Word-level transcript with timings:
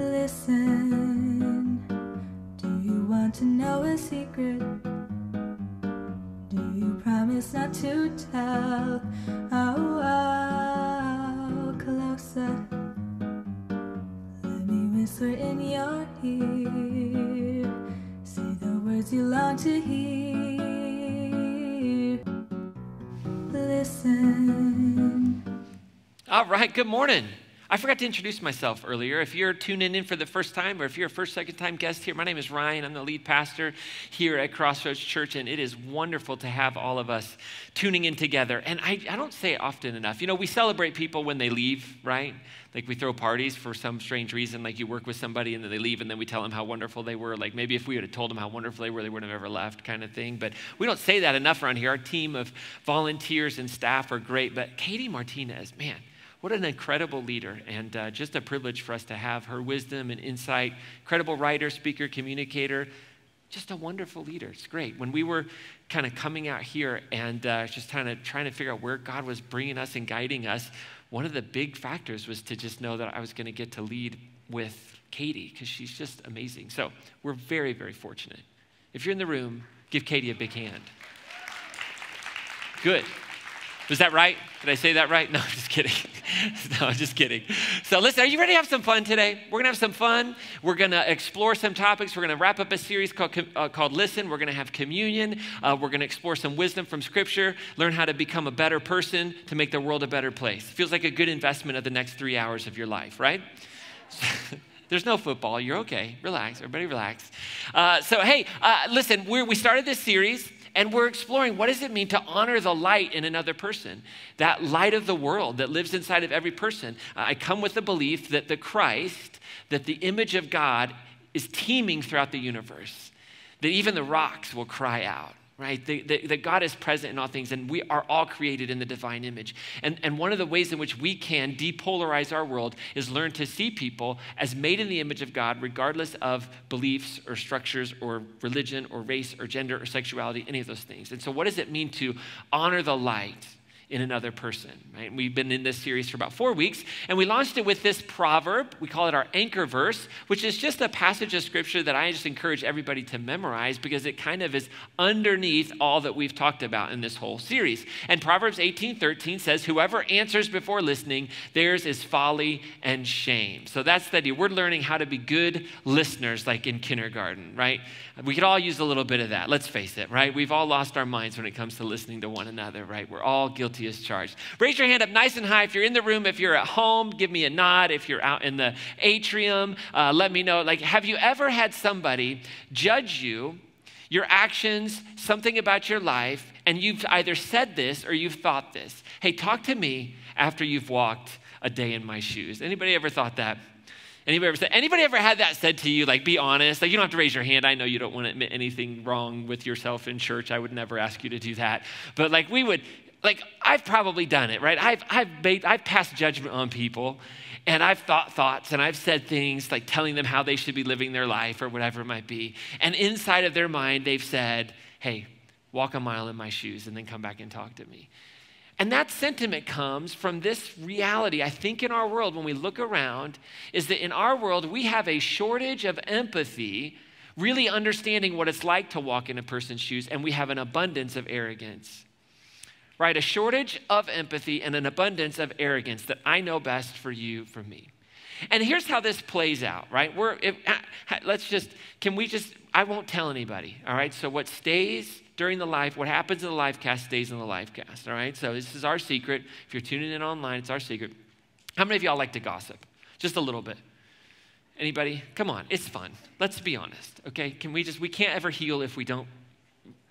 Listen, 0.00 1.76
do 2.56 2.68
you 2.80 3.04
want 3.04 3.34
to 3.34 3.44
know 3.44 3.82
a 3.82 3.98
secret? 3.98 4.58
Do 6.48 6.72
you 6.74 6.98
promise 7.04 7.52
not 7.52 7.74
to 7.74 8.08
tell? 8.32 9.02
Oh, 9.52 10.00
oh 10.02 11.76
closer. 11.78 12.66
Let 14.42 14.66
me 14.66 15.00
whisper 15.02 15.26
in 15.26 15.60
your 15.60 16.06
ear. 16.24 17.70
Say 18.24 18.54
the 18.58 18.80
words 18.82 19.12
you 19.12 19.24
long 19.24 19.56
to 19.58 19.80
hear. 19.82 20.60
Listen. 23.52 25.42
All 26.26 26.46
right, 26.46 26.72
good 26.72 26.86
morning. 26.86 27.26
I 27.72 27.76
forgot 27.76 28.00
to 28.00 28.06
introduce 28.06 28.42
myself 28.42 28.84
earlier. 28.84 29.20
If 29.20 29.32
you're 29.32 29.52
tuning 29.52 29.94
in 29.94 30.02
for 30.02 30.16
the 30.16 30.26
first 30.26 30.56
time 30.56 30.82
or 30.82 30.86
if 30.86 30.98
you're 30.98 31.06
a 31.06 31.10
first, 31.10 31.34
second 31.34 31.54
time 31.54 31.76
guest 31.76 32.02
here, 32.02 32.16
my 32.16 32.24
name 32.24 32.36
is 32.36 32.50
Ryan. 32.50 32.84
I'm 32.84 32.94
the 32.94 33.02
lead 33.04 33.24
pastor 33.24 33.74
here 34.10 34.38
at 34.38 34.52
Crossroads 34.52 34.98
Church, 34.98 35.36
and 35.36 35.48
it 35.48 35.60
is 35.60 35.76
wonderful 35.76 36.36
to 36.38 36.48
have 36.48 36.76
all 36.76 36.98
of 36.98 37.10
us 37.10 37.38
tuning 37.74 38.06
in 38.06 38.16
together. 38.16 38.60
And 38.66 38.80
I, 38.82 39.00
I 39.08 39.14
don't 39.14 39.32
say 39.32 39.52
it 39.52 39.60
often 39.60 39.94
enough. 39.94 40.20
You 40.20 40.26
know, 40.26 40.34
we 40.34 40.48
celebrate 40.48 40.94
people 40.94 41.22
when 41.22 41.38
they 41.38 41.48
leave, 41.48 41.96
right? 42.02 42.34
Like 42.74 42.88
we 42.88 42.96
throw 42.96 43.12
parties 43.12 43.54
for 43.54 43.72
some 43.72 44.00
strange 44.00 44.32
reason, 44.32 44.64
like 44.64 44.80
you 44.80 44.88
work 44.88 45.06
with 45.06 45.14
somebody 45.14 45.54
and 45.54 45.62
then 45.62 45.70
they 45.70 45.78
leave 45.78 46.00
and 46.00 46.10
then 46.10 46.18
we 46.18 46.26
tell 46.26 46.42
them 46.42 46.50
how 46.50 46.64
wonderful 46.64 47.04
they 47.04 47.14
were. 47.14 47.36
Like 47.36 47.54
maybe 47.54 47.76
if 47.76 47.86
we 47.86 47.94
would 47.94 48.02
have 48.02 48.12
told 48.12 48.32
them 48.32 48.38
how 48.38 48.48
wonderful 48.48 48.82
they 48.82 48.90
were, 48.90 49.04
they 49.04 49.08
wouldn't 49.08 49.30
have 49.30 49.40
ever 49.40 49.48
left, 49.48 49.84
kind 49.84 50.02
of 50.02 50.10
thing. 50.10 50.38
But 50.38 50.54
we 50.78 50.88
don't 50.88 50.98
say 50.98 51.20
that 51.20 51.36
enough 51.36 51.62
around 51.62 51.76
here. 51.76 51.90
Our 51.90 51.98
team 51.98 52.34
of 52.34 52.52
volunteers 52.84 53.60
and 53.60 53.70
staff 53.70 54.10
are 54.10 54.18
great. 54.18 54.56
But 54.56 54.76
Katie 54.76 55.08
Martinez, 55.08 55.72
man, 55.78 55.98
what 56.40 56.52
an 56.52 56.64
incredible 56.64 57.22
leader, 57.22 57.60
and 57.66 57.94
uh, 57.96 58.10
just 58.10 58.34
a 58.34 58.40
privilege 58.40 58.82
for 58.82 58.94
us 58.94 59.04
to 59.04 59.14
have 59.14 59.44
her 59.46 59.60
wisdom 59.60 60.10
and 60.10 60.20
insight. 60.20 60.72
Incredible 61.02 61.36
writer, 61.36 61.68
speaker, 61.68 62.08
communicator, 62.08 62.88
just 63.50 63.70
a 63.70 63.76
wonderful 63.76 64.24
leader. 64.24 64.48
It's 64.48 64.66
great. 64.66 64.98
When 64.98 65.12
we 65.12 65.22
were 65.22 65.46
kind 65.88 66.06
of 66.06 66.14
coming 66.14 66.48
out 66.48 66.62
here 66.62 67.00
and 67.12 67.44
uh, 67.44 67.66
just 67.66 67.90
kind 67.90 68.08
of 68.08 68.22
trying 68.22 68.44
to 68.44 68.52
figure 68.52 68.72
out 68.72 68.80
where 68.80 68.96
God 68.96 69.24
was 69.24 69.40
bringing 69.40 69.76
us 69.76 69.96
and 69.96 70.06
guiding 70.06 70.46
us, 70.46 70.70
one 71.10 71.26
of 71.26 71.32
the 71.32 71.42
big 71.42 71.76
factors 71.76 72.28
was 72.28 72.40
to 72.42 72.56
just 72.56 72.80
know 72.80 72.96
that 72.96 73.14
I 73.14 73.20
was 73.20 73.32
going 73.32 73.46
to 73.46 73.52
get 73.52 73.72
to 73.72 73.82
lead 73.82 74.16
with 74.48 74.98
Katie 75.10 75.50
because 75.52 75.68
she's 75.68 75.90
just 75.90 76.24
amazing. 76.26 76.70
So 76.70 76.92
we're 77.22 77.34
very, 77.34 77.72
very 77.72 77.92
fortunate. 77.92 78.40
If 78.94 79.04
you're 79.04 79.12
in 79.12 79.18
the 79.18 79.26
room, 79.26 79.64
give 79.90 80.04
Katie 80.04 80.30
a 80.30 80.34
big 80.34 80.52
hand. 80.52 80.82
Good. 82.82 83.04
Was 83.90 83.98
that 83.98 84.12
right? 84.12 84.36
Did 84.60 84.70
I 84.70 84.76
say 84.76 84.92
that 84.92 85.10
right? 85.10 85.30
No, 85.30 85.40
I'm 85.44 85.50
just 85.50 85.68
kidding. 85.68 85.90
no, 86.80 86.86
I'm 86.86 86.94
just 86.94 87.16
kidding. 87.16 87.42
So, 87.82 87.98
listen, 87.98 88.22
are 88.22 88.26
you 88.26 88.38
ready 88.38 88.52
to 88.52 88.56
have 88.56 88.68
some 88.68 88.82
fun 88.82 89.02
today? 89.02 89.42
We're 89.46 89.58
going 89.58 89.64
to 89.64 89.70
have 89.70 89.78
some 89.78 89.92
fun. 89.92 90.36
We're 90.62 90.76
going 90.76 90.92
to 90.92 91.10
explore 91.10 91.56
some 91.56 91.74
topics. 91.74 92.14
We're 92.14 92.22
going 92.22 92.38
to 92.38 92.40
wrap 92.40 92.60
up 92.60 92.70
a 92.70 92.78
series 92.78 93.12
called, 93.12 93.36
uh, 93.56 93.68
called 93.68 93.92
Listen. 93.92 94.30
We're 94.30 94.38
going 94.38 94.46
to 94.46 94.54
have 94.54 94.70
communion. 94.70 95.40
Uh, 95.60 95.76
we're 95.78 95.88
going 95.88 96.00
to 96.00 96.06
explore 96.06 96.36
some 96.36 96.54
wisdom 96.54 96.86
from 96.86 97.02
Scripture, 97.02 97.56
learn 97.76 97.92
how 97.92 98.04
to 98.04 98.14
become 98.14 98.46
a 98.46 98.52
better 98.52 98.78
person 98.78 99.34
to 99.48 99.56
make 99.56 99.72
the 99.72 99.80
world 99.80 100.04
a 100.04 100.06
better 100.06 100.30
place. 100.30 100.62
Feels 100.62 100.92
like 100.92 101.02
a 101.02 101.10
good 101.10 101.28
investment 101.28 101.76
of 101.76 101.82
the 101.82 101.90
next 101.90 102.14
three 102.14 102.38
hours 102.38 102.68
of 102.68 102.78
your 102.78 102.86
life, 102.86 103.18
right? 103.18 103.42
There's 104.88 105.04
no 105.04 105.16
football. 105.16 105.60
You're 105.60 105.78
okay. 105.78 106.16
Relax. 106.22 106.58
Everybody 106.58 106.86
relax. 106.86 107.28
Uh, 107.74 108.00
so, 108.02 108.20
hey, 108.20 108.46
uh, 108.62 108.86
listen, 108.88 109.24
we 109.24 109.54
started 109.56 109.84
this 109.84 109.98
series 109.98 110.48
and 110.74 110.92
we're 110.92 111.06
exploring 111.06 111.56
what 111.56 111.66
does 111.66 111.82
it 111.82 111.90
mean 111.90 112.08
to 112.08 112.20
honor 112.22 112.60
the 112.60 112.74
light 112.74 113.12
in 113.14 113.24
another 113.24 113.54
person? 113.54 114.02
That 114.36 114.62
light 114.62 114.94
of 114.94 115.06
the 115.06 115.14
world 115.14 115.58
that 115.58 115.70
lives 115.70 115.94
inside 115.94 116.24
of 116.24 116.32
every 116.32 116.52
person. 116.52 116.96
I 117.16 117.34
come 117.34 117.60
with 117.60 117.74
the 117.74 117.82
belief 117.82 118.28
that 118.30 118.48
the 118.48 118.56
Christ, 118.56 119.40
that 119.68 119.84
the 119.84 119.94
image 119.94 120.34
of 120.34 120.50
God 120.50 120.94
is 121.34 121.48
teeming 121.48 122.02
throughout 122.02 122.32
the 122.32 122.38
universe, 122.38 123.12
that 123.60 123.68
even 123.68 123.94
the 123.94 124.02
rocks 124.02 124.54
will 124.54 124.64
cry 124.64 125.04
out 125.04 125.34
right? 125.60 125.84
That, 125.86 126.42
God 126.42 126.62
is 126.62 126.74
present 126.74 127.12
in 127.12 127.18
all 127.18 127.26
things, 127.26 127.52
and 127.52 127.68
we 127.68 127.82
are 127.82 128.04
all 128.08 128.24
created 128.24 128.70
in 128.70 128.78
the 128.78 128.86
divine 128.86 129.24
image. 129.24 129.54
And, 129.82 130.00
and 130.02 130.18
one 130.18 130.32
of 130.32 130.38
the 130.38 130.46
ways 130.46 130.72
in 130.72 130.78
which 130.78 130.98
we 130.98 131.14
can 131.14 131.54
depolarize 131.54 132.34
our 132.34 132.44
world 132.44 132.74
is 132.94 133.10
learn 133.10 133.32
to 133.32 133.44
see 133.44 133.70
people 133.70 134.18
as 134.38 134.54
made 134.54 134.80
in 134.80 134.88
the 134.88 135.00
image 135.00 135.20
of 135.20 135.34
God, 135.34 135.60
regardless 135.60 136.14
of 136.16 136.48
beliefs 136.70 137.20
or 137.28 137.36
structures 137.36 137.94
or 138.00 138.22
religion 138.40 138.86
or 138.90 139.02
race 139.02 139.36
or 139.38 139.46
gender 139.46 139.80
or 139.80 139.84
sexuality, 139.84 140.46
any 140.48 140.60
of 140.60 140.66
those 140.66 140.80
things. 140.80 141.12
And 141.12 141.20
so, 141.20 141.30
what 141.30 141.44
does 141.44 141.58
it 141.58 141.70
mean 141.70 141.90
to 141.90 142.14
honor 142.52 142.82
the 142.82 142.96
light? 142.96 143.46
In 143.90 144.00
another 144.00 144.30
person. 144.30 144.70
Right? 144.96 145.12
We've 145.12 145.34
been 145.34 145.50
in 145.50 145.64
this 145.64 145.76
series 145.76 146.08
for 146.08 146.16
about 146.16 146.32
four 146.32 146.52
weeks, 146.52 146.84
and 147.08 147.18
we 147.18 147.24
launched 147.26 147.58
it 147.58 147.64
with 147.64 147.82
this 147.82 148.00
proverb. 148.00 148.74
We 148.78 148.86
call 148.86 149.08
it 149.08 149.14
our 149.14 149.26
anchor 149.34 149.66
verse, 149.66 150.06
which 150.28 150.44
is 150.44 150.56
just 150.56 150.80
a 150.80 150.88
passage 150.88 151.34
of 151.34 151.42
scripture 151.42 151.82
that 151.82 151.96
I 151.96 152.12
just 152.12 152.24
encourage 152.24 152.62
everybody 152.62 153.02
to 153.04 153.18
memorize 153.18 153.78
because 153.78 154.06
it 154.06 154.16
kind 154.16 154.42
of 154.42 154.54
is 154.54 154.68
underneath 154.98 155.72
all 155.80 156.00
that 156.02 156.14
we've 156.14 156.34
talked 156.34 156.62
about 156.62 156.92
in 156.92 157.00
this 157.00 157.16
whole 157.16 157.38
series. 157.38 157.84
And 158.08 158.22
Proverbs 158.22 158.60
18 158.60 158.98
13 159.00 159.40
says, 159.40 159.64
Whoever 159.64 160.04
answers 160.04 160.48
before 160.48 160.80
listening, 160.82 161.28
theirs 161.52 161.84
is 161.84 162.04
folly 162.04 162.62
and 162.82 163.06
shame. 163.06 163.66
So 163.66 163.82
that's 163.82 164.08
the 164.08 164.18
idea. 164.18 164.34
We're 164.34 164.48
learning 164.48 164.82
how 164.82 164.98
to 164.98 165.06
be 165.06 165.18
good 165.18 165.66
listeners, 165.84 166.46
like 166.46 166.68
in 166.68 166.78
kindergarten, 166.78 167.56
right? 167.56 167.80
We 168.22 168.34
could 168.34 168.44
all 168.44 168.58
use 168.58 168.78
a 168.78 168.84
little 168.84 169.04
bit 169.04 169.20
of 169.20 169.30
that. 169.30 169.48
Let's 169.48 169.66
face 169.66 169.98
it, 169.98 170.10
right? 170.10 170.32
We've 170.32 170.52
all 170.52 170.66
lost 170.66 170.96
our 170.96 171.06
minds 171.06 171.36
when 171.36 171.46
it 171.46 171.52
comes 171.52 171.76
to 171.78 171.84
listening 171.84 172.20
to 172.20 172.28
one 172.28 172.46
another, 172.46 172.84
right? 172.84 173.10
We're 173.10 173.22
all 173.22 173.48
guilty 173.48 173.79
as 173.86 174.00
charged. 174.00 174.36
Raise 174.58 174.78
your 174.78 174.88
hand 174.88 175.02
up 175.02 175.10
nice 175.10 175.36
and 175.36 175.46
high 175.46 175.64
if 175.64 175.74
you're 175.74 175.84
in 175.84 175.92
the 175.92 176.02
room. 176.02 176.26
If 176.26 176.40
you're 176.40 176.54
at 176.54 176.66
home, 176.66 177.10
give 177.10 177.30
me 177.30 177.44
a 177.44 177.50
nod. 177.50 177.90
If 177.90 178.08
you're 178.08 178.22
out 178.22 178.42
in 178.42 178.56
the 178.56 178.74
atrium, 178.98 179.76
uh, 179.94 180.12
let 180.12 180.32
me 180.32 180.42
know. 180.42 180.62
Like, 180.62 180.80
have 180.80 181.04
you 181.04 181.16
ever 181.16 181.50
had 181.50 181.74
somebody 181.74 182.42
judge 182.72 183.22
you? 183.22 183.58
your 184.10 184.26
actions, 184.28 185.00
something 185.14 185.56
about 185.56 185.88
your 185.88 186.00
life, 186.00 186.52
and 186.66 186.76
you've 186.82 187.06
either 187.08 187.36
said 187.36 187.76
this 187.76 188.04
or 188.04 188.12
you've 188.12 188.34
thought 188.34 188.72
this. 188.72 189.02
Hey, 189.20 189.32
talk 189.32 189.62
to 189.64 189.74
me 189.74 190.16
after 190.36 190.64
you've 190.64 190.90
walked 190.90 191.38
a 191.62 191.70
day 191.70 191.94
in 191.94 192.04
my 192.04 192.18
shoes. 192.18 192.60
Anybody 192.60 192.94
ever 192.94 193.08
thought 193.08 193.36
that? 193.36 193.58
Anybody 194.26 194.48
ever 194.48 194.56
said, 194.56 194.70
anybody 194.72 195.02
ever 195.02 195.16
had 195.16 195.38
that 195.38 195.56
said 195.56 195.78
to 195.78 195.90
you? 195.90 196.06
Like, 196.06 196.24
be 196.24 196.38
honest. 196.38 196.82
Like, 196.82 196.90
you 196.90 196.96
don't 196.96 197.04
have 197.04 197.12
to 197.12 197.16
raise 197.16 197.34
your 197.34 197.44
hand. 197.44 197.64
I 197.64 197.74
know 197.74 197.84
you 197.84 197.98
don't 197.98 198.12
want 198.12 198.26
to 198.26 198.30
admit 198.30 198.50
anything 198.52 199.04
wrong 199.04 199.46
with 199.46 199.64
yourself 199.64 200.08
in 200.08 200.18
church. 200.18 200.50
I 200.50 200.58
would 200.58 200.72
never 200.72 200.98
ask 200.98 201.24
you 201.24 201.30
to 201.30 201.38
do 201.38 201.54
that. 201.54 201.84
But 202.16 202.30
like, 202.30 202.50
we 202.50 202.62
would, 202.62 202.82
like 203.22 203.42
I've 203.60 203.84
probably 203.84 204.26
done 204.26 204.50
it, 204.50 204.62
right? 204.62 204.78
I've, 204.82 205.04
I've, 205.10 205.28
made, 205.44 205.64
I've 205.64 205.84
passed 205.84 206.14
judgment 206.14 206.54
on 206.54 206.70
people 206.70 207.18
and 207.66 207.82
I've 207.82 207.98
thought 208.00 208.32
thoughts 208.32 208.72
and 208.72 208.80
I've 208.80 208.96
said 208.96 209.26
things 209.26 209.70
like 209.70 209.84
telling 209.86 210.14
them 210.14 210.24
how 210.24 210.42
they 210.42 210.56
should 210.56 210.74
be 210.74 210.84
living 210.84 211.12
their 211.12 211.26
life 211.26 211.60
or 211.60 211.68
whatever 211.68 212.00
it 212.00 212.06
might 212.06 212.26
be. 212.26 212.54
And 212.80 212.94
inside 212.94 213.44
of 213.44 213.54
their 213.54 213.68
mind, 213.68 214.04
they've 214.04 214.22
said, 214.22 214.72
hey, 214.98 215.26
walk 215.72 215.94
a 215.94 216.00
mile 216.00 216.28
in 216.28 216.36
my 216.36 216.48
shoes 216.48 216.86
and 216.86 216.96
then 216.96 217.06
come 217.06 217.22
back 217.22 217.40
and 217.40 217.50
talk 217.50 217.74
to 217.76 217.84
me. 217.86 218.08
And 218.78 218.90
that 218.92 219.10
sentiment 219.10 219.66
comes 219.66 220.14
from 220.14 220.40
this 220.40 220.78
reality, 220.78 221.42
I 221.42 221.50
think, 221.50 221.82
in 221.82 221.92
our 221.92 222.08
world, 222.08 222.34
when 222.34 222.46
we 222.46 222.54
look 222.54 222.78
around, 222.78 223.38
is 223.74 223.88
that 223.88 224.02
in 224.02 224.10
our 224.10 224.34
world, 224.34 224.64
we 224.64 224.84
have 224.84 225.06
a 225.06 225.18
shortage 225.18 225.84
of 225.84 226.00
empathy, 226.04 226.96
really 227.36 227.68
understanding 227.68 228.38
what 228.38 228.48
it's 228.48 228.64
like 228.64 228.88
to 228.90 229.00
walk 229.00 229.28
in 229.28 229.36
a 229.36 229.42
person's 229.42 229.82
shoes, 229.82 230.08
and 230.08 230.24
we 230.24 230.30
have 230.30 230.48
an 230.48 230.56
abundance 230.56 231.14
of 231.14 231.26
arrogance 231.28 232.06
right? 233.00 233.16
A 233.16 233.20
shortage 233.22 233.80
of 233.88 234.10
empathy 234.10 234.62
and 234.62 234.74
an 234.76 234.84
abundance 234.84 235.38
of 235.38 235.54
arrogance 235.58 236.02
that 236.02 236.18
I 236.26 236.42
know 236.42 236.60
best 236.60 236.94
for 236.98 237.10
you, 237.10 237.46
for 237.46 237.62
me. 237.62 237.88
And 238.50 238.62
here's 238.62 238.86
how 238.86 239.00
this 239.00 239.22
plays 239.22 239.62
out, 239.62 239.86
right? 239.90 240.14
We're, 240.14 240.36
if, 240.42 240.54
let's 241.24 241.48
just, 241.48 241.70
can 242.00 242.14
we 242.14 242.26
just, 242.26 242.52
I 242.74 242.84
won't 242.84 243.08
tell 243.08 243.30
anybody, 243.30 243.78
all 243.86 243.94
right? 243.94 244.12
So 244.12 244.28
what 244.28 244.48
stays 244.48 245.22
during 245.38 245.58
the 245.58 245.66
life, 245.66 245.96
what 245.96 246.08
happens 246.08 246.42
in 246.42 246.50
the 246.50 246.54
live 246.54 246.78
cast 246.78 247.06
stays 247.06 247.30
in 247.30 247.38
the 247.38 247.46
live 247.46 247.72
cast, 247.72 248.06
all 248.06 248.12
right? 248.12 248.36
So 248.36 248.52
this 248.52 248.74
is 248.74 248.84
our 248.84 248.98
secret. 248.98 249.44
If 249.66 249.72
you're 249.72 249.80
tuning 249.80 250.12
in 250.12 250.22
online, 250.22 250.58
it's 250.58 250.70
our 250.70 250.80
secret. 250.80 251.12
How 251.78 251.86
many 251.86 251.96
of 251.96 252.02
y'all 252.02 252.18
like 252.18 252.34
to 252.34 252.40
gossip? 252.40 252.84
Just 253.18 253.36
a 253.36 253.40
little 253.40 253.62
bit. 253.62 253.78
Anybody? 254.78 255.22
Come 255.34 255.48
on, 255.48 255.64
it's 255.70 255.88
fun. 255.88 256.12
Let's 256.38 256.60
be 256.60 256.76
honest, 256.76 257.22
okay? 257.28 257.50
Can 257.50 257.72
we 257.72 257.82
just, 257.82 257.98
we 257.98 258.10
can't 258.10 258.36
ever 258.36 258.50
heal 258.50 258.82
if 258.82 258.98
we 258.98 259.06
don't 259.06 259.26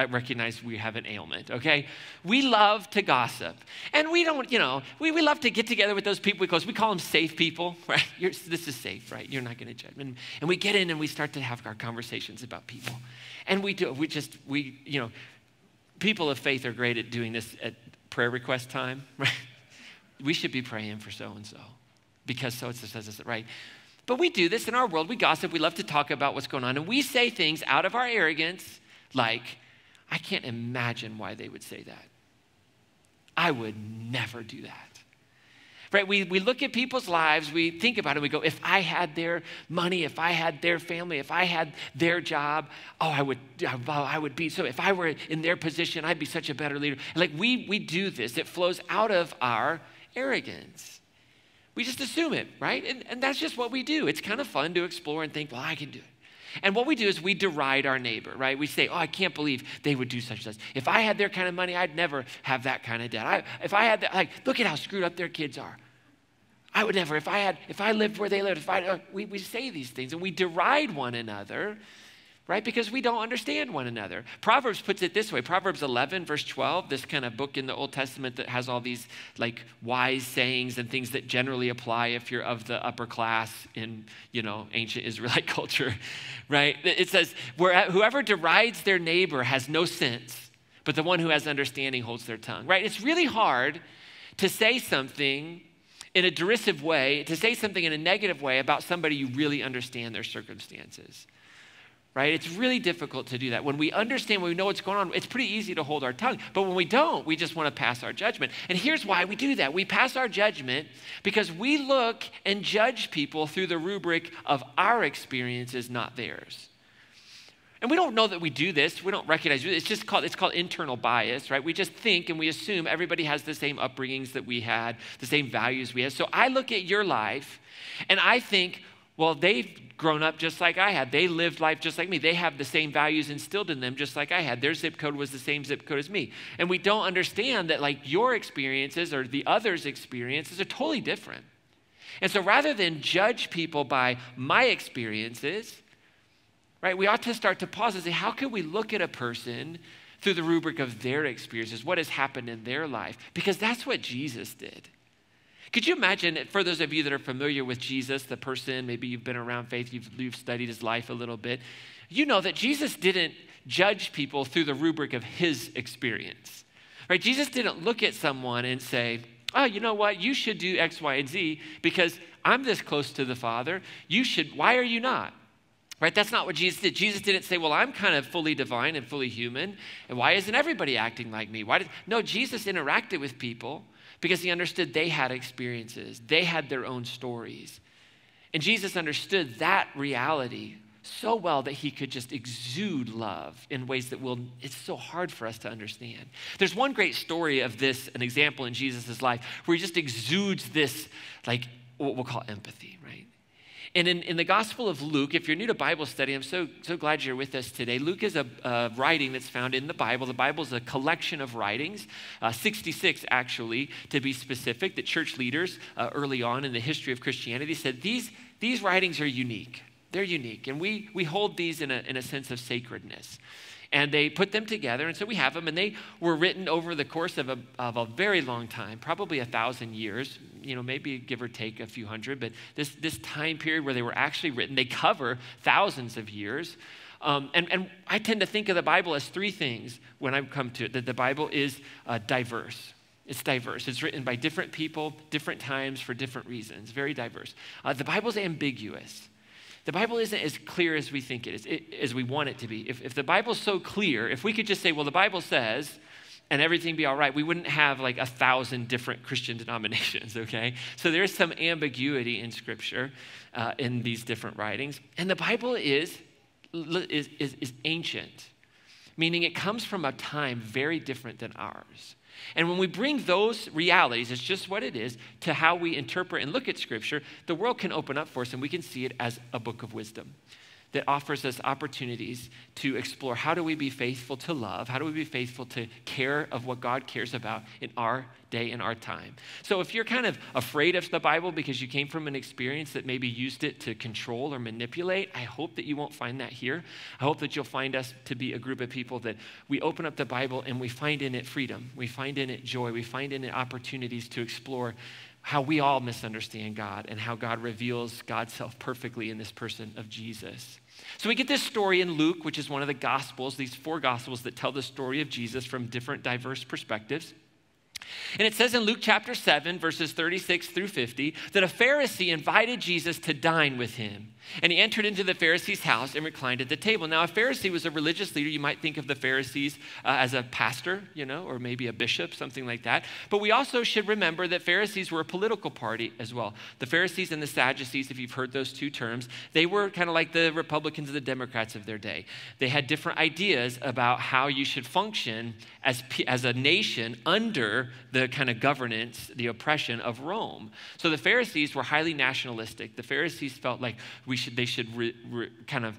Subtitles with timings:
[0.05, 1.85] recognize we have an ailment, okay?
[2.23, 3.55] We love to gossip.
[3.93, 6.65] And we don't, you know, we, we love to get together with those people because
[6.65, 8.05] we call them safe people, right?
[8.17, 9.29] You're, this is safe, right?
[9.29, 9.93] You're not going to judge.
[9.97, 12.95] And, and we get in and we start to have our conversations about people.
[13.47, 15.11] And we do, we just, we, you know,
[15.99, 17.73] people of faith are great at doing this at
[18.09, 19.29] prayer request time, right?
[20.23, 21.57] We should be praying for so and so
[22.25, 23.45] because so and so says this, right?
[24.05, 25.07] But we do this in our world.
[25.07, 25.51] We gossip.
[25.51, 26.77] We love to talk about what's going on.
[26.77, 28.79] And we say things out of our arrogance
[29.13, 29.43] like,
[30.11, 32.05] I can't imagine why they would say that.
[33.37, 34.99] I would never do that.
[35.91, 36.07] right?
[36.07, 39.15] We, we look at people's lives, we think about it, we go, if I had
[39.15, 42.67] their money, if I had their family, if I had their job,
[42.99, 43.39] oh, I would,
[43.87, 46.77] I would be, so if I were in their position, I'd be such a better
[46.79, 46.97] leader.
[47.15, 49.81] Like we, we do this, it flows out of our
[50.15, 50.99] arrogance.
[51.75, 52.83] We just assume it, right?
[52.85, 54.07] And, and that's just what we do.
[54.07, 56.05] It's kind of fun to explore and think, well, I can do it.
[56.63, 58.57] And what we do is we deride our neighbor, right?
[58.57, 60.63] We say, oh, I can't believe they would do such and such.
[60.75, 63.25] If I had their kind of money, I'd never have that kind of debt.
[63.25, 65.77] I, if I had that, like, look at how screwed up their kids are.
[66.73, 68.97] I would never, if I had, if I lived where they lived, if I, uh,
[69.11, 71.77] we, we say these things and we deride one another
[72.49, 72.65] right?
[72.65, 74.25] Because we don't understand one another.
[74.41, 77.75] Proverbs puts it this way Proverbs 11, verse 12, this kind of book in the
[77.75, 79.07] Old Testament that has all these
[79.37, 84.03] like wise sayings and things that generally apply if you're of the upper class in,
[84.31, 85.93] you know, ancient Israelite culture,
[86.49, 86.75] right?
[86.83, 90.49] It says, whoever derides their neighbor has no sense,
[90.85, 92.83] but the one who has understanding holds their tongue, right?
[92.83, 93.79] It's really hard
[94.37, 95.61] to say something
[96.15, 99.61] in a derisive way, to say something in a negative way about somebody you really
[99.61, 101.27] understand their circumstances
[102.15, 102.33] right?
[102.33, 103.63] It's really difficult to do that.
[103.63, 106.13] When we understand, when we know what's going on, it's pretty easy to hold our
[106.13, 106.39] tongue.
[106.53, 108.51] But when we don't, we just want to pass our judgment.
[108.67, 110.87] And here's why we do that we pass our judgment
[111.23, 116.69] because we look and judge people through the rubric of our experiences, not theirs.
[117.81, 119.01] And we don't know that we do this.
[119.01, 119.71] We don't recognize it.
[119.71, 121.63] It's just called it's called internal bias, right?
[121.63, 125.25] We just think and we assume everybody has the same upbringings that we had, the
[125.25, 126.11] same values we had.
[126.11, 127.61] So I look at your life
[128.09, 128.83] and I think,
[129.19, 131.11] well, they've grown up just like I had.
[131.11, 132.19] They lived life just like me.
[132.19, 134.61] They have the same values instilled in them just like I had.
[134.61, 136.31] Their zip code was the same zip code as me.
[136.57, 141.43] And we don't understand that, like, your experiences or the other's experiences are totally different.
[142.21, 145.75] And so rather than judge people by my experiences,
[146.81, 149.07] right, we ought to start to pause and say, how can we look at a
[149.09, 149.79] person
[150.21, 153.17] through the rubric of their experiences, what has happened in their life?
[153.33, 154.87] Because that's what Jesus did.
[155.71, 159.07] Could you imagine, for those of you that are familiar with Jesus, the person, maybe
[159.07, 161.59] you've been around faith, you've, you've studied his life a little bit,
[162.09, 163.33] you know that Jesus didn't
[163.67, 166.63] judge people through the rubric of his experience.
[167.09, 167.21] Right?
[167.21, 169.21] Jesus didn't look at someone and say,
[169.53, 170.19] oh, you know what?
[170.19, 173.81] You should do X, Y, and Z because I'm this close to the Father.
[174.07, 175.33] You should, why are you not?
[176.01, 176.15] Right?
[176.15, 176.95] That's not what Jesus did.
[176.95, 179.75] Jesus didn't say, Well, I'm kind of fully divine and fully human.
[180.07, 181.65] And why isn't everybody acting like me?
[181.65, 183.83] Why did no, Jesus interacted with people
[184.21, 187.79] because he understood they had experiences, they had their own stories.
[188.53, 194.09] And Jesus understood that reality so well that he could just exude love in ways
[194.09, 196.29] that will it's so hard for us to understand.
[196.57, 200.69] There's one great story of this, an example in Jesus' life, where he just exudes
[200.69, 201.07] this
[201.47, 201.67] like
[201.97, 203.27] what we'll call empathy, right?
[203.95, 206.67] And in, in the Gospel of Luke, if you're new to Bible study, I'm so,
[206.83, 207.97] so glad you're with us today.
[207.97, 210.27] Luke is a, a writing that's found in the Bible.
[210.27, 212.07] The Bible is a collection of writings,
[212.41, 217.13] uh, 66 actually, to be specific, that church leaders uh, early on in the history
[217.13, 219.81] of Christianity said these, these writings are unique.
[220.11, 220.67] They're unique.
[220.67, 223.39] And we, we hold these in a, in a sense of sacredness
[223.91, 225.07] and they put them together.
[225.07, 227.97] And so we have them, and they were written over the course of a, of
[227.97, 231.87] a very long time, probably a thousand years, you know, maybe give or take a
[231.87, 236.17] few hundred, but this, this time period where they were actually written, they cover thousands
[236.17, 236.77] of years.
[237.21, 240.41] Um, and, and I tend to think of the Bible as three things when I
[240.41, 242.93] come to it that the Bible is uh, diverse.
[243.25, 243.87] It's diverse.
[243.87, 246.91] It's written by different people, different times, for different reasons.
[246.91, 247.53] Very diverse.
[247.83, 249.29] Uh, the Bible's ambiguous.
[249.85, 252.57] The Bible isn't as clear as we think it is, it, as we want it
[252.59, 252.89] to be.
[252.89, 255.99] If, if the Bible's so clear, if we could just say, well, the Bible says,
[256.49, 260.73] and everything be all right, we wouldn't have like a thousand different Christian denominations, okay?
[260.95, 263.11] So there's some ambiguity in Scripture
[263.53, 264.99] uh, in these different writings.
[265.17, 266.17] And the Bible is,
[266.73, 268.49] is, is, is ancient,
[269.17, 272.15] meaning it comes from a time very different than ours.
[272.55, 276.43] And when we bring those realities, it's just what it is, to how we interpret
[276.43, 279.05] and look at Scripture, the world can open up for us and we can see
[279.05, 280.35] it as a book of wisdom
[280.91, 284.87] that offers us opportunities to explore how do we be faithful to love?
[284.87, 288.71] How do we be faithful to care of what God cares about in our day
[288.71, 289.35] and our time?
[289.61, 292.93] So if you're kind of afraid of the Bible because you came from an experience
[292.93, 296.51] that maybe used it to control or manipulate, I hope that you won't find that
[296.51, 296.83] here.
[297.19, 299.35] I hope that you'll find us to be a group of people that
[299.67, 301.91] we open up the Bible and we find in it freedom.
[301.95, 302.91] We find in it joy.
[302.91, 304.95] We find in it opportunities to explore
[305.41, 309.93] how we all misunderstand God and how God reveals God's self perfectly in this person
[309.97, 310.79] of Jesus.
[311.17, 313.99] So we get this story in Luke, which is one of the Gospels, these four
[313.99, 317.33] Gospels that tell the story of Jesus from different, diverse perspectives.
[318.37, 322.79] And it says in Luke chapter 7, verses 36 through 50, that a Pharisee invited
[322.79, 324.33] Jesus to dine with him.
[324.63, 327.07] And he entered into the Pharisee's house and reclined at the table.
[327.07, 328.49] Now, a Pharisee was a religious leader.
[328.49, 331.93] You might think of the Pharisees uh, as a pastor, you know, or maybe a
[331.93, 333.05] bishop, something like that.
[333.29, 336.53] But we also should remember that Pharisees were a political party as well.
[336.79, 340.15] The Pharisees and the Sadducees, if you've heard those two terms, they were kind of
[340.15, 342.25] like the Republicans and the Democrats of their day.
[342.57, 348.27] They had different ideas about how you should function as, as a nation under the
[348.27, 350.71] kind of governance, the oppression of Rome.
[350.97, 352.95] So the Pharisees were highly nationalistic.
[352.95, 355.97] The Pharisees felt like we should, they should re, re, kind of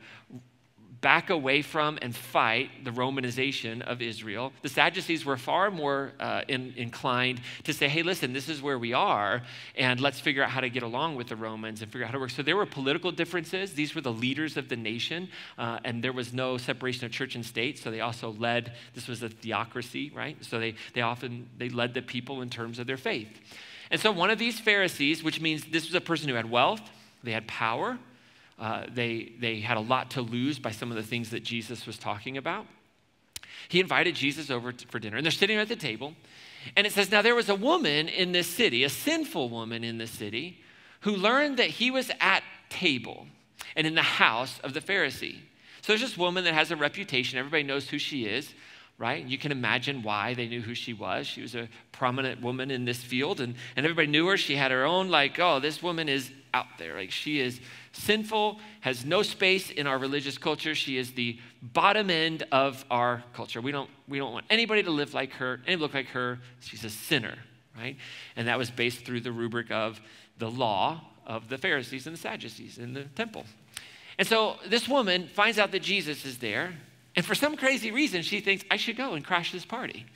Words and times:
back 1.00 1.30
away 1.30 1.62
from 1.62 1.98
and 2.02 2.14
fight 2.14 2.84
the 2.84 2.90
Romanization 2.90 3.80
of 3.82 4.02
Israel. 4.02 4.52
The 4.62 4.68
Sadducees 4.68 5.24
were 5.24 5.36
far 5.36 5.70
more 5.70 6.12
uh, 6.20 6.42
in, 6.46 6.74
inclined 6.76 7.40
to 7.64 7.72
say, 7.72 7.88
hey, 7.88 8.02
listen, 8.02 8.32
this 8.32 8.48
is 8.48 8.60
where 8.60 8.78
we 8.78 8.92
are, 8.92 9.42
and 9.76 9.98
let's 10.00 10.20
figure 10.20 10.42
out 10.42 10.50
how 10.50 10.60
to 10.60 10.68
get 10.68 10.82
along 10.82 11.16
with 11.16 11.28
the 11.28 11.36
Romans 11.36 11.80
and 11.80 11.90
figure 11.90 12.04
out 12.04 12.08
how 12.08 12.14
to 12.14 12.20
work. 12.20 12.30
So 12.30 12.42
there 12.42 12.56
were 12.56 12.66
political 12.66 13.12
differences. 13.12 13.72
These 13.72 13.94
were 13.94 14.02
the 14.02 14.12
leaders 14.12 14.56
of 14.56 14.68
the 14.68 14.76
nation, 14.76 15.28
uh, 15.56 15.78
and 15.84 16.04
there 16.04 16.12
was 16.12 16.34
no 16.34 16.58
separation 16.58 17.06
of 17.06 17.12
church 17.12 17.34
and 17.34 17.46
state, 17.46 17.78
so 17.78 17.90
they 17.90 18.00
also 18.00 18.32
led, 18.32 18.74
this 18.94 19.08
was 19.08 19.22
a 19.22 19.28
theocracy, 19.30 20.12
right? 20.14 20.36
So 20.44 20.60
they, 20.60 20.74
they 20.92 21.00
often, 21.00 21.48
they 21.56 21.70
led 21.70 21.94
the 21.94 22.02
people 22.02 22.42
in 22.42 22.50
terms 22.50 22.78
of 22.78 22.86
their 22.86 22.98
faith. 22.98 23.28
And 23.90 24.00
so 24.00 24.12
one 24.12 24.30
of 24.30 24.38
these 24.38 24.60
Pharisees, 24.60 25.22
which 25.22 25.40
means 25.40 25.64
this 25.64 25.86
was 25.86 25.94
a 25.94 26.00
person 26.00 26.28
who 26.28 26.34
had 26.34 26.50
wealth, 26.50 26.82
they 27.22 27.32
had 27.32 27.48
power, 27.48 27.98
uh, 28.60 28.84
they, 28.92 29.32
they 29.40 29.60
had 29.60 29.78
a 29.78 29.80
lot 29.80 30.10
to 30.12 30.20
lose 30.20 30.58
by 30.58 30.70
some 30.70 30.90
of 30.90 30.96
the 30.96 31.02
things 31.02 31.30
that 31.30 31.42
Jesus 31.42 31.86
was 31.86 31.96
talking 31.96 32.36
about. 32.36 32.66
He 33.68 33.80
invited 33.80 34.14
Jesus 34.14 34.50
over 34.50 34.70
to, 34.70 34.86
for 34.88 34.98
dinner, 34.98 35.16
and 35.16 35.24
they're 35.24 35.30
sitting 35.30 35.56
at 35.56 35.68
the 35.68 35.76
table. 35.76 36.14
And 36.76 36.86
it 36.86 36.92
says, 36.92 37.10
Now 37.10 37.22
there 37.22 37.34
was 37.34 37.48
a 37.48 37.54
woman 37.54 38.08
in 38.08 38.32
this 38.32 38.46
city, 38.46 38.84
a 38.84 38.90
sinful 38.90 39.48
woman 39.48 39.82
in 39.82 39.96
the 39.96 40.06
city, 40.06 40.60
who 41.00 41.12
learned 41.12 41.56
that 41.56 41.70
he 41.70 41.90
was 41.90 42.10
at 42.20 42.42
table 42.68 43.26
and 43.74 43.86
in 43.86 43.94
the 43.94 44.02
house 44.02 44.60
of 44.60 44.74
the 44.74 44.80
Pharisee. 44.80 45.36
So 45.80 45.92
there's 45.92 46.02
this 46.02 46.18
woman 46.18 46.44
that 46.44 46.52
has 46.52 46.70
a 46.70 46.76
reputation. 46.76 47.38
Everybody 47.38 47.62
knows 47.62 47.88
who 47.88 47.98
she 47.98 48.26
is, 48.26 48.52
right? 49.00 49.24
You 49.24 49.38
can 49.38 49.50
imagine 49.50 50.02
why 50.02 50.34
they 50.34 50.46
knew 50.46 50.60
who 50.60 50.74
she 50.74 50.92
was. 50.92 51.26
She 51.26 51.40
was 51.40 51.54
a 51.54 51.70
prominent 51.90 52.42
woman 52.42 52.70
in 52.70 52.84
this 52.84 53.02
field, 53.02 53.40
and, 53.40 53.54
and 53.74 53.86
everybody 53.86 54.08
knew 54.08 54.26
her. 54.26 54.36
She 54.36 54.56
had 54.56 54.70
her 54.70 54.84
own, 54.84 55.08
like, 55.08 55.38
oh, 55.40 55.58
this 55.58 55.82
woman 55.82 56.06
is 56.06 56.30
out 56.52 56.66
there. 56.76 56.96
Like, 56.96 57.10
she 57.10 57.40
is 57.40 57.60
sinful, 57.92 58.60
has 58.80 59.06
no 59.06 59.22
space 59.22 59.70
in 59.70 59.86
our 59.86 59.96
religious 59.96 60.36
culture. 60.36 60.74
She 60.74 60.98
is 60.98 61.12
the 61.12 61.38
bottom 61.62 62.10
end 62.10 62.44
of 62.52 62.84
our 62.90 63.24
culture. 63.32 63.62
We 63.62 63.72
don't, 63.72 63.88
we 64.06 64.18
don't 64.18 64.34
want 64.34 64.44
anybody 64.50 64.82
to 64.82 64.90
live 64.90 65.14
like 65.14 65.32
her, 65.32 65.62
anybody 65.66 65.80
look 65.80 65.94
like 65.94 66.08
her. 66.08 66.38
She's 66.60 66.84
a 66.84 66.90
sinner, 66.90 67.38
right? 67.78 67.96
And 68.36 68.48
that 68.48 68.58
was 68.58 68.70
based 68.70 69.06
through 69.06 69.22
the 69.22 69.32
rubric 69.32 69.70
of 69.70 69.98
the 70.36 70.50
law 70.50 71.00
of 71.26 71.48
the 71.48 71.56
Pharisees 71.56 72.06
and 72.06 72.14
the 72.14 72.20
Sadducees 72.20 72.76
in 72.76 72.92
the 72.92 73.04
temple. 73.04 73.46
And 74.18 74.28
so 74.28 74.56
this 74.66 74.86
woman 74.86 75.26
finds 75.28 75.58
out 75.58 75.72
that 75.72 75.80
Jesus 75.80 76.26
is 76.26 76.36
there, 76.36 76.74
and 77.16 77.24
for 77.24 77.34
some 77.34 77.56
crazy 77.56 77.90
reason, 77.90 78.22
she 78.22 78.40
thinks, 78.40 78.64
I 78.70 78.76
should 78.76 78.96
go 78.96 79.14
and 79.14 79.24
crash 79.24 79.52
this 79.52 79.64
party. 79.64 80.06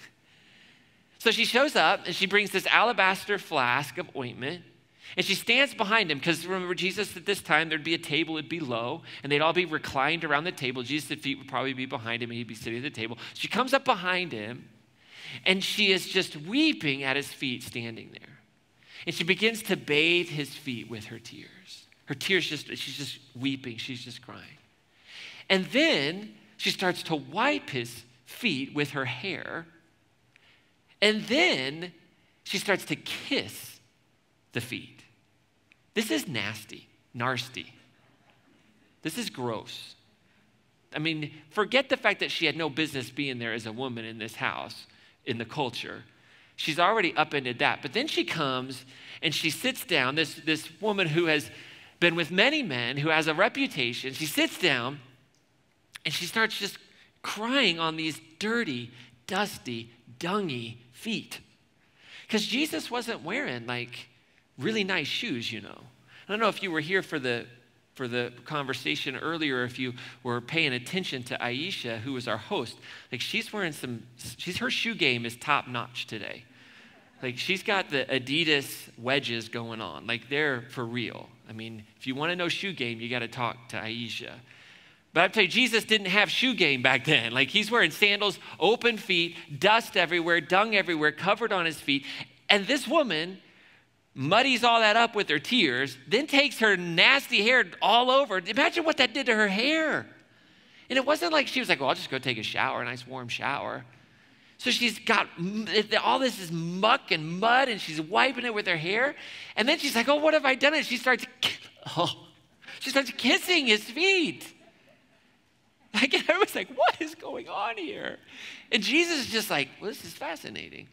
So 1.19 1.31
she 1.31 1.45
shows 1.45 1.75
up 1.75 2.07
and 2.07 2.15
she 2.15 2.27
brings 2.27 2.51
this 2.51 2.67
alabaster 2.67 3.39
flask 3.39 3.99
of 3.99 4.09
ointment 4.15 4.63
and 5.17 5.25
she 5.25 5.35
stands 5.35 5.75
behind 5.75 6.11
him 6.11 6.19
because 6.19 6.45
remember, 6.47 6.75
Jesus 6.75 7.17
at 7.17 7.27
this 7.27 7.41
time, 7.41 7.69
there'd 7.69 7.85
be 7.85 7.95
a 7.95 7.99
table, 7.99 8.37
it'd 8.37 8.49
be 8.49 8.61
low, 8.61 9.03
and 9.23 9.31
they'd 9.31 9.41
all 9.41 9.53
be 9.53 9.65
reclined 9.65 10.25
around 10.25 10.45
the 10.45 10.53
table. 10.53 10.83
Jesus' 10.83 11.21
feet 11.21 11.39
would 11.39 11.49
probably 11.49 11.73
be 11.73 11.87
behind 11.87 12.23
him, 12.23 12.31
and 12.31 12.39
he'd 12.39 12.49
be 12.49 12.55
sitting 12.55 12.79
at 12.79 12.83
the 12.83 12.91
table. 12.91 13.19
She 13.35 13.47
comes 13.47 13.73
up 13.73 13.85
behind 13.85 14.33
him, 14.33 14.69
and 15.47 15.63
she 15.63 15.93
is 15.93 16.09
just 16.09 16.37
weeping 16.37 17.05
at 17.05 17.17
his 17.17 17.29
feet, 17.29 17.63
standing 17.63 18.11
there. 18.11 18.39
And 19.07 19.15
she 19.15 19.25
begins 19.25 19.63
to 19.65 19.77
bathe 19.77 20.29
his 20.29 20.53
feet 20.53 20.91
with 20.91 21.07
her 21.07 21.19
tears. 21.19 21.87
Her 22.07 22.15
tears 22.15 22.47
just, 22.47 22.69
she's 22.69 22.97
just 22.97 23.19
weeping, 23.39 23.77
she's 23.77 24.03
just 24.03 24.23
crying. 24.23 24.43
And 25.49 25.67
then 25.67 26.35
she 26.57 26.71
starts 26.71 27.03
to 27.05 27.17
wipe 27.17 27.71
his 27.71 28.05
feet 28.25 28.75
with 28.75 28.91
her 28.91 29.05
hair. 29.05 29.67
And 31.01 31.25
then 31.25 31.93
she 32.45 32.59
starts 32.59 32.85
to 32.87 32.97
kiss 32.97 33.81
the 34.53 34.61
feet. 34.61 35.03
This 35.95 36.11
is 36.11 36.27
nasty, 36.27 36.89
nasty. 37.13 37.73
This 39.03 39.19
is 39.19 39.31
gross. 39.31 39.95
I 40.95 40.99
mean, 40.99 41.33
forget 41.51 41.89
the 41.89 41.97
fact 41.97 42.21
that 42.21 42.31
she 42.31 42.47
had 42.47 42.57
no 42.57 42.71
business 42.71 43.11
being 43.11 43.39
there 43.39 43.53
as 43.53 43.67
a 43.67 43.73
woman 43.73 44.05
in 44.05 44.19
this 44.19 44.37
house, 44.37 44.87
in 45.25 45.39
the 45.39 45.45
culture. 45.45 46.05
She's 46.57 46.79
already 46.79 47.15
upended 47.17 47.59
that. 47.59 47.81
But 47.83 47.93
then 47.93 48.07
she 48.07 48.25
comes 48.25 48.85
and 49.23 49.35
she 49.35 49.51
sits 49.51 49.85
down, 49.85 50.15
this, 50.15 50.35
this 50.35 50.69
woman 50.81 51.09
who 51.09 51.27
has 51.27 51.51
been 51.99 52.15
with 52.15 52.31
many 52.31 52.63
men, 52.63 52.97
who 52.97 53.09
has 53.09 53.27
a 53.27 53.35
reputation. 53.35 54.13
She 54.15 54.27
sits 54.27 54.59
down 54.59 55.01
and 56.05 56.13
she 56.13 56.27
starts 56.27 56.59
just 56.59 56.79
crying 57.23 57.81
on 57.81 57.97
these 57.97 58.21
dirty, 58.39 58.91
dusty, 59.27 59.91
dungy 60.21 60.77
feet. 60.93 61.41
Because 62.27 62.47
Jesus 62.47 62.91
wasn't 62.91 63.23
wearing 63.23 63.67
like 63.67 64.09
really 64.59 64.85
nice 64.85 65.07
shoes, 65.07 65.53
you 65.53 65.61
know. 65.61 65.81
I 66.29 66.33
don't 66.33 66.41
know 66.41 66.49
if 66.49 66.63
you 66.63 66.71
were 66.71 66.81
here 66.81 67.03
for 67.03 67.19
the 67.19 67.47
for 67.95 68.09
the 68.09 68.33
conversation 68.45 69.17
earlier 69.17 69.63
if 69.63 69.79
you 69.79 69.93
were 70.25 70.41
paying 70.41 70.73
attention 70.73 71.23
to 71.23 71.39
Aisha 71.39 72.01
who 72.01 72.13
was 72.13 72.27
our 72.27 72.37
host. 72.37 72.77
Like 73.13 73.21
she's 73.21 73.53
wearing 73.53 73.73
some 73.73 74.03
she's 74.17 74.59
her 74.59 74.71
shoe 74.71 74.95
game 74.95 75.25
is 75.25 75.37
top 75.37 75.69
notch 75.69 76.07
today. 76.07 76.45
Like 77.23 77.39
she's 77.39 77.63
got 77.63 77.91
the 77.91 78.05
Adidas 78.07 78.89
wedges 78.99 79.49
going 79.49 79.81
on. 79.81 80.07
Like 80.07 80.29
they're 80.29 80.63
for 80.71 80.85
real. 80.85 81.29
I 81.49 81.53
mean 81.53 81.85
if 81.97 82.07
you 82.07 82.15
want 82.15 82.31
to 82.31 82.37
know 82.37 82.49
shoe 82.49 82.73
game 82.73 83.01
you 83.01 83.09
got 83.09 83.21
to 83.21 83.29
talk 83.29 83.69
to 83.69 83.77
Aisha 83.77 84.33
but 85.15 85.23
I 85.23 85.29
tell 85.29 85.45
you, 85.45 85.49
Jesus 85.49 85.85
didn't 85.85 86.09
have 86.09 86.31
shoe 86.31 86.55
game 86.55 86.83
back 86.83 87.05
then. 87.07 87.33
Like 87.33 87.49
he's 87.49 87.71
wearing 87.71 87.91
sandals, 87.91 88.39
open 88.61 88.99
feet, 88.99 89.37
dust 89.59 89.97
everywhere, 89.97 90.41
dung 90.43 90.75
everywhere, 90.77 91.13
covered 91.13 91.53
on 91.53 91.65
his 91.65 91.81
feet. 91.81 92.05
And 92.51 92.67
this 92.67 92.87
woman 92.87 93.39
muddies 94.15 94.63
all 94.63 94.81
that 94.81 94.97
up 94.97 95.15
with 95.15 95.29
her 95.29 95.39
tears, 95.39 95.97
then 96.07 96.27
takes 96.27 96.59
her 96.59 96.77
nasty 96.77 97.43
hair 97.43 97.65
all 97.81 98.11
over. 98.11 98.39
Imagine 98.39 98.85
what 98.85 98.99
that 98.99 99.15
did 99.15 99.27
to 99.27 99.35
her 99.35 99.49
hair. 99.49 100.07
And 100.91 100.97
it 100.97 101.07
wasn't 101.07 101.33
like 101.33 101.47
she 101.47 101.61
was 101.61 101.69
like, 101.69 101.81
well, 101.81 101.89
I'll 101.89 101.95
just 101.95 102.11
go 102.11 102.19
take 102.19 102.39
a 102.39 102.43
shower, 102.43 102.83
a 102.83 102.85
nice 102.85 103.07
warm 103.07 103.29
shower. 103.29 103.85
So 104.59 104.71
she's 104.71 104.99
got 104.99 105.29
all 106.03 106.19
this 106.19 106.41
is 106.41 106.53
muck 106.53 107.11
and 107.11 107.41
mud, 107.41 107.69
and 107.69 107.81
she's 107.81 108.01
wiping 108.01 108.45
it 108.45 108.55
with 108.55 108.67
her 108.67 108.77
hair. 108.77 109.15
And 109.57 109.69
then 109.69 109.79
she's 109.79 109.97
like, 109.97 110.09
oh, 110.09 110.17
what 110.17 110.35
have 110.35 110.45
I 110.45 110.55
done? 110.55 110.75
And 110.75 110.85
she 110.85 110.97
starts, 110.97 111.27
oh, 111.97 112.29
she 112.81 112.91
starts 112.91 113.11
kissing 113.11 113.67
his 113.67 113.83
feet. 113.83 114.54
Like, 116.01 116.15
everyone's 116.15 116.55
like, 116.57 116.77
what 116.77 117.01
is 117.01 117.15
going 117.15 117.49
on 117.49 117.77
here? 117.77 118.19
And 118.73 118.83
Jesus 118.83 119.21
is 119.21 119.27
just 119.29 119.49
like, 119.49 119.69
well, 119.81 119.91
this 119.91 120.05
is 120.05 120.13
fascinating. 120.13 120.89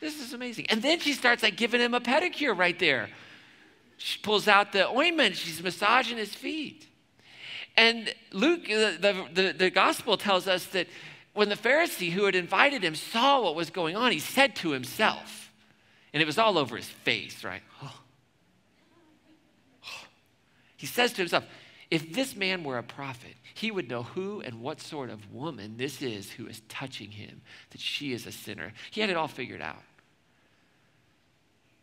This 0.00 0.20
is 0.20 0.32
amazing. 0.32 0.66
And 0.70 0.82
then 0.82 0.98
she 0.98 1.12
starts 1.12 1.42
like 1.42 1.56
giving 1.56 1.80
him 1.80 1.94
a 1.94 2.00
pedicure 2.00 2.56
right 2.56 2.78
there. 2.78 3.10
She 3.96 4.18
pulls 4.18 4.48
out 4.48 4.72
the 4.72 4.88
ointment, 4.88 5.36
she's 5.36 5.62
massaging 5.62 6.16
his 6.16 6.34
feet. 6.34 6.88
And 7.76 8.12
Luke, 8.32 8.66
the, 8.66 9.28
the, 9.32 9.52
the, 9.56 9.70
gospel 9.70 10.16
tells 10.16 10.48
us 10.48 10.64
that 10.66 10.88
when 11.34 11.48
the 11.48 11.54
Pharisee 11.54 12.10
who 12.10 12.24
had 12.24 12.34
invited 12.34 12.82
him 12.82 12.94
saw 12.94 13.42
what 13.42 13.54
was 13.54 13.70
going 13.70 13.94
on, 13.94 14.10
he 14.10 14.18
said 14.18 14.56
to 14.56 14.70
himself, 14.70 15.52
and 16.12 16.20
it 16.20 16.26
was 16.26 16.38
all 16.38 16.58
over 16.58 16.76
his 16.76 16.88
face, 16.88 17.44
right? 17.44 17.62
Oh. 17.82 18.00
He 20.76 20.86
says 20.86 21.12
to 21.12 21.18
himself, 21.18 21.44
if 21.90 22.12
this 22.12 22.36
man 22.36 22.64
were 22.64 22.78
a 22.78 22.82
prophet, 22.82 23.34
he 23.54 23.70
would 23.70 23.88
know 23.88 24.02
who 24.02 24.40
and 24.40 24.60
what 24.60 24.80
sort 24.80 25.10
of 25.10 25.32
woman 25.32 25.76
this 25.76 26.02
is 26.02 26.30
who 26.30 26.46
is 26.46 26.62
touching 26.68 27.10
him, 27.10 27.40
that 27.70 27.80
she 27.80 28.12
is 28.12 28.26
a 28.26 28.32
sinner. 28.32 28.72
He 28.90 29.00
had 29.00 29.10
it 29.10 29.16
all 29.16 29.28
figured 29.28 29.62
out. 29.62 29.82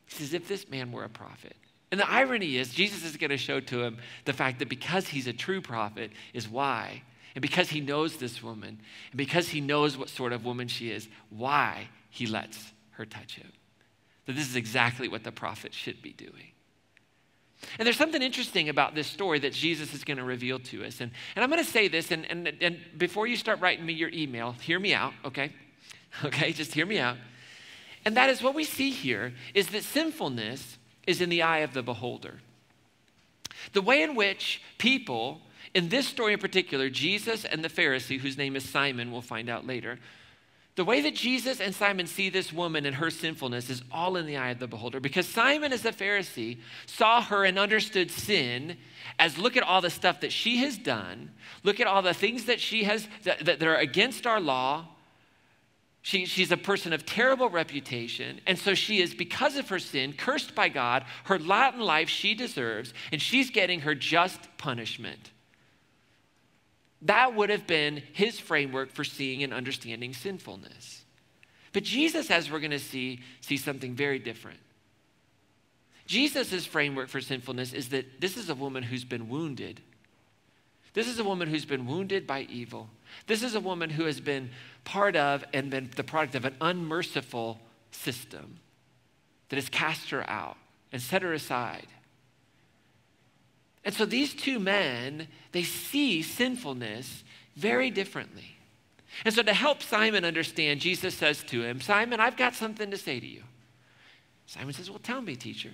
He 0.08 0.16
says, 0.16 0.34
if 0.34 0.48
this 0.48 0.70
man 0.70 0.92
were 0.92 1.04
a 1.04 1.10
prophet. 1.10 1.56
And 1.92 2.00
the 2.00 2.10
irony 2.10 2.58
is, 2.58 2.74
Jesus 2.74 3.04
is 3.04 3.18
going 3.18 3.30
to 3.30 3.38
show 3.38 3.60
to 3.60 3.84
him 3.84 3.98
the 4.26 4.34
fact 4.34 4.60
that 4.60 4.70
because 4.70 5.08
he's 5.08 5.28
a 5.28 5.34
true 5.34 5.62
prophet 5.62 6.12
is 6.34 6.50
why. 6.50 7.04
And 7.36 7.42
because 7.42 7.70
he 7.70 7.82
knows 7.82 8.18
this 8.18 8.42
woman, 8.42 8.82
and 9.12 9.18
because 9.18 9.50
he 9.50 9.62
knows 9.62 9.98
what 9.98 10.10
sort 10.10 10.34
of 10.34 10.44
woman 10.44 10.68
she 10.68 10.92
is, 10.92 11.08
why 11.30 11.88
he 12.10 12.26
lets 12.26 12.74
her 12.92 13.06
touch 13.06 13.36
him. 13.36 13.52
That 14.26 14.36
this 14.36 14.50
is 14.50 14.56
exactly 14.56 15.08
what 15.08 15.24
the 15.24 15.32
prophet 15.32 15.74
should 15.74 16.02
be 16.02 16.14
doing. 16.14 16.52
And 17.80 17.86
there's 17.86 17.98
something 17.98 18.22
interesting 18.22 18.70
about 18.70 18.96
this 18.96 19.08
story 19.08 19.40
that 19.40 19.54
Jesus 19.54 19.94
is 19.94 20.04
going 20.04 20.18
to 20.18 20.24
reveal 20.24 20.60
to 20.60 20.86
us. 20.86 21.02
And, 21.02 21.12
and 21.36 21.44
I'm 21.44 21.50
going 21.50 21.64
to 21.64 21.70
say 21.70 21.88
this, 21.88 22.12
and, 22.12 22.26
and, 22.30 22.54
and 22.62 22.80
before 22.98 23.28
you 23.28 23.36
start 23.36 23.60
writing 23.60 23.86
me 23.86 23.94
your 23.94 24.10
email, 24.10 24.54
hear 24.54 24.80
me 24.80 24.94
out, 24.94 25.14
okay? 25.26 25.52
Okay, 26.24 26.52
just 26.52 26.74
hear 26.74 26.88
me 26.88 26.98
out. 26.98 27.18
And 28.04 28.18
that 28.18 28.32
is 28.32 28.42
what 28.42 28.56
we 28.56 28.64
see 28.64 28.90
here 28.90 29.34
is 29.54 29.68
that 29.68 29.84
sinfulness 29.84 30.80
is 31.06 31.22
in 31.22 31.30
the 31.30 31.44
eye 31.44 31.60
of 31.60 31.74
the 31.74 31.84
beholder. 31.84 32.40
The 33.74 33.82
way 33.82 34.02
in 34.02 34.16
which 34.16 34.62
people, 34.80 35.42
in 35.74 35.90
this 35.90 36.08
story 36.08 36.34
in 36.34 36.40
particular, 36.40 36.90
Jesus 36.90 37.46
and 37.46 37.64
the 37.64 37.70
Pharisee, 37.70 38.20
whose 38.20 38.38
name 38.38 38.56
is 38.56 38.68
Simon, 38.68 39.12
we'll 39.12 39.22
find 39.22 39.50
out 39.50 39.68
later, 39.68 40.00
the 40.78 40.86
way 40.86 41.02
that 41.02 41.16
Jesus 41.16 41.60
and 41.60 41.74
Simon 41.74 42.06
see 42.06 42.30
this 42.30 42.54
woman 42.54 42.86
and 42.86 42.96
her 42.96 43.10
sinfulness 43.10 43.72
is 43.72 43.82
all 43.92 44.16
in 44.16 44.28
the 44.28 44.38
eye 44.38 44.52
of 44.52 44.60
the 44.60 44.68
beholder 44.68 45.00
because 45.00 45.28
Simon, 45.28 45.74
as 45.74 45.84
a 45.86 45.92
Pharisee, 45.92 46.60
saw 46.86 47.20
her 47.20 47.44
and 47.44 47.58
understood 47.58 48.12
sin 48.12 48.78
as 49.18 49.40
look 49.40 49.58
at 49.58 49.64
all 49.64 49.82
the 49.82 49.90
stuff 49.90 50.22
that 50.22 50.32
she 50.32 50.58
has 50.58 50.78
done, 50.78 51.32
look 51.64 51.80
at 51.80 51.88
all 51.88 52.04
the 52.04 52.14
things 52.14 52.46
that 52.46 52.60
she 52.60 52.84
has 52.84 53.08
that, 53.24 53.44
that 53.44 53.64
are 53.64 53.76
against 53.76 54.28
our 54.28 54.40
law. 54.40 54.86
She, 56.04 56.28
she's 56.28 56.52
a 56.52 56.58
person 56.58 56.94
of 56.94 57.08
terrible 57.08 57.50
reputation, 57.50 58.40
and 58.46 58.58
so 58.58 58.76
she 58.76 59.02
is, 59.02 59.16
because 59.16 59.58
of 59.58 59.68
her 59.70 59.80
sin, 59.80 60.14
cursed 60.14 60.54
by 60.54 60.70
God. 60.70 61.06
Her 61.24 61.40
lot 61.40 61.74
in 61.74 61.82
life 61.82 62.08
she 62.08 62.36
deserves, 62.36 62.94
and 63.12 63.20
she's 63.20 63.50
getting 63.50 63.82
her 63.82 63.96
just 63.96 64.40
punishment. 64.60 65.32
That 67.04 67.36
would 67.36 67.50
have 67.50 67.68
been 67.68 68.02
his 68.14 68.40
framework 68.40 68.92
for 68.92 69.04
seeing 69.04 69.44
and 69.44 69.54
understanding 69.54 70.14
sinfulness. 70.14 71.06
But 71.74 71.84
Jesus, 71.84 72.32
as 72.32 72.50
we're 72.50 72.60
going 72.60 72.72
to 72.72 72.80
see, 72.80 73.22
sees 73.42 73.64
something 73.64 73.94
very 73.94 74.20
different. 74.20 74.60
Jesus' 76.08 76.66
framework 76.66 77.10
for 77.10 77.22
sinfulness 77.22 77.74
is 77.74 77.90
that 77.90 78.22
this 78.22 78.38
is 78.38 78.50
a 78.50 78.56
woman 78.56 78.82
who's 78.82 79.04
been 79.04 79.30
wounded. 79.30 79.82
This 80.94 81.08
is 81.08 81.20
a 81.20 81.24
woman 81.24 81.50
who's 81.50 81.66
been 81.66 81.86
wounded 81.86 82.26
by 82.26 82.48
evil. 82.50 82.90
This 83.28 83.44
is 83.44 83.54
a 83.54 83.60
woman 83.60 83.90
who 83.90 84.06
has 84.06 84.20
been 84.20 84.50
part 84.84 85.16
of 85.16 85.44
and 85.54 85.70
been 85.70 85.92
the 85.96 86.04
product 86.04 86.34
of 86.34 86.46
an 86.46 86.56
unmerciful 86.62 87.60
system 87.92 88.60
that 89.50 89.58
has 89.58 89.70
cast 89.70 90.10
her 90.10 90.28
out 90.30 90.58
and 90.92 91.02
set 91.02 91.22
her 91.22 91.34
aside. 91.34 91.88
And 93.88 93.96
so 93.96 94.04
these 94.04 94.34
two 94.34 94.60
men, 94.60 95.30
they 95.54 95.64
see 95.64 96.22
sinfulness 96.22 97.24
very 97.56 97.90
differently. 97.90 98.58
And 99.24 99.34
so 99.34 99.42
to 99.44 99.54
help 99.54 99.82
Simon 99.82 100.26
understand, 100.26 100.82
Jesus 100.82 101.16
says 101.16 101.42
to 101.44 101.64
him, 101.64 101.80
Simon, 101.80 102.20
I've 102.20 102.36
got 102.36 102.54
something 102.54 102.92
to 102.92 102.98
say 102.98 103.22
to 103.22 103.26
you. 103.26 103.44
Simon 104.46 104.74
says, 104.74 104.90
Well, 104.90 105.00
tell 105.00 105.22
me, 105.22 105.38
teacher. 105.38 105.72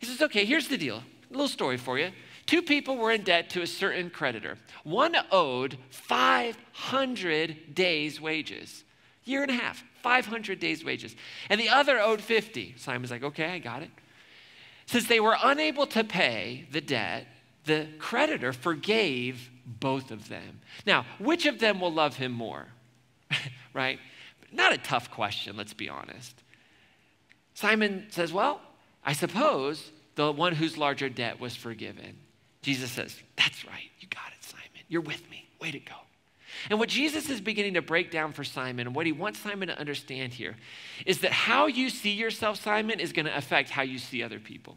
He 0.00 0.06
says, 0.06 0.20
Okay, 0.22 0.44
here's 0.44 0.66
the 0.66 0.76
deal. 0.76 0.96
A 0.96 1.32
little 1.32 1.46
story 1.46 1.76
for 1.76 2.00
you. 2.00 2.10
Two 2.46 2.62
people 2.62 2.96
were 2.96 3.12
in 3.12 3.22
debt 3.22 3.48
to 3.50 3.62
a 3.62 3.66
certain 3.68 4.10
creditor. 4.10 4.58
One 4.82 5.14
owed 5.30 5.78
500 5.90 7.76
days' 7.76 8.20
wages, 8.20 8.82
year 9.22 9.42
and 9.42 9.52
a 9.52 9.54
half, 9.54 9.84
500 10.02 10.58
days' 10.58 10.84
wages. 10.84 11.14
And 11.48 11.60
the 11.60 11.68
other 11.68 12.00
owed 12.00 12.20
50. 12.20 12.74
Simon's 12.76 13.12
like, 13.12 13.22
Okay, 13.22 13.52
I 13.52 13.60
got 13.60 13.84
it. 13.84 13.90
Since 14.86 15.08
they 15.08 15.20
were 15.20 15.36
unable 15.42 15.86
to 15.88 16.04
pay 16.04 16.66
the 16.70 16.80
debt, 16.80 17.26
the 17.64 17.88
creditor 17.98 18.52
forgave 18.52 19.50
both 19.66 20.10
of 20.10 20.28
them. 20.28 20.60
Now, 20.86 21.06
which 21.18 21.46
of 21.46 21.58
them 21.58 21.80
will 21.80 21.92
love 21.92 22.16
him 22.16 22.32
more? 22.32 22.66
right? 23.74 23.98
Not 24.52 24.72
a 24.72 24.78
tough 24.78 25.10
question, 25.10 25.56
let's 25.56 25.74
be 25.74 25.88
honest. 25.88 26.42
Simon 27.54 28.06
says, 28.10 28.32
Well, 28.32 28.60
I 29.04 29.12
suppose 29.12 29.90
the 30.14 30.30
one 30.30 30.54
whose 30.54 30.76
larger 30.76 31.08
debt 31.08 31.40
was 31.40 31.56
forgiven. 31.56 32.16
Jesus 32.62 32.90
says, 32.90 33.18
That's 33.36 33.64
right. 33.64 33.90
You 34.00 34.08
got 34.08 34.32
it, 34.36 34.44
Simon. 34.44 34.64
You're 34.88 35.00
with 35.00 35.28
me. 35.30 35.48
Way 35.60 35.70
to 35.70 35.80
go. 35.80 35.94
And 36.70 36.78
what 36.78 36.88
Jesus 36.88 37.30
is 37.30 37.40
beginning 37.40 37.74
to 37.74 37.82
break 37.82 38.10
down 38.10 38.32
for 38.32 38.44
Simon, 38.44 38.86
and 38.86 38.96
what 38.96 39.06
he 39.06 39.12
wants 39.12 39.38
Simon 39.40 39.68
to 39.68 39.78
understand 39.78 40.32
here, 40.32 40.56
is 41.06 41.20
that 41.20 41.32
how 41.32 41.66
you 41.66 41.90
see 41.90 42.12
yourself, 42.12 42.60
Simon, 42.60 43.00
is 43.00 43.12
going 43.12 43.26
to 43.26 43.36
affect 43.36 43.70
how 43.70 43.82
you 43.82 43.98
see 43.98 44.22
other 44.22 44.38
people. 44.38 44.76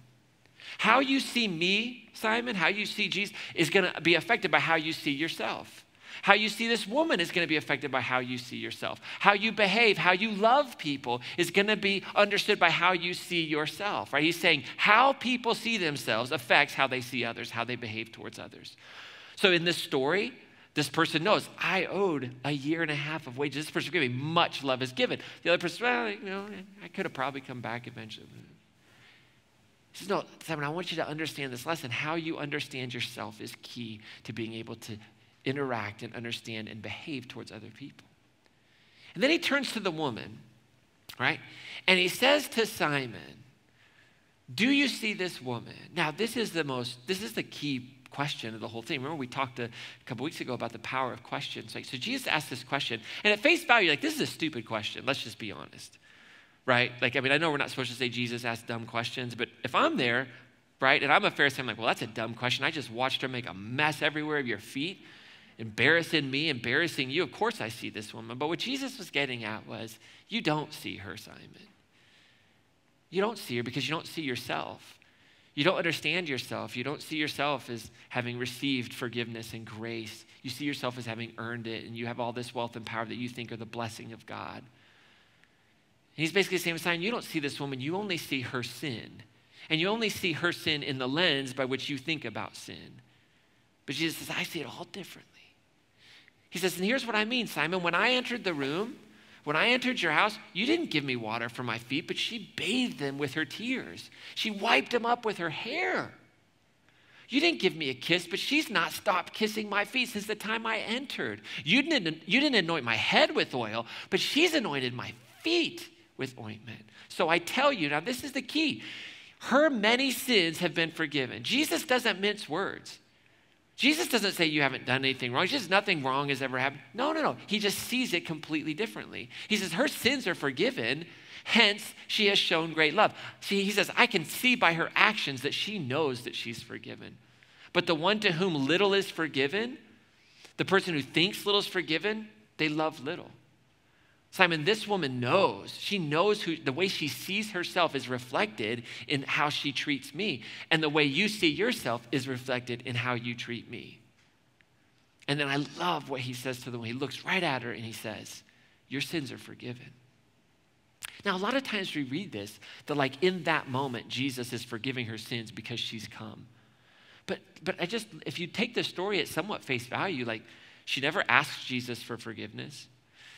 How 0.80 1.00
you 1.00 1.20
see 1.20 1.48
me, 1.48 2.10
Simon, 2.14 2.56
how 2.56 2.68
you 2.68 2.86
see 2.86 3.08
Jesus, 3.08 3.36
is 3.56 3.70
going 3.70 3.92
to 3.92 4.02
be 4.02 4.16
affected 4.16 4.52
by 4.52 4.60
how 4.60 4.76
you 4.76 4.92
see 4.94 5.12
yourself. 5.12 5.86
How 6.24 6.34
you 6.34 6.50
see 6.50 6.68
this 6.68 6.88
woman 6.88 7.20
is 7.20 7.32
going 7.32 7.46
to 7.46 7.50
be 7.50 7.58
affected 7.58 7.92
by 7.92 8.02
how 8.02 8.20
you 8.20 8.38
see 8.38 8.58
yourself. 8.58 9.00
How 9.20 9.34
you 9.34 9.52
behave, 9.52 9.98
how 9.98 10.14
you 10.14 10.32
love 10.32 10.78
people 10.78 11.22
is 11.38 11.52
going 11.52 11.68
to 11.68 11.76
be 11.76 12.04
understood 12.16 12.60
by 12.60 12.70
how 12.70 12.94
you 12.94 13.14
see 13.14 13.44
yourself, 13.44 14.12
right? 14.12 14.24
He's 14.24 14.40
saying 14.40 14.64
how 14.78 15.14
people 15.14 15.54
see 15.54 15.78
themselves 15.78 16.32
affects 16.32 16.74
how 16.74 16.88
they 16.88 17.02
see 17.02 17.24
others, 17.24 17.52
how 17.52 17.64
they 17.64 17.76
behave 17.76 18.12
towards 18.12 18.40
others. 18.40 18.76
So 19.36 19.52
in 19.52 19.64
this 19.64 19.78
story, 19.78 20.34
this 20.78 20.90
person 20.90 21.24
knows 21.24 21.50
I 21.58 21.86
owed 21.86 22.36
a 22.46 22.52
year 22.52 22.84
and 22.84 22.92
a 22.92 22.96
half 22.96 23.26
of 23.26 23.36
wages. 23.36 23.66
This 23.66 23.72
person 23.72 23.92
gave 23.92 24.04
me 24.04 24.16
much 24.16 24.64
love 24.64 24.84
is 24.84 24.92
given. 24.92 25.20
The 25.42 25.50
other 25.50 25.58
person, 25.58 25.84
well, 25.84 26.08
you 26.08 26.20
know, 26.24 26.46
I 26.84 26.88
could 26.88 27.06
have 27.06 27.16
probably 27.16 27.42
come 27.42 27.62
back 27.62 27.88
eventually. 27.88 28.28
He 29.92 29.98
says, 29.98 30.08
No, 30.08 30.24
Simon, 30.46 30.64
I 30.64 30.70
want 30.70 30.92
you 30.92 30.98
to 30.98 31.08
understand 31.08 31.52
this 31.52 31.66
lesson. 31.66 31.90
How 31.90 32.14
you 32.14 32.38
understand 32.38 32.94
yourself 32.94 33.42
is 33.42 33.56
key 33.64 34.02
to 34.26 34.34
being 34.34 34.54
able 34.54 34.76
to 34.76 34.98
interact 35.46 36.04
and 36.04 36.16
understand 36.16 36.68
and 36.68 36.80
behave 36.80 37.28
towards 37.28 37.52
other 37.52 37.72
people. 37.76 38.08
And 39.16 39.24
then 39.24 39.32
he 39.32 39.40
turns 39.40 39.72
to 39.72 39.80
the 39.80 39.90
woman, 39.90 40.38
right? 41.20 41.40
And 41.88 41.98
he 41.98 42.08
says 42.08 42.48
to 42.50 42.68
Simon, 42.68 43.46
Do 44.54 44.70
you 44.70 44.88
see 44.88 45.16
this 45.16 45.42
woman? 45.42 45.74
Now, 45.96 46.12
this 46.12 46.38
is 46.38 46.52
the 46.52 46.64
most, 46.64 47.08
this 47.08 47.24
is 47.24 47.34
the 47.34 47.42
key 47.42 47.97
question 48.10 48.54
of 48.54 48.62
the 48.62 48.68
whole 48.68 48.82
thing. 48.82 49.00
Remember, 49.00 49.18
we 49.18 49.28
talked 49.28 49.60
a, 49.60 49.70
couple 50.06 50.24
weeks 50.24 50.42
ago 50.42 50.54
about 50.54 50.72
the 50.72 50.80
power 50.80 51.14
of 51.14 51.24
questions. 51.24 51.76
Like, 51.76 51.86
so 51.86 51.98
Jesus 51.98 52.28
asked 52.28 52.50
this 52.50 52.64
question, 52.64 53.02
and 53.24 53.34
at 53.34 53.40
face 53.40 53.64
value, 53.64 53.90
like, 53.90 54.02
this 54.02 54.16
is 54.16 54.22
a 54.22 54.28
stupid 54.28 54.66
question. 54.66 55.06
Let's 55.06 55.22
just 55.22 55.40
be 55.40 55.52
honest, 55.52 55.98
right? 56.66 56.92
Like, 57.02 57.16
I 57.16 57.20
mean, 57.20 57.32
I 57.32 57.38
know 57.38 57.52
we're 57.52 57.58
not 57.58 57.70
supposed 57.70 57.92
to 57.92 57.98
say 57.98 58.10
Jesus 58.10 58.46
asked 58.46 58.68
dumb 58.68 58.86
questions, 58.86 59.36
but 59.36 59.50
if 59.64 59.76
I'm 59.76 59.98
there, 59.98 60.28
right, 60.80 61.02
and 61.02 61.12
I'm 61.12 61.26
a 61.26 61.32
Pharisee, 61.32 61.60
I'm 61.60 61.68
like, 61.68 61.78
well, 61.78 61.88
that's 61.88 62.02
a 62.02 62.08
dumb 62.08 62.34
question. 62.34 62.66
I 62.66 62.72
just 62.72 62.92
watched 62.92 63.22
her 63.22 63.28
make 63.28 63.48
a 63.48 63.54
mess 63.54 64.02
everywhere 64.02 64.38
of 64.38 64.48
your 64.48 64.60
feet, 64.60 65.04
embarrassing 65.58 66.30
me, 66.30 66.50
embarrassing 66.50 67.10
you. 67.10 67.24
Of 67.24 67.32
course, 67.32 67.62
I 67.62 67.70
see 67.70 67.90
this 67.90 68.14
woman. 68.14 68.38
But 68.38 68.48
what 68.48 68.60
Jesus 68.60 68.98
was 68.98 69.10
getting 69.10 69.44
at 69.44 69.68
was, 69.68 69.98
you 70.30 70.42
don't 70.42 70.74
see 70.74 70.98
her, 70.98 71.18
Simon. 71.18 71.68
You 73.10 73.22
don't 73.22 73.38
see 73.38 73.58
her 73.58 73.64
because 73.64 73.88
you 73.88 73.96
don't 73.96 74.08
see 74.08 74.22
yourself. 74.22 74.97
You 75.58 75.64
don't 75.64 75.78
understand 75.78 76.30
yourself. 76.30 76.78
You 76.78 76.84
don't 76.84 77.02
see 77.02 77.18
yourself 77.18 77.68
as 77.72 77.90
having 78.10 78.38
received 78.38 78.94
forgiveness 78.94 79.54
and 79.54 79.66
grace. 79.66 80.24
You 80.44 80.52
see 80.52 80.66
yourself 80.66 81.00
as 81.00 81.08
having 81.08 81.34
earned 81.40 81.66
it, 81.66 81.84
and 81.84 81.98
you 81.98 82.06
have 82.06 82.20
all 82.20 82.32
this 82.32 82.54
wealth 82.54 82.76
and 82.76 82.86
power 82.86 83.06
that 83.06 83.16
you 83.16 83.28
think 83.28 83.52
are 83.52 83.58
the 83.58 83.66
blessing 83.66 84.14
of 84.14 84.28
God. 84.28 84.58
And 84.58 84.68
he's 86.14 86.32
basically 86.32 86.60
saying, 86.60 86.78
Simon, 86.78 87.02
you 87.02 87.10
don't 87.10 87.24
see 87.24 87.40
this 87.40 87.60
woman, 87.60 87.82
you 87.82 87.96
only 87.96 88.18
see 88.18 88.42
her 88.42 88.62
sin. 88.62 89.24
And 89.68 89.82
you 89.82 89.88
only 89.88 90.10
see 90.10 90.34
her 90.34 90.52
sin 90.52 90.84
in 90.84 91.00
the 91.00 91.08
lens 91.08 91.56
by 91.56 91.66
which 91.66 91.90
you 91.90 91.98
think 91.98 92.24
about 92.24 92.56
sin. 92.56 93.02
But 93.88 93.96
Jesus 93.96 94.18
says, 94.18 94.36
I 94.38 94.44
see 94.44 94.62
it 94.62 94.68
all 94.68 94.86
differently. 94.92 95.56
He 96.52 96.60
says, 96.60 96.76
and 96.78 96.86
here's 96.86 97.08
what 97.08 97.16
I 97.16 97.26
mean, 97.26 97.48
Simon. 97.48 97.82
When 97.82 97.96
I 97.96 98.12
entered 98.12 98.44
the 98.44 98.54
room, 98.54 98.98
when 99.48 99.56
I 99.56 99.70
entered 99.70 100.02
your 100.02 100.12
house, 100.12 100.38
you 100.52 100.66
didn't 100.66 100.90
give 100.90 101.06
me 101.06 101.16
water 101.16 101.48
for 101.48 101.64
my 101.64 101.78
feet, 101.78 102.06
but 102.06 102.18
she 102.18 102.52
bathed 102.58 103.00
them 103.00 103.18
with 103.18 103.36
her 103.36 103.46
tears. 103.46 104.10
She 104.36 104.52
wiped 104.52 104.92
them 104.92 105.06
up 105.06 105.24
with 105.24 105.38
her 105.38 105.50
hair. 105.50 106.12
You 107.30 107.40
didn't 107.40 107.62
give 107.62 107.74
me 107.74 107.90
a 107.90 107.94
kiss, 107.94 108.28
but 108.28 108.40
she's 108.40 108.70
not 108.70 108.92
stopped 108.92 109.32
kissing 109.32 109.70
my 109.70 109.86
feet 109.86 110.10
since 110.10 110.28
the 110.28 110.36
time 110.36 110.66
I 110.66 110.80
entered. 110.80 111.40
You 111.64 111.82
didn't, 111.82 112.24
you 112.26 112.42
didn't 112.42 112.58
anoint 112.58 112.84
my 112.84 112.98
head 112.98 113.34
with 113.38 113.56
oil, 113.56 113.86
but 114.10 114.20
she's 114.20 114.54
anointed 114.54 114.94
my 114.94 115.14
feet 115.44 115.88
with 116.18 116.38
ointment. 116.38 116.84
So 117.08 117.30
I 117.30 117.40
tell 117.40 117.72
you, 117.72 117.88
now 117.88 118.02
this 118.02 118.26
is 118.26 118.34
the 118.34 118.42
key. 118.42 118.84
Her 119.40 119.70
many 119.70 120.12
sins 120.12 120.58
have 120.58 120.74
been 120.74 120.92
forgiven. 120.92 121.44
Jesus 121.44 121.86
doesn't 121.86 122.20
mince 122.20 122.50
words. 122.50 123.00
Jesus 123.78 124.08
doesn't 124.08 124.32
say 124.34 124.48
you 124.48 124.64
haven't 124.64 124.88
done 124.88 125.06
anything 125.06 125.32
wrong. 125.32 125.46
He 125.46 125.56
says 125.56 125.70
nothing 125.70 126.02
wrong 126.04 126.30
has 126.30 126.42
ever 126.42 126.58
happened. 126.58 126.82
No, 126.96 127.14
no, 127.14 127.22
no. 127.22 127.38
He 127.46 127.60
just 127.60 127.78
sees 127.78 128.12
it 128.12 128.26
completely 128.26 128.74
differently. 128.74 129.30
He 129.48 129.56
says 129.56 129.74
her 129.74 129.88
sins 129.88 130.26
are 130.26 130.34
forgiven, 130.34 131.06
hence 131.44 131.94
she 132.08 132.26
has 132.26 132.40
shown 132.40 132.74
great 132.74 132.96
love. 132.96 133.14
See, 133.40 133.64
he 133.64 133.70
says, 133.70 133.92
I 133.96 134.08
can 134.08 134.26
see 134.26 134.56
by 134.56 134.74
her 134.74 134.90
actions 134.96 135.44
that 135.44 135.54
she 135.54 135.78
knows 135.78 136.22
that 136.24 136.36
she's 136.36 136.64
forgiven. 136.64 137.18
But 137.72 137.86
the 137.86 137.94
one 137.94 138.20
to 138.22 138.32
whom 138.32 138.66
little 138.66 138.96
is 138.96 139.12
forgiven, 139.12 139.78
the 140.58 140.66
person 140.66 140.96
who 140.96 141.04
thinks 141.04 141.46
little 141.46 141.60
is 141.60 141.68
forgiven, 141.68 142.30
they 142.58 142.70
love 142.70 143.04
little. 143.04 143.30
Simon, 144.32 144.66
this 144.66 144.88
woman 144.88 145.20
knows. 145.20 145.76
She 145.80 145.98
knows 145.98 146.42
who 146.42 146.58
the 146.58 146.74
way 146.74 146.88
she 146.88 147.08
sees 147.08 147.52
herself 147.52 147.96
is 147.96 148.10
reflected 148.10 148.84
in 149.08 149.24
how 149.24 149.50
she 149.50 149.72
treats 149.72 150.14
me. 150.14 150.44
And 150.70 150.84
the 150.84 150.90
way 150.90 151.04
you 151.04 151.28
see 151.30 151.48
yourself 151.48 152.08
is 152.12 152.28
reflected 152.28 152.84
in 152.86 152.96
how 152.96 153.14
you 153.14 153.34
treat 153.34 153.70
me. 153.70 154.00
And 155.28 155.40
then 155.40 155.48
I 155.48 155.58
love 155.80 156.10
what 156.10 156.22
he 156.22 156.34
says 156.34 156.62
to 156.62 156.72
the 156.72 156.78
woman. 156.78 156.94
He 156.94 157.00
looks 157.00 157.26
right 157.26 157.44
at 157.44 157.64
her 157.64 157.72
and 157.72 157.84
he 157.84 157.94
says, 157.94 158.44
Your 158.88 159.02
sins 159.02 159.32
are 159.32 159.38
forgiven. 159.38 159.94
Now, 161.26 161.36
a 161.36 161.40
lot 161.40 161.56
of 161.56 161.64
times 161.64 161.94
we 161.94 162.04
read 162.04 162.32
this 162.32 162.60
that, 162.86 162.96
like, 162.96 163.24
in 163.24 163.44
that 163.44 163.70
moment, 163.70 164.08
Jesus 164.08 164.54
is 164.54 164.64
forgiving 164.64 165.08
her 165.08 165.18
sins 165.18 165.52
because 165.52 165.80
she's 165.80 166.08
come. 166.08 166.48
But, 167.26 167.40
but 167.64 167.76
I 167.82 167.86
just, 167.86 168.08
if 168.26 168.40
you 168.40 168.48
take 168.48 168.74
the 168.74 168.84
story 168.84 169.20
at 169.20 169.28
somewhat 169.28 169.64
face 169.64 169.88
value, 169.88 170.26
like, 170.26 170.44
she 170.86 171.02
never 171.02 171.24
asks 171.28 171.66
Jesus 171.66 172.02
for 172.02 172.18
forgiveness. 172.18 172.88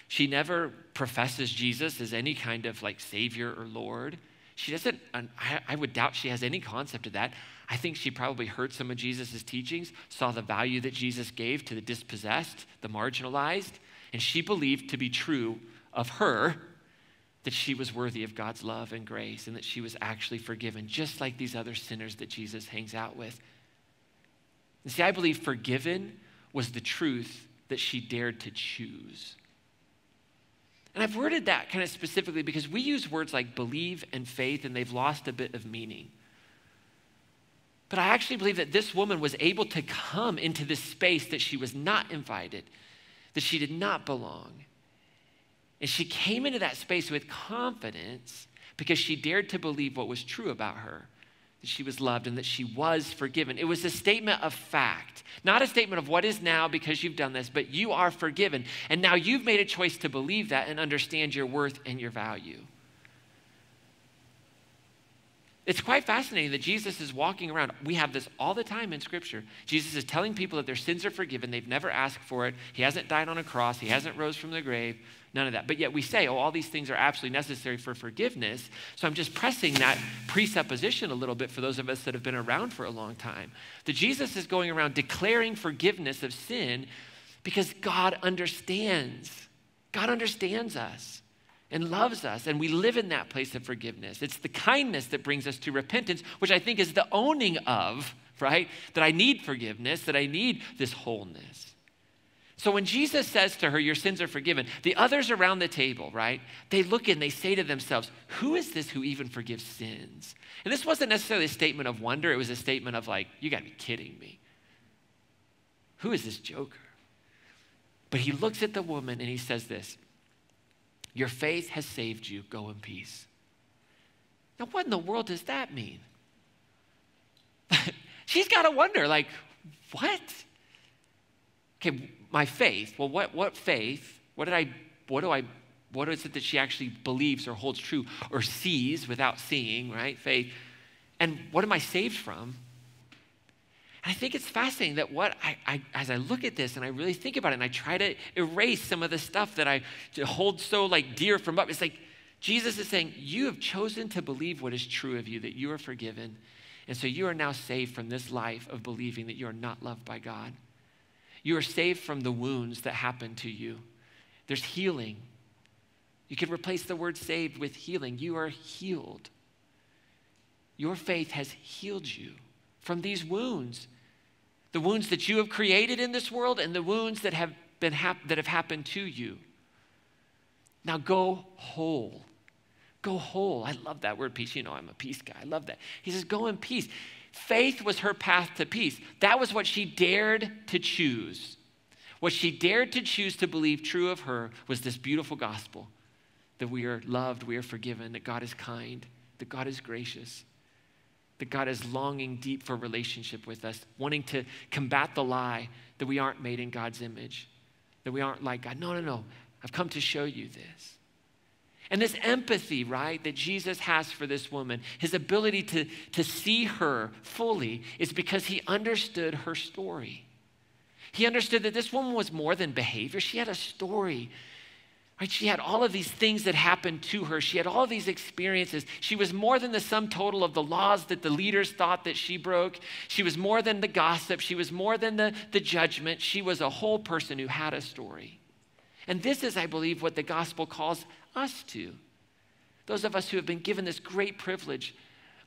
She 0.10 0.26
never 0.26 0.74
professes 0.96 1.52
Jesus 1.52 2.02
as 2.02 2.14
any 2.14 2.34
kind 2.34 2.66
of 2.66 2.82
like 2.82 3.00
savior 3.00 3.54
or 3.56 3.66
Lord. 3.66 4.18
She 4.56 4.72
doesn't, 4.72 5.00
I, 5.14 5.76
would 5.76 5.94
doubt 5.94 6.16
she 6.16 6.30
has 6.30 6.42
any 6.42 6.60
concept 6.60 7.06
of 7.06 7.14
that. 7.14 7.32
I 7.70 7.78
think 7.78 7.96
she 7.96 8.10
probably 8.10 8.48
heard 8.48 8.74
some 8.74 8.90
of 8.90 8.98
Jesus' 8.98 9.44
teachings, 9.44 9.94
saw 10.10 10.32
the 10.32 10.42
value 10.42 10.82
that 10.82 10.94
Jesus 10.94 11.30
gave 11.30 11.64
to 11.66 11.76
the 11.76 11.82
dispossessed, 11.82 12.66
the 12.82 12.90
marginalized, 12.90 13.74
and 14.12 14.20
she 14.20 14.42
believed 14.42 14.90
to 14.90 14.98
be 14.98 15.10
true 15.10 15.60
of 15.94 16.10
her 16.10 16.56
that 17.44 17.54
she 17.54 17.76
was 17.76 17.94
worthy 17.94 18.24
of 18.24 18.34
God's 18.34 18.64
love 18.64 18.92
and 18.92 19.06
grace 19.06 19.46
and 19.46 19.56
that 19.56 19.64
she 19.64 19.80
was 19.80 19.96
actually 20.02 20.40
forgiven, 20.40 20.88
just 20.88 21.22
like 21.22 21.38
these 21.38 21.56
other 21.56 21.76
sinners 21.76 22.16
that 22.16 22.30
Jesus 22.30 22.68
hangs 22.68 22.96
out 22.96 23.16
with. 23.16 23.40
And 24.84 24.92
see, 24.92 25.04
I 25.04 25.12
believe 25.12 25.38
forgiven 25.38 26.20
was 26.52 26.72
the 26.72 26.82
truth 26.82 27.48
that 27.68 27.80
she 27.80 28.02
dared 28.02 28.40
to 28.42 28.52
choose. 28.52 29.36
And 30.96 31.04
I've 31.04 31.16
worded 31.16 31.46
that 31.46 31.70
kind 31.70 31.84
of 31.84 31.90
specifically 31.90 32.42
because 32.42 32.68
we 32.68 32.82
use 32.82 33.10
words 33.10 33.34
like 33.34 33.56
believe 33.56 34.04
and 34.12 34.28
faith, 34.28 34.66
and 34.66 34.76
they've 34.76 34.92
lost 34.92 35.28
a 35.28 35.34
bit 35.34 35.54
of 35.54 35.66
meaning. 35.66 36.10
But 37.90 38.00
I 38.00 38.08
actually 38.08 38.38
believe 38.38 38.58
that 38.58 38.72
this 38.72 38.94
woman 38.94 39.20
was 39.20 39.36
able 39.40 39.66
to 39.66 39.82
come 39.82 40.38
into 40.38 40.66
this 40.66 40.80
space 40.80 41.28
that 41.28 41.42
she 41.42 41.58
was 41.58 41.74
not 41.74 42.12
invited, 42.12 42.64
that 43.34 43.42
she 43.42 43.58
did 43.58 43.72
not 43.72 44.06
belong. 44.06 44.66
And 45.82 45.90
she 45.90 46.06
came 46.06 46.46
into 46.46 46.60
that 46.60 46.78
space 46.78 47.10
with 47.10 47.28
confidence 47.28 48.48
because 48.78 49.00
she 49.00 49.16
dared 49.16 49.50
to 49.50 49.60
believe 49.60 49.98
what 49.98 50.08
was 50.08 50.24
true 50.24 50.50
about 50.50 50.78
her 50.78 51.08
that 51.62 51.68
she 51.68 51.84
was 51.84 52.00
loved 52.00 52.28
and 52.28 52.38
that 52.38 52.46
she 52.46 52.64
was 52.64 53.12
forgiven. 53.12 53.58
It 53.58 53.66
was 53.66 53.84
a 53.84 53.90
statement 53.90 54.42
of 54.42 54.54
fact, 54.54 55.24
not 55.44 55.62
a 55.62 55.68
statement 55.68 56.00
of 56.00 56.08
what 56.08 56.24
is 56.24 56.42
now 56.42 56.68
because 56.68 57.04
you've 57.04 57.16
done 57.16 57.34
this, 57.34 57.50
but 57.50 57.70
you 57.70 57.92
are 57.92 58.12
forgiven. 58.12 58.66
And 58.90 59.02
now 59.02 59.16
you've 59.16 59.44
made 59.44 59.60
a 59.60 59.66
choice 59.66 59.98
to 59.98 60.10
believe 60.10 60.50
that 60.50 60.70
and 60.70 60.80
understand 60.80 61.36
your 61.36 61.46
worth 61.46 61.80
and 61.86 62.00
your 62.00 62.12
value. 62.12 62.60
It's 65.66 65.82
quite 65.82 66.04
fascinating 66.04 66.50
that 66.52 66.62
Jesus 66.62 67.00
is 67.00 67.14
walking 67.14 67.52
around. 67.52 67.74
We 67.84 67.94
have 67.94 68.12
this 68.12 68.28
all 68.40 68.56
the 68.56 68.64
time 68.64 68.92
in 68.92 69.02
Scripture. 69.02 69.44
Jesus 69.68 69.96
is 69.96 70.04
telling 70.04 70.34
people 70.34 70.58
that 70.58 70.66
their 70.66 70.76
sins 70.76 71.06
are 71.06 71.12
forgiven. 71.12 71.52
They've 71.52 71.68
never 71.68 71.92
asked 71.92 72.18
for 72.20 72.48
it. 72.48 72.56
He 72.74 72.82
hasn't 72.82 73.08
died 73.08 73.30
on 73.30 73.38
a 73.38 73.44
cross. 73.44 73.78
He 73.80 73.88
hasn't 73.88 74.18
rose 74.18 74.36
from 74.36 74.50
the 74.50 74.62
grave. 74.62 74.98
None 75.34 75.48
of 75.48 75.54
that. 75.54 75.68
But 75.68 75.78
yet 75.78 75.94
we 75.94 76.02
say, 76.02 76.28
oh, 76.28 76.38
all 76.38 76.52
these 76.52 76.68
things 76.68 76.90
are 76.90 76.96
absolutely 76.96 77.38
necessary 77.38 77.78
for 77.78 77.94
forgiveness. 77.94 78.70
So 78.96 79.08
I'm 79.08 79.14
just 79.14 79.34
pressing 79.34 79.76
that 79.76 79.98
presupposition 80.28 81.12
a 81.12 81.16
little 81.16 81.36
bit 81.36 81.52
for 81.52 81.62
those 81.62 81.78
of 81.78 81.88
us 81.88 82.04
that 82.04 82.16
have 82.16 82.24
been 82.24 82.36
around 82.36 82.74
for 82.74 82.86
a 82.86 82.90
long 82.90 83.16
time. 83.16 83.52
That 83.86 83.94
Jesus 83.94 84.36
is 84.36 84.48
going 84.48 84.72
around 84.72 84.96
declaring 84.96 85.56
forgiveness 85.56 86.24
of 86.24 86.34
sin 86.34 86.88
because 87.44 87.74
God 87.82 88.18
understands. 88.24 89.48
God 89.92 90.10
understands 90.10 90.76
us 90.76 91.22
and 91.72 91.92
loves 91.92 92.26
us, 92.26 92.48
and 92.48 92.60
we 92.60 92.68
live 92.68 92.98
in 92.98 93.10
that 93.10 93.30
place 93.30 93.54
of 93.54 93.64
forgiveness. 93.64 94.24
It's 94.24 94.38
the 94.38 94.50
kindness 94.50 95.08
that 95.08 95.24
brings 95.24 95.46
us 95.46 95.58
to 95.60 95.72
repentance, 95.72 96.24
which 96.40 96.52
I 96.52 96.58
think 96.58 96.80
is 96.80 96.94
the 96.94 97.08
owning 97.12 97.58
of, 97.60 98.16
right? 98.40 98.68
That 98.96 99.04
I 99.04 99.12
need 99.12 99.44
forgiveness, 99.44 100.02
that 100.04 100.16
I 100.16 100.26
need 100.26 100.64
this 100.80 100.94
wholeness. 100.94 101.76
So 102.60 102.72
when 102.72 102.84
Jesus 102.84 103.26
says 103.26 103.56
to 103.58 103.70
her, 103.72 103.80
Your 103.80 103.96
sins 103.96 104.22
are 104.22 104.28
forgiven, 104.28 104.68
the 104.84 104.96
others 104.96 105.32
around 105.32 105.60
the 105.60 105.70
table, 105.70 106.12
right? 106.14 106.42
They 106.70 106.84
look 106.84 107.08
and 107.08 107.22
they 107.22 107.30
say 107.30 107.56
to 107.56 107.64
themselves, 107.64 108.12
Who 108.40 108.56
is 108.56 108.72
this 108.72 108.90
who 108.90 109.04
even 109.04 109.30
forgives 109.30 109.64
sins? 109.64 110.36
And 110.66 110.72
this 110.72 110.86
wasn't 110.86 111.10
necessarily 111.10 111.46
a 111.46 111.50
statement 111.50 111.88
of 111.88 112.02
wonder, 112.02 112.34
it 112.34 112.38
was 112.38 112.50
a 112.50 112.58
statement 112.58 112.98
of 112.98 113.08
like, 113.08 113.28
You 113.40 113.50
gotta 113.50 113.64
be 113.64 113.72
kidding 113.72 114.18
me. 114.20 114.40
Who 116.00 116.12
is 116.12 116.26
this 116.26 116.38
joker? 116.38 116.78
But 118.10 118.20
he 118.20 118.34
looks 118.34 118.62
at 118.62 118.74
the 118.74 118.82
woman 118.82 119.22
and 119.22 119.30
he 119.30 119.38
says 119.38 119.68
this 119.68 119.98
your 121.14 121.28
faith 121.28 121.70
has 121.70 121.86
saved 121.86 122.28
you. 122.28 122.44
Go 122.50 122.70
in 122.70 122.76
peace. 122.76 123.26
Now, 124.60 124.68
what 124.72 124.86
in 124.86 124.92
the 124.92 124.98
world 124.98 125.28
does 125.28 125.44
that 125.44 125.74
mean? 125.74 126.00
She's 128.26 128.48
got 128.48 128.64
to 128.64 128.72
wonder, 128.72 129.08
like, 129.08 129.28
what? 129.92 130.22
Okay, 131.78 132.10
my 132.32 132.46
faith. 132.46 132.98
Well, 132.98 133.10
what, 133.10 133.34
what 133.34 133.58
faith? 133.58 134.20
What 134.36 134.46
did 134.46 134.54
I, 134.54 134.70
what 135.08 135.22
do 135.22 135.32
I, 135.32 135.44
what 135.92 136.10
is 136.10 136.26
it 136.26 136.34
that 136.34 136.44
she 136.44 136.58
actually 136.58 136.90
believes 136.90 137.48
or 137.48 137.54
holds 137.54 137.80
true 137.80 138.06
or 138.32 138.42
sees 138.42 139.08
without 139.08 139.40
seeing, 139.40 139.92
right? 139.92 140.18
Faith. 140.18 140.52
And 141.20 141.40
what 141.52 141.64
am 141.64 141.72
I 141.72 141.80
saved 141.80 142.18
from? 142.18 142.56
And 144.04 144.12
I 144.12 144.14
think 144.14 144.36
it's 144.36 144.48
fascinating 144.48 144.96
that 144.96 145.12
what 145.12 145.36
I, 145.44 145.58
I, 145.68 145.82
as 145.94 146.10
I 146.10 146.16
look 146.16 146.44
at 146.44 146.56
this 146.56 146.78
and 146.78 146.86
I 146.86 146.90
really 146.90 147.14
think 147.14 147.36
about 147.36 147.52
it 147.52 147.56
and 147.56 147.64
I 147.64 147.68
try 147.68 147.98
to 147.98 148.16
erase 148.36 148.82
some 148.82 149.04
of 149.04 149.10
the 149.10 149.18
stuff 149.18 149.56
that 149.56 149.68
I 149.68 149.82
hold 150.24 150.62
so 150.62 150.86
like 150.86 151.16
dear 151.16 151.38
from 151.38 151.60
up, 151.60 151.70
it's 151.70 151.82
like 151.82 152.00
Jesus 152.40 152.78
is 152.78 152.88
saying, 152.88 153.14
You 153.18 153.46
have 153.48 153.60
chosen 153.60 154.08
to 154.10 154.22
believe 154.22 154.62
what 154.62 154.74
is 154.74 154.86
true 154.86 155.18
of 155.20 155.28
you, 155.28 155.42
that 155.42 155.58
you 155.58 155.72
are 155.72 155.78
forgiven. 155.78 156.38
And 156.88 156.96
so 156.96 157.08
you 157.08 157.28
are 157.28 157.34
now 157.34 157.52
saved 157.52 157.94
from 157.94 158.10
this 158.10 158.32
life 158.32 158.68
of 158.70 158.82
believing 158.82 159.28
that 159.28 159.36
you 159.36 159.48
are 159.48 159.54
not 159.54 159.84
loved 159.84 160.06
by 160.06 160.20
God. 160.20 160.54
You 161.44 161.58
are 161.58 161.62
saved 161.62 162.00
from 162.00 162.22
the 162.22 162.32
wounds 162.32 162.82
that 162.82 162.94
happened 162.94 163.38
to 163.38 163.50
you. 163.50 163.80
There's 164.48 164.64
healing. 164.64 165.18
You 166.28 166.36
could 166.36 166.52
replace 166.52 166.84
the 166.84 166.96
word 166.96 167.18
saved 167.18 167.58
with 167.58 167.76
healing. 167.76 168.20
You 168.20 168.38
are 168.38 168.50
healed. 168.50 169.30
Your 170.78 170.96
faith 170.96 171.32
has 171.32 171.52
healed 171.52 172.08
you 172.08 172.34
from 172.80 173.02
these 173.02 173.24
wounds 173.26 173.88
the 174.72 174.80
wounds 174.80 175.10
that 175.10 175.28
you 175.28 175.38
have 175.38 175.50
created 175.50 176.00
in 176.00 176.12
this 176.12 176.32
world 176.32 176.60
and 176.60 176.76
the 176.76 176.84
wounds 176.84 177.22
that 177.22 177.34
have, 177.34 177.54
been 177.80 177.94
hap- 177.94 178.28
that 178.28 178.38
have 178.38 178.48
happened 178.48 178.86
to 178.88 179.02
you. 179.02 179.38
Now 180.84 180.98
go 180.98 181.46
whole. 181.56 182.22
Go 183.02 183.18
whole. 183.18 183.64
I 183.64 183.72
love 183.84 184.02
that 184.02 184.18
word 184.18 184.36
peace. 184.36 184.56
You 184.56 184.64
know, 184.64 184.74
I'm 184.74 184.90
a 184.90 184.94
peace 184.94 185.22
guy. 185.22 185.36
I 185.42 185.46
love 185.46 185.66
that. 185.68 185.80
He 186.02 186.12
says, 186.12 186.24
go 186.24 186.48
in 186.48 186.58
peace. 186.58 186.88
Faith 187.32 187.82
was 187.82 188.00
her 188.00 188.14
path 188.14 188.52
to 188.58 188.66
peace. 188.66 189.00
That 189.22 189.40
was 189.40 189.54
what 189.54 189.68
she 189.68 189.86
dared 189.86 190.52
to 190.68 190.80
choose. 190.80 191.58
What 192.20 192.34
she 192.34 192.52
dared 192.52 192.92
to 192.94 193.02
choose 193.02 193.38
to 193.38 193.48
believe 193.48 193.84
true 193.84 194.10
of 194.10 194.22
her 194.22 194.52
was 194.68 194.82
this 194.82 194.98
beautiful 194.98 195.38
gospel 195.38 195.88
that 196.58 196.70
we 196.70 196.86
are 196.86 197.02
loved, 197.06 197.44
we 197.44 197.56
are 197.56 197.64
forgiven, 197.64 198.12
that 198.12 198.26
God 198.26 198.44
is 198.44 198.54
kind, 198.54 199.06
that 199.38 199.48
God 199.48 199.68
is 199.68 199.80
gracious 199.80 200.44
that 201.40 201.50
God 201.50 201.68
is 201.68 201.84
longing 201.86 202.36
deep 202.36 202.64
for 202.64 202.76
relationship 202.76 203.48
with 203.48 203.66
us, 203.66 203.84
wanting 203.98 204.24
to 204.24 204.44
combat 204.72 205.16
the 205.16 205.24
lie 205.24 205.70
that 205.98 206.06
we 206.06 206.20
aren't 206.20 206.42
made 206.42 206.60
in 206.60 206.70
God's 206.70 207.02
image, 207.02 207.50
that 208.04 208.12
we 208.12 208.22
aren't 208.22 208.44
like 208.44 208.62
God. 208.62 208.80
No, 208.80 208.94
no, 208.94 209.02
no. 209.02 209.24
I've 209.64 209.72
come 209.72 209.90
to 209.90 210.02
show 210.02 210.26
you 210.26 210.50
this. 210.50 210.96
And 211.92 212.02
this 212.02 212.16
empathy, 212.22 212.84
right, 212.84 213.24
that 213.24 213.36
Jesus 213.36 213.80
has 213.80 214.12
for 214.12 214.28
this 214.28 214.52
woman, 214.52 214.82
his 215.00 215.14
ability 215.14 215.64
to, 215.64 215.86
to 216.12 216.24
see 216.24 216.66
her 216.66 217.12
fully, 217.24 217.84
is 217.98 218.14
because 218.14 218.46
he 218.46 218.62
understood 218.68 219.34
her 219.34 219.56
story. 219.56 220.26
He 221.12 221.26
understood 221.26 221.64
that 221.64 221.74
this 221.74 221.92
woman 221.92 222.14
was 222.14 222.32
more 222.32 222.56
than 222.56 222.72
behavior, 222.72 223.20
she 223.20 223.40
had 223.40 223.48
a 223.48 223.56
story 223.56 224.30
Right? 225.20 225.30
She 225.30 225.48
had 225.48 225.60
all 225.60 225.84
of 225.84 225.92
these 225.92 226.10
things 226.10 226.46
that 226.46 226.56
happened 226.56 227.04
to 227.04 227.26
her. 227.26 227.42
She 227.42 227.58
had 227.58 227.68
all 227.68 227.86
these 227.86 228.08
experiences. 228.08 228.86
She 229.02 229.18
was 229.18 229.34
more 229.34 229.60
than 229.60 229.74
the 229.74 229.82
sum 229.82 230.08
total 230.08 230.46
of 230.46 230.54
the 230.54 230.64
laws 230.64 231.06
that 231.06 231.22
the 231.22 231.30
leaders 231.30 231.74
thought 231.74 232.06
that 232.06 232.16
she 232.16 232.38
broke. 232.38 232.80
She 233.10 233.22
was 233.22 233.38
more 233.38 233.62
than 233.62 233.82
the 233.82 233.90
gossip. 233.90 234.40
She 234.40 234.56
was 234.56 234.72
more 234.72 234.98
than 234.98 235.18
the, 235.18 235.34
the 235.52 235.60
judgment. 235.60 236.22
She 236.22 236.42
was 236.42 236.62
a 236.62 236.70
whole 236.70 237.00
person 237.00 237.38
who 237.38 237.48
had 237.48 237.74
a 237.74 237.82
story. 237.82 238.40
And 239.08 239.22
this 239.22 239.44
is, 239.44 239.58
I 239.58 239.66
believe, 239.66 240.02
what 240.02 240.16
the 240.16 240.24
gospel 240.24 240.66
calls 240.66 241.06
us 241.36 241.64
to. 241.64 241.94
Those 242.86 243.04
of 243.04 243.16
us 243.16 243.30
who 243.30 243.38
have 243.38 243.46
been 243.46 243.60
given 243.60 243.86
this 243.86 244.00
great 244.00 244.38
privilege 244.38 244.96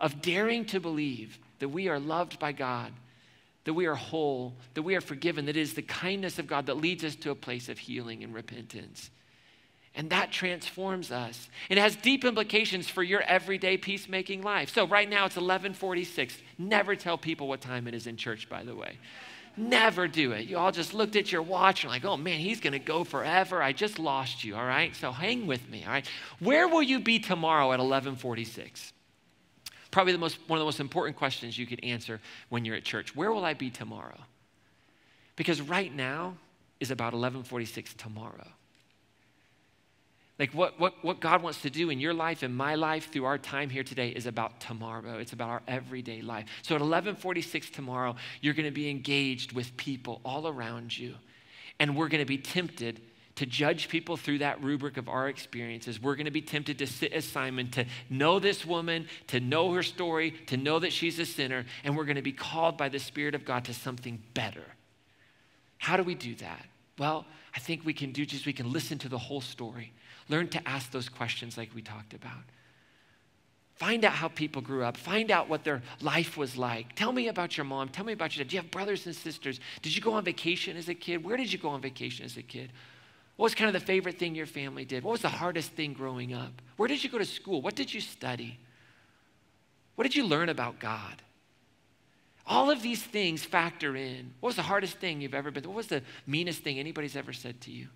of 0.00 0.22
daring 0.22 0.64
to 0.66 0.80
believe 0.80 1.38
that 1.58 1.68
we 1.68 1.88
are 1.88 1.98
loved 1.98 2.38
by 2.38 2.52
God, 2.52 2.92
that 3.64 3.74
we 3.74 3.86
are 3.86 3.94
whole, 3.94 4.54
that 4.74 4.82
we 4.82 4.94
are 4.96 5.00
forgiven, 5.00 5.46
that 5.46 5.56
it 5.56 5.60
is 5.60 5.74
the 5.74 5.82
kindness 5.82 6.38
of 6.38 6.46
God 6.46 6.66
that 6.66 6.76
leads 6.76 7.04
us 7.04 7.16
to 7.16 7.30
a 7.30 7.34
place 7.34 7.68
of 7.68 7.78
healing 7.78 8.24
and 8.24 8.34
repentance. 8.34 9.10
And 9.94 10.10
that 10.10 10.32
transforms 10.32 11.12
us. 11.12 11.48
It 11.68 11.78
has 11.78 11.96
deep 11.96 12.24
implications 12.24 12.88
for 12.88 13.02
your 13.02 13.20
everyday 13.22 13.76
peacemaking 13.76 14.42
life. 14.42 14.72
So 14.72 14.86
right 14.86 15.08
now 15.08 15.26
it's 15.26 15.36
1146. 15.36 16.36
Never 16.58 16.96
tell 16.96 17.18
people 17.18 17.46
what 17.46 17.60
time 17.60 17.86
it 17.86 17.94
is 17.94 18.06
in 18.06 18.16
church, 18.16 18.48
by 18.48 18.64
the 18.64 18.74
way. 18.74 18.98
Never 19.56 20.08
do 20.08 20.32
it. 20.32 20.46
You 20.46 20.56
all 20.56 20.72
just 20.72 20.94
looked 20.94 21.14
at 21.14 21.30
your 21.30 21.42
watch 21.42 21.84
and 21.84 21.92
like, 21.92 22.04
oh 22.04 22.16
man, 22.16 22.38
he's 22.38 22.60
going 22.60 22.72
to 22.72 22.78
go 22.78 23.04
forever. 23.04 23.62
I 23.62 23.72
just 23.72 23.98
lost 23.98 24.44
you, 24.44 24.56
all 24.56 24.64
right? 24.64 24.96
So 24.96 25.12
hang 25.12 25.46
with 25.46 25.68
me, 25.68 25.84
all 25.84 25.92
right? 25.92 26.08
Where 26.40 26.66
will 26.68 26.82
you 26.82 27.00
be 27.00 27.18
tomorrow 27.18 27.66
at 27.66 27.78
1146? 27.78 28.92
Probably 29.90 30.14
the 30.14 30.18
most, 30.18 30.38
one 30.46 30.58
of 30.58 30.62
the 30.62 30.64
most 30.64 30.80
important 30.80 31.16
questions 31.16 31.58
you 31.58 31.66
could 31.66 31.84
answer 31.84 32.20
when 32.48 32.64
you're 32.64 32.76
at 32.76 32.84
church. 32.84 33.14
Where 33.14 33.30
will 33.30 33.44
I 33.44 33.52
be 33.52 33.68
tomorrow? 33.68 34.18
Because 35.36 35.60
right 35.60 35.94
now 35.94 36.34
is 36.80 36.90
about 36.90 37.12
1146 37.12 37.94
tomorrow. 37.94 38.48
Like 40.42 40.55
what, 40.55 40.81
what, 40.81 40.94
what 41.02 41.20
God 41.20 41.40
wants 41.40 41.62
to 41.62 41.70
do 41.70 41.88
in 41.90 42.00
your 42.00 42.12
life 42.12 42.42
and 42.42 42.52
my 42.52 42.74
life 42.74 43.12
through 43.12 43.26
our 43.26 43.38
time 43.38 43.70
here 43.70 43.85
today 43.85 44.09
is 44.09 44.26
about 44.26 44.59
tomorrow. 44.59 45.18
It's 45.18 45.33
about 45.33 45.50
our 45.50 45.62
everyday 45.68 46.20
life. 46.20 46.46
So 46.62 46.74
at 46.74 46.81
1146 46.81 47.70
tomorrow, 47.70 48.16
you're 48.40 48.52
going 48.52 48.66
to 48.66 48.72
be 48.72 48.90
engaged 48.90 49.52
with 49.52 49.76
people 49.76 50.20
all 50.24 50.48
around 50.48 50.98
you. 50.98 51.14
And 51.78 51.96
we're 51.96 52.09
going 52.09 52.22
to 52.22 52.26
be 52.26 52.38
tempted 52.38 53.00
to 53.37 53.46
judge 53.46 53.88
people 53.88 54.16
through 54.16 54.38
that 54.38 54.61
rubric 54.61 54.96
of 54.96 55.09
our 55.09 55.28
experiences. 55.28 56.02
We're 56.02 56.16
going 56.16 56.24
to 56.24 56.33
be 56.33 56.42
tempted 56.42 56.76
to 56.81 56.88
sit 56.88 57.12
as 57.12 57.24
Simon, 57.24 57.70
to 57.70 57.85
know 58.11 58.40
this 58.40 58.66
woman, 58.66 59.07
to 59.28 59.38
know 59.38 59.72
her 59.74 59.85
story, 59.85 60.33
to 60.48 60.57
know 60.57 60.81
that 60.81 60.92
she's 60.92 61.20
a 61.20 61.24
sinner, 61.24 61.66
and 61.85 61.96
we're 61.96 62.05
going 62.05 62.16
to 62.16 62.20
be 62.20 62.33
called 62.33 62.76
by 62.76 62.88
the 62.88 62.98
Spirit 62.98 63.37
of 63.37 63.44
God 63.44 63.66
to 63.66 63.74
something 63.74 64.20
better. 64.35 64.64
How 65.78 65.96
do 65.96 66.02
we 66.02 66.16
do 66.16 66.35
that? 66.35 66.66
Well, 66.98 67.26
I 67.55 67.61
think 67.61 67.85
we 67.85 67.92
can 67.92 68.11
do 68.11 68.26
just 68.26 68.44
we 68.44 68.52
can 68.52 68.72
listen 68.72 68.98
to 68.98 69.09
the 69.09 69.18
whole 69.18 69.40
story, 69.40 69.92
learn 70.28 70.48
to 70.48 70.68
ask 70.68 70.90
those 70.90 71.08
questions 71.08 71.56
like 71.56 71.74
we 71.74 71.82
talked 71.82 72.14
about. 72.14 72.42
Find 73.74 74.04
out 74.04 74.12
how 74.12 74.28
people 74.28 74.62
grew 74.62 74.85
up. 74.85 74.96
Find 74.96 75.30
out 75.30 75.48
what 75.48 75.64
their 75.64 75.82
life 76.00 76.37
was 76.37 76.56
like. 76.56 76.94
Tell 76.94 77.11
me 77.11 77.28
about 77.28 77.56
your 77.56 77.64
mom. 77.64 77.88
Tell 77.88 78.04
me 78.04 78.12
about 78.12 78.37
your 78.37 78.44
dad. 78.44 78.50
Do 78.50 78.56
you 78.56 78.62
have 78.62 78.70
brothers 78.70 79.06
and 79.06 79.16
sisters? 79.16 79.58
Did 79.80 79.96
you 79.96 80.02
go 80.02 80.12
on 80.12 80.24
vacation 80.24 80.76
as 80.76 80.88
a 80.88 80.94
kid? 80.94 81.24
Where 81.24 81.37
did 81.37 81.52
you 81.52 81.58
go 81.58 81.70
on 81.70 81.80
vacation 81.80 82.24
as 82.24 82.37
a 82.37 82.42
kid? 82.42 82.70
What 83.37 83.46
was 83.46 83.54
kind 83.54 83.74
of 83.74 83.80
the 83.80 83.85
favorite 83.85 84.18
thing 84.18 84.35
your 84.35 84.46
family 84.46 84.85
did? 84.85 85.02
What 85.02 85.12
was 85.12 85.22
the 85.22 85.28
hardest 85.28 85.72
thing 85.72 85.94
growing 85.94 86.32
up? 86.32 86.62
Where 86.76 86.88
did 86.88 87.02
you 87.02 87.11
go 87.11 87.18
to 87.18 87.24
school? 87.24 87.61
What 87.61 87.74
did 87.74 87.92
you 87.92 88.00
study? 88.00 88.58
What 89.96 90.04
did 90.04 90.14
you 90.14 90.26
learn 90.26 90.48
about 90.48 90.78
God? 90.78 91.22
All 92.46 92.70
of 92.70 92.82
these 92.82 93.02
things 93.02 93.44
factor 93.44 93.96
in. 93.96 94.35
What 94.40 94.50
was 94.50 94.56
the 94.56 94.62
hardest 94.62 94.98
thing 94.98 95.20
you've 95.20 95.35
ever 95.35 95.50
been? 95.50 95.64
What 95.64 95.74
was 95.76 95.87
the 95.87 96.02
meanest 96.26 96.62
thing 96.62 96.78
anybody's 96.78 97.16
ever 97.16 97.32
said 97.32 97.61
to 97.62 97.70
you? 97.70 97.88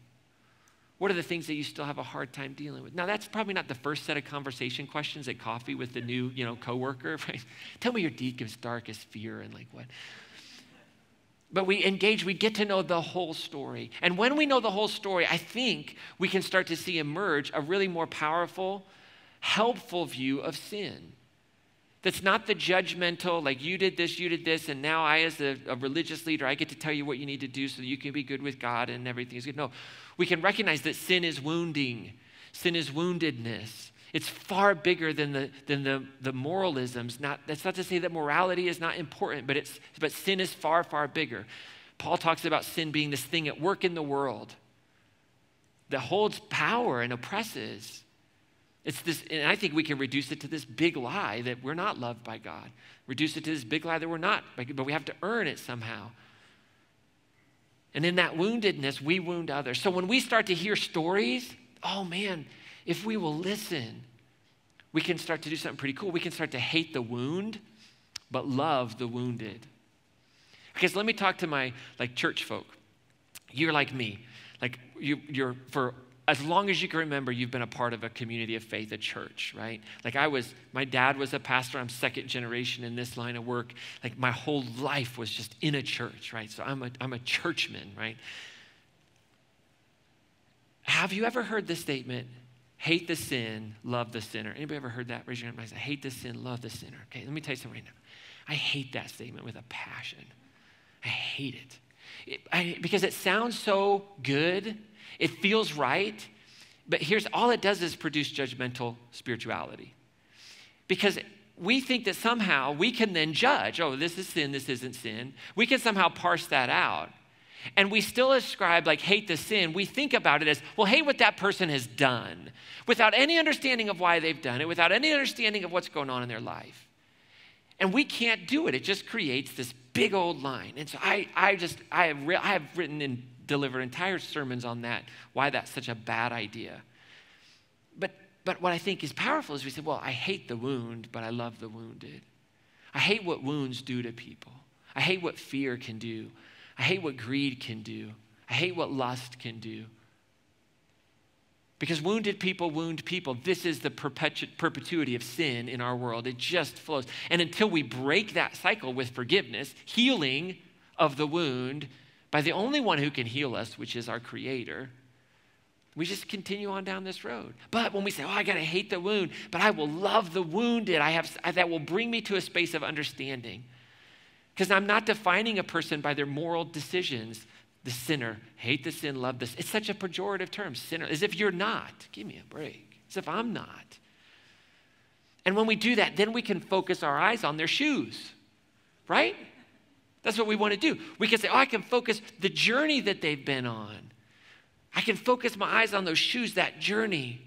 What 0.99 1.11
are 1.11 1.15
the 1.15 1.23
things 1.23 1.47
that 1.49 1.55
you 1.55 1.63
still 1.63 1.85
have 1.85 1.99
a 1.99 2.03
hard 2.03 2.33
time 2.33 2.55
dealing 2.55 2.83
with? 2.83 2.95
Now, 2.95 3.05
that's 3.05 3.27
probably 3.27 3.53
not 3.53 3.69
the 3.69 3.75
first 3.75 4.05
set 4.05 4.17
of 4.17 4.25
conversation 4.25 4.87
questions 4.87 5.29
at 5.29 5.39
coffee 5.39 5.75
with 5.75 5.93
the 5.93 6.01
new, 6.01 6.31
you 6.35 6.45
know, 6.45 6.57
coworker. 6.57 7.19
Right? 7.29 7.45
Tell 7.81 7.93
me 7.93 8.01
your 8.01 8.11
deepest, 8.11 8.61
darkest 8.61 9.01
fear 9.09 9.41
and 9.41 9.53
like 9.53 9.67
what. 9.73 9.87
But 11.53 11.67
we 11.67 11.85
engage, 11.85 12.25
we 12.25 12.35
get 12.35 12.57
to 12.57 12.65
know 12.65 12.83
the 12.83 13.01
whole 13.01 13.35
story. 13.35 13.91
And 14.03 14.17
when 14.19 14.37
we 14.37 14.47
know 14.47 14.61
the 14.61 14.71
whole 14.71 14.89
story, 14.89 15.27
I 15.27 15.37
think 15.37 15.97
we 16.19 16.29
can 16.29 16.43
start 16.43 16.67
to 16.69 16.77
see 16.77 16.99
emerge 16.99 17.51
a 17.55 17.61
really 17.61 17.89
more 17.89 18.07
powerful, 18.07 18.87
helpful 19.41 20.07
view 20.07 20.41
of 20.41 20.57
sin. 20.57 21.13
That's 22.07 22.23
not 22.23 22.47
the 22.47 22.55
judgmental, 22.55 23.43
like 23.43 23.65
you 23.65 23.77
did 23.77 23.97
this, 23.97 24.21
you 24.21 24.29
did 24.29 24.45
this, 24.45 24.69
and 24.69 24.81
now 24.81 25.05
I, 25.05 25.23
as 25.23 25.41
a, 25.41 25.57
a, 25.67 25.75
religious 25.75 26.25
leader, 26.25 26.47
I 26.47 26.55
get 26.55 26.69
to 26.69 26.77
tell 26.77 26.93
you 26.93 27.05
what 27.05 27.19
you 27.19 27.27
need 27.27 27.41
to 27.41 27.49
do 27.49 27.67
so 27.67 27.79
that 27.79 27.87
you 27.89 27.99
can 27.99 28.13
be 28.13 28.23
good 28.23 28.41
with 28.41 28.61
God 28.61 28.91
and 28.91 29.09
everything 29.09 29.37
is 29.37 29.45
good. 29.45 29.57
No, 29.57 29.73
we 30.17 30.25
can 30.25 30.41
recognize 30.41 30.83
that 30.83 30.95
sin 30.95 31.25
is 31.25 31.41
wounding, 31.41 32.13
sin 32.53 32.77
is 32.77 32.91
woundedness. 32.91 33.91
It's 34.13 34.29
far 34.29 34.77
bigger 34.77 35.13
than 35.13 35.33
the, 35.33 35.51
than 35.67 35.83
the, 35.83 36.07
the 36.21 36.33
moralisms. 36.33 37.19
Not, 37.19 37.41
that's 37.49 37.65
not 37.65 37.75
to 37.75 37.83
say 37.83 37.99
that 37.99 38.13
morality 38.13 38.69
is 38.69 38.79
not 38.79 38.97
important, 38.99 39.49
but, 39.49 39.57
it's, 39.57 39.81
but 39.99 40.13
sin 40.13 40.39
is 40.39 40.55
far, 40.55 40.85
far 40.85 41.09
bigger. 41.09 41.45
Paul 41.99 42.19
talks 42.19 42.45
about 42.45 42.65
sin 42.65 42.93
being 42.93 43.11
this 43.11 43.25
thing 43.25 43.49
at 43.49 43.61
work 43.61 43.83
in 43.83 43.95
the 43.95 44.03
world 44.03 44.55
that 45.89 45.99
holds 45.99 46.39
power 46.51 47.03
and 47.03 47.13
oppresses. 47.13 48.05
It's 48.87 49.03
this, 49.03 49.25
and 49.33 49.49
I 49.49 49.57
think 49.57 49.75
we 49.75 49.83
can 49.83 49.99
reduce 49.99 50.31
it 50.31 50.41
to 50.43 50.49
this 50.49 50.65
big 50.65 50.97
lie 50.97 51.43
that 51.43 51.61
we're 51.61 51.75
not 51.75 51.99
loved 51.99 52.23
by 52.23 52.39
God. 52.39 52.71
Reduce 53.09 53.37
it 53.37 53.43
to 53.43 53.51
this 53.51 53.65
big 53.65 53.85
lie 53.85 53.99
that 53.99 54.09
we're 54.09 54.17
not, 54.17 54.45
but 54.57 54.87
we 54.87 54.93
have 54.93 55.05
to 55.07 55.15
earn 55.25 55.49
it 55.49 55.59
somehow. 55.59 56.11
And 57.95 58.07
in 58.07 58.15
that 58.15 58.37
woundedness, 58.37 59.01
we 59.01 59.19
wound 59.19 59.51
others. 59.51 59.83
So 59.83 59.91
when 59.91 60.07
we 60.07 60.21
start 60.21 60.47
to 60.47 60.55
hear 60.55 60.77
stories, 60.77 61.53
oh 61.83 62.05
man, 62.05 62.47
if 62.87 63.05
we 63.05 63.17
will 63.17 63.35
listen, 63.35 64.05
we 64.93 65.01
can 65.01 65.19
start 65.19 65.43
to 65.43 65.51
do 65.51 65.57
something 65.57 65.79
pretty 65.79 65.95
cool. 65.95 66.13
We 66.13 66.21
can 66.21 66.31
start 66.31 66.53
to 66.53 66.61
hate 66.61 66.93
the 66.93 67.03
wound, 67.03 67.59
but 68.31 68.47
love 68.47 68.99
the 68.99 69.09
wounded. 69.09 69.67
Because 70.75 70.95
let 70.95 71.07
me 71.07 71.13
talk 71.13 71.39
to 71.39 71.49
my 71.49 71.73
like 71.99 72.15
church 72.15 72.45
folk. 72.45 72.67
You're 73.51 73.73
like 73.73 73.93
me. 73.93 74.21
Like 74.63 74.79
you, 75.01 75.19
you're 75.29 75.57
for 75.73 75.95
as 76.29 76.43
long 76.43 76.71
as 76.71 76.83
you 76.83 76.89
can 76.89 77.01
remember, 77.01 77.31
you've 77.31 77.53
been 77.53 77.63
a 77.63 77.69
part 77.69 77.93
of 77.93 78.03
a 78.03 78.09
community 78.09 78.57
of 78.57 78.65
faith, 78.65 78.91
a 78.91 78.99
church, 78.99 79.55
right? 79.57 79.81
Like 80.05 80.17
I 80.17 80.27
was, 80.27 80.53
my 80.73 80.85
dad 80.85 81.19
was 81.19 81.33
a 81.35 81.39
pastor. 81.39 81.79
I'm 81.79 81.89
second 81.89 82.27
generation 82.27 82.83
in 82.83 82.97
this 82.97 83.17
line 83.17 83.37
of 83.37 83.47
work. 83.47 83.73
Like 84.03 84.19
my 84.19 84.33
whole 84.33 84.65
life 84.79 85.19
was 85.19 85.31
just 85.31 85.55
in 85.61 85.77
a 85.77 85.83
church, 85.83 86.33
right? 86.33 86.51
So 86.51 86.65
I'm 86.65 86.83
a, 86.83 86.91
I'm 87.01 87.13
a 87.13 87.21
churchman, 87.21 87.93
right? 87.97 88.17
Have 90.83 91.13
you 91.13 91.25
ever 91.25 91.43
heard 91.43 91.67
this 91.67 91.81
statement? 91.81 92.27
Hate 92.77 93.07
the 93.07 93.17
sin, 93.17 93.75
love 93.85 94.13
the 94.13 94.21
sinner. 94.21 94.53
Anybody 94.55 94.77
ever 94.77 94.89
heard 94.89 95.09
that? 95.09 95.23
Raise 95.27 95.41
your 95.41 95.51
hand. 95.51 95.61
I 95.61 95.79
hate 95.79 96.03
the 96.03 96.11
sin, 96.11 96.45
love 96.45 96.61
the 96.61 96.71
sinner. 96.71 96.99
Okay, 97.11 97.25
let 97.25 97.33
me 97.33 97.41
tell 97.41 97.53
you 97.53 97.57
something 97.57 97.81
right 97.81 97.85
now. 97.85 97.99
I 98.49 98.55
hate 98.55 98.93
that 98.93 99.11
statement 99.11 99.45
with 99.45 99.57
a 99.57 99.65
passion. 99.69 100.25
I 101.05 101.09
hate 101.09 101.55
it. 101.55 101.79
it 102.27 102.41
I, 102.53 102.79
because 102.81 103.03
it 103.03 103.13
sounds 103.13 103.59
so 103.59 104.05
good, 104.23 104.77
it 105.19 105.31
feels 105.31 105.73
right, 105.73 106.27
but 106.89 107.03
here's 107.03 107.27
all 107.33 107.51
it 107.51 107.61
does 107.61 107.83
is 107.83 107.97
produce 107.97 108.33
judgmental 108.33 108.97
spirituality. 109.11 109.95
Because 110.89 111.19
we 111.57 111.81
think 111.81 112.05
that 112.05 112.17
somehow 112.17 112.73
we 112.73 112.93
can 112.93 113.13
then 113.13 113.33
judge 113.33 113.81
oh, 113.81 113.97
this 113.97 114.19
is 114.19 114.29
sin, 114.29 114.53
this 114.53 114.69
isn't 114.69 114.95
sin. 114.95 115.35
We 115.55 115.67
can 115.67 115.79
somehow 115.79 116.09
parse 116.09 116.47
that 116.47 116.71
out 116.71 117.11
and 117.77 117.91
we 117.91 118.01
still 118.01 118.33
ascribe 118.33 118.87
like 118.87 119.01
hate 119.01 119.27
the 119.27 119.37
sin, 119.37 119.73
we 119.73 119.85
think 119.85 120.13
about 120.15 120.43
it 120.43 120.49
as, 120.49 120.61
well, 120.77 120.87
hate 120.87 121.05
what 121.05 121.19
that 121.19 121.37
person 121.37 121.69
has 121.69 121.87
done 121.87 122.51
without 122.87 123.15
any 123.15 123.39
understanding 123.39 123.89
of 123.89 123.99
why 123.99 124.21
they've 124.21 124.41
done 124.41 124.61
it, 124.61 124.69
without 124.69 124.93
any 124.93 125.13
understanding 125.13 125.65
of 125.65 125.73
what's 125.73 125.89
going 125.89 126.11
on 126.11 126.23
in 126.23 126.29
their 126.29 126.41
life. 126.41 126.89
And 127.81 127.93
we 127.93 128.05
can't 128.05 128.47
do 128.47 128.69
it. 128.69 128.75
It 128.75 128.85
just 128.85 129.07
creates 129.07 129.53
this 129.53 129.73
big 129.93 130.15
old 130.15 130.43
line. 130.43 130.75
And 130.77 130.89
so 130.89 130.99
I, 131.01 131.29
I 131.35 131.57
just, 131.57 131.79
I 131.91 132.07
have, 132.07 132.27
re- 132.27 132.37
I 132.37 132.53
have 132.53 132.63
written 132.77 133.03
and 133.03 133.23
delivered 133.47 133.81
entire 133.81 134.19
sermons 134.19 134.65
on 134.65 134.83
that, 134.83 135.05
why 135.33 135.51
that's 135.51 135.71
such 135.71 135.89
a 135.89 135.95
bad 135.95 136.33
idea. 136.33 136.83
But, 137.99 138.13
but 138.45 138.61
what 138.61 138.73
I 138.73 138.79
think 138.79 139.05
is 139.05 139.13
powerful 139.13 139.55
is 139.55 139.65
we 139.65 139.71
say, 139.71 139.81
well, 139.81 140.01
I 140.03 140.13
hate 140.13 140.49
the 140.49 140.57
wound, 140.57 141.09
but 141.13 141.23
I 141.23 141.31
love 141.31 141.61
the 141.61 141.69
wounded. 141.69 142.23
I 142.95 142.99
hate 142.99 143.25
what 143.25 143.43
wounds 143.43 143.83
do 143.83 144.03
to 144.03 144.13
people. 144.13 144.53
I 144.95 145.01
hate 145.01 145.23
what 145.23 145.39
fear 145.39 145.77
can 145.77 145.99
do. 145.99 146.31
I 146.79 146.83
hate 146.83 147.03
what 147.03 147.17
greed 147.17 147.61
can 147.61 147.83
do. 147.83 148.11
I 148.49 148.55
hate 148.55 148.77
what 148.77 148.91
lust 148.91 149.39
can 149.39 149.61
do. 149.61 149.85
Because 151.79 152.01
wounded 152.01 152.41
people 152.41 152.71
wound 152.71 153.05
people. 153.05 153.35
This 153.35 153.67
is 153.67 153.81
the 153.81 153.91
perpetu- 153.91 154.49
perpetuity 154.57 155.15
of 155.15 155.23
sin 155.23 155.69
in 155.69 155.83
our 155.83 155.95
world. 155.95 156.27
It 156.27 156.39
just 156.39 156.79
flows. 156.79 157.05
And 157.29 157.43
until 157.43 157.69
we 157.69 157.83
break 157.83 158.33
that 158.33 158.57
cycle 158.57 158.95
with 158.95 159.11
forgiveness, 159.11 159.75
healing 159.85 160.57
of 160.97 161.17
the 161.17 161.27
wound 161.27 161.89
by 162.37 162.43
the 162.43 162.53
only 162.53 162.81
one 162.81 162.99
who 162.99 163.11
can 163.11 163.25
heal 163.25 163.57
us, 163.57 163.79
which 163.79 163.97
is 163.97 164.11
our 164.11 164.21
Creator, 164.21 164.91
we 165.95 166.05
just 166.05 166.29
continue 166.29 166.69
on 166.69 166.85
down 166.85 167.03
this 167.03 167.25
road. 167.25 167.55
But 167.71 167.95
when 167.95 168.05
we 168.05 168.11
say, 168.11 168.25
oh, 168.25 168.29
I 168.29 168.43
got 168.43 168.57
to 168.57 168.61
hate 168.61 168.91
the 168.91 169.01
wound, 169.01 169.31
but 169.51 169.63
I 169.63 169.71
will 169.71 169.89
love 169.89 170.35
the 170.35 170.43
wounded, 170.43 171.01
I 171.01 171.13
have, 171.13 171.35
that 171.55 171.71
will 171.71 171.79
bring 171.79 172.11
me 172.11 172.21
to 172.21 172.37
a 172.37 172.43
space 172.43 172.75
of 172.75 172.85
understanding. 172.85 173.65
Because 174.55 174.71
I'm 174.71 174.87
not 174.87 175.07
defining 175.07 175.59
a 175.59 175.65
person 175.65 176.03
by 176.03 176.13
their 176.13 176.27
moral 176.27 176.67
decisions. 176.67 177.47
The 177.85 177.91
sinner, 177.91 178.37
hate 178.57 178.85
the 178.85 178.93
sin, 178.93 179.23
love 179.23 179.39
this. 179.39 179.55
It's 179.55 179.71
such 179.71 179.89
a 179.89 179.95
pejorative 179.95 180.51
term, 180.51 180.75
sinner, 180.75 181.07
as 181.07 181.23
if 181.23 181.35
you're 181.37 181.51
not. 181.51 182.07
Give 182.13 182.27
me 182.27 182.39
a 182.39 182.55
break. 182.55 183.01
As 183.09 183.17
if 183.17 183.31
I'm 183.31 183.55
not. 183.55 183.99
And 185.47 185.57
when 185.57 185.65
we 185.65 185.75
do 185.75 185.97
that, 185.97 186.19
then 186.19 186.35
we 186.35 186.43
can 186.43 186.61
focus 186.61 187.03
our 187.03 187.19
eyes 187.19 187.45
on 187.45 187.57
their 187.57 187.67
shoes, 187.67 188.33
right? 189.09 189.37
That's 190.27 190.39
what 190.39 190.49
we 190.49 190.57
want 190.57 190.75
to 190.75 190.77
do. 190.77 190.99
We 191.21 191.29
can 191.29 191.39
say, 191.39 191.47
oh, 191.47 191.57
I 191.57 191.67
can 191.67 191.83
focus 191.83 192.21
the 192.41 192.49
journey 192.49 193.01
that 193.03 193.23
they've 193.23 193.45
been 193.45 193.65
on. 193.65 194.11
I 194.93 195.01
can 195.01 195.15
focus 195.15 195.57
my 195.57 195.67
eyes 195.67 195.95
on 195.95 196.05
those 196.05 196.19
shoes, 196.19 196.55
that 196.55 196.81
journey. 196.81 197.41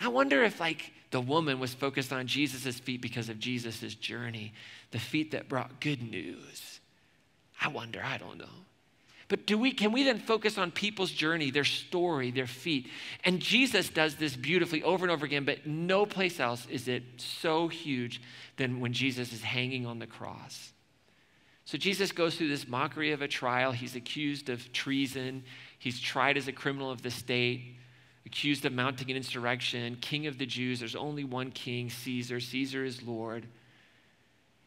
I 0.00 0.08
wonder 0.08 0.42
if, 0.42 0.58
like, 0.58 0.90
the 1.10 1.20
woman 1.20 1.60
was 1.60 1.74
focused 1.74 2.14
on 2.14 2.28
Jesus' 2.28 2.78
feet 2.78 3.02
because 3.02 3.28
of 3.28 3.38
Jesus' 3.38 3.94
journey, 3.94 4.54
the 4.90 4.98
feet 4.98 5.32
that 5.32 5.50
brought 5.50 5.82
good 5.82 6.00
news. 6.00 6.80
I 7.60 7.68
wonder, 7.68 8.02
I 8.02 8.16
don't 8.16 8.38
know. 8.38 8.46
But 9.28 9.46
do 9.46 9.58
we 9.58 9.72
can 9.72 9.92
we 9.92 10.04
then 10.04 10.20
focus 10.20 10.56
on 10.56 10.70
people's 10.70 11.10
journey, 11.10 11.50
their 11.50 11.62
story, 11.62 12.30
their 12.30 12.46
feet? 12.46 12.88
And 13.22 13.38
Jesus 13.38 13.90
does 13.90 14.14
this 14.14 14.34
beautifully 14.34 14.82
over 14.82 15.04
and 15.04 15.12
over 15.12 15.26
again, 15.26 15.44
but 15.44 15.66
no 15.66 16.06
place 16.06 16.40
else 16.40 16.66
is 16.70 16.88
it 16.88 17.02
so 17.18 17.68
huge 17.68 18.22
than 18.56 18.80
when 18.80 18.94
Jesus 18.94 19.30
is 19.34 19.42
hanging 19.42 19.84
on 19.84 19.98
the 19.98 20.06
cross. 20.06 20.72
So 21.68 21.76
Jesus 21.76 22.12
goes 22.12 22.34
through 22.34 22.48
this 22.48 22.66
mockery 22.66 23.12
of 23.12 23.20
a 23.20 23.28
trial. 23.28 23.72
He's 23.72 23.94
accused 23.94 24.48
of 24.48 24.72
treason. 24.72 25.44
He's 25.78 26.00
tried 26.00 26.38
as 26.38 26.48
a 26.48 26.52
criminal 26.52 26.90
of 26.90 27.02
the 27.02 27.10
state 27.10 27.74
accused 28.24 28.64
of 28.64 28.72
mounting 28.72 29.10
an 29.10 29.18
insurrection, 29.18 29.98
king 30.00 30.26
of 30.26 30.38
the 30.38 30.46
Jews. 30.46 30.78
There's 30.80 30.96
only 30.96 31.24
one 31.24 31.50
king, 31.50 31.90
Caesar. 31.90 32.40
Caesar 32.40 32.86
is 32.86 33.02
Lord. 33.02 33.44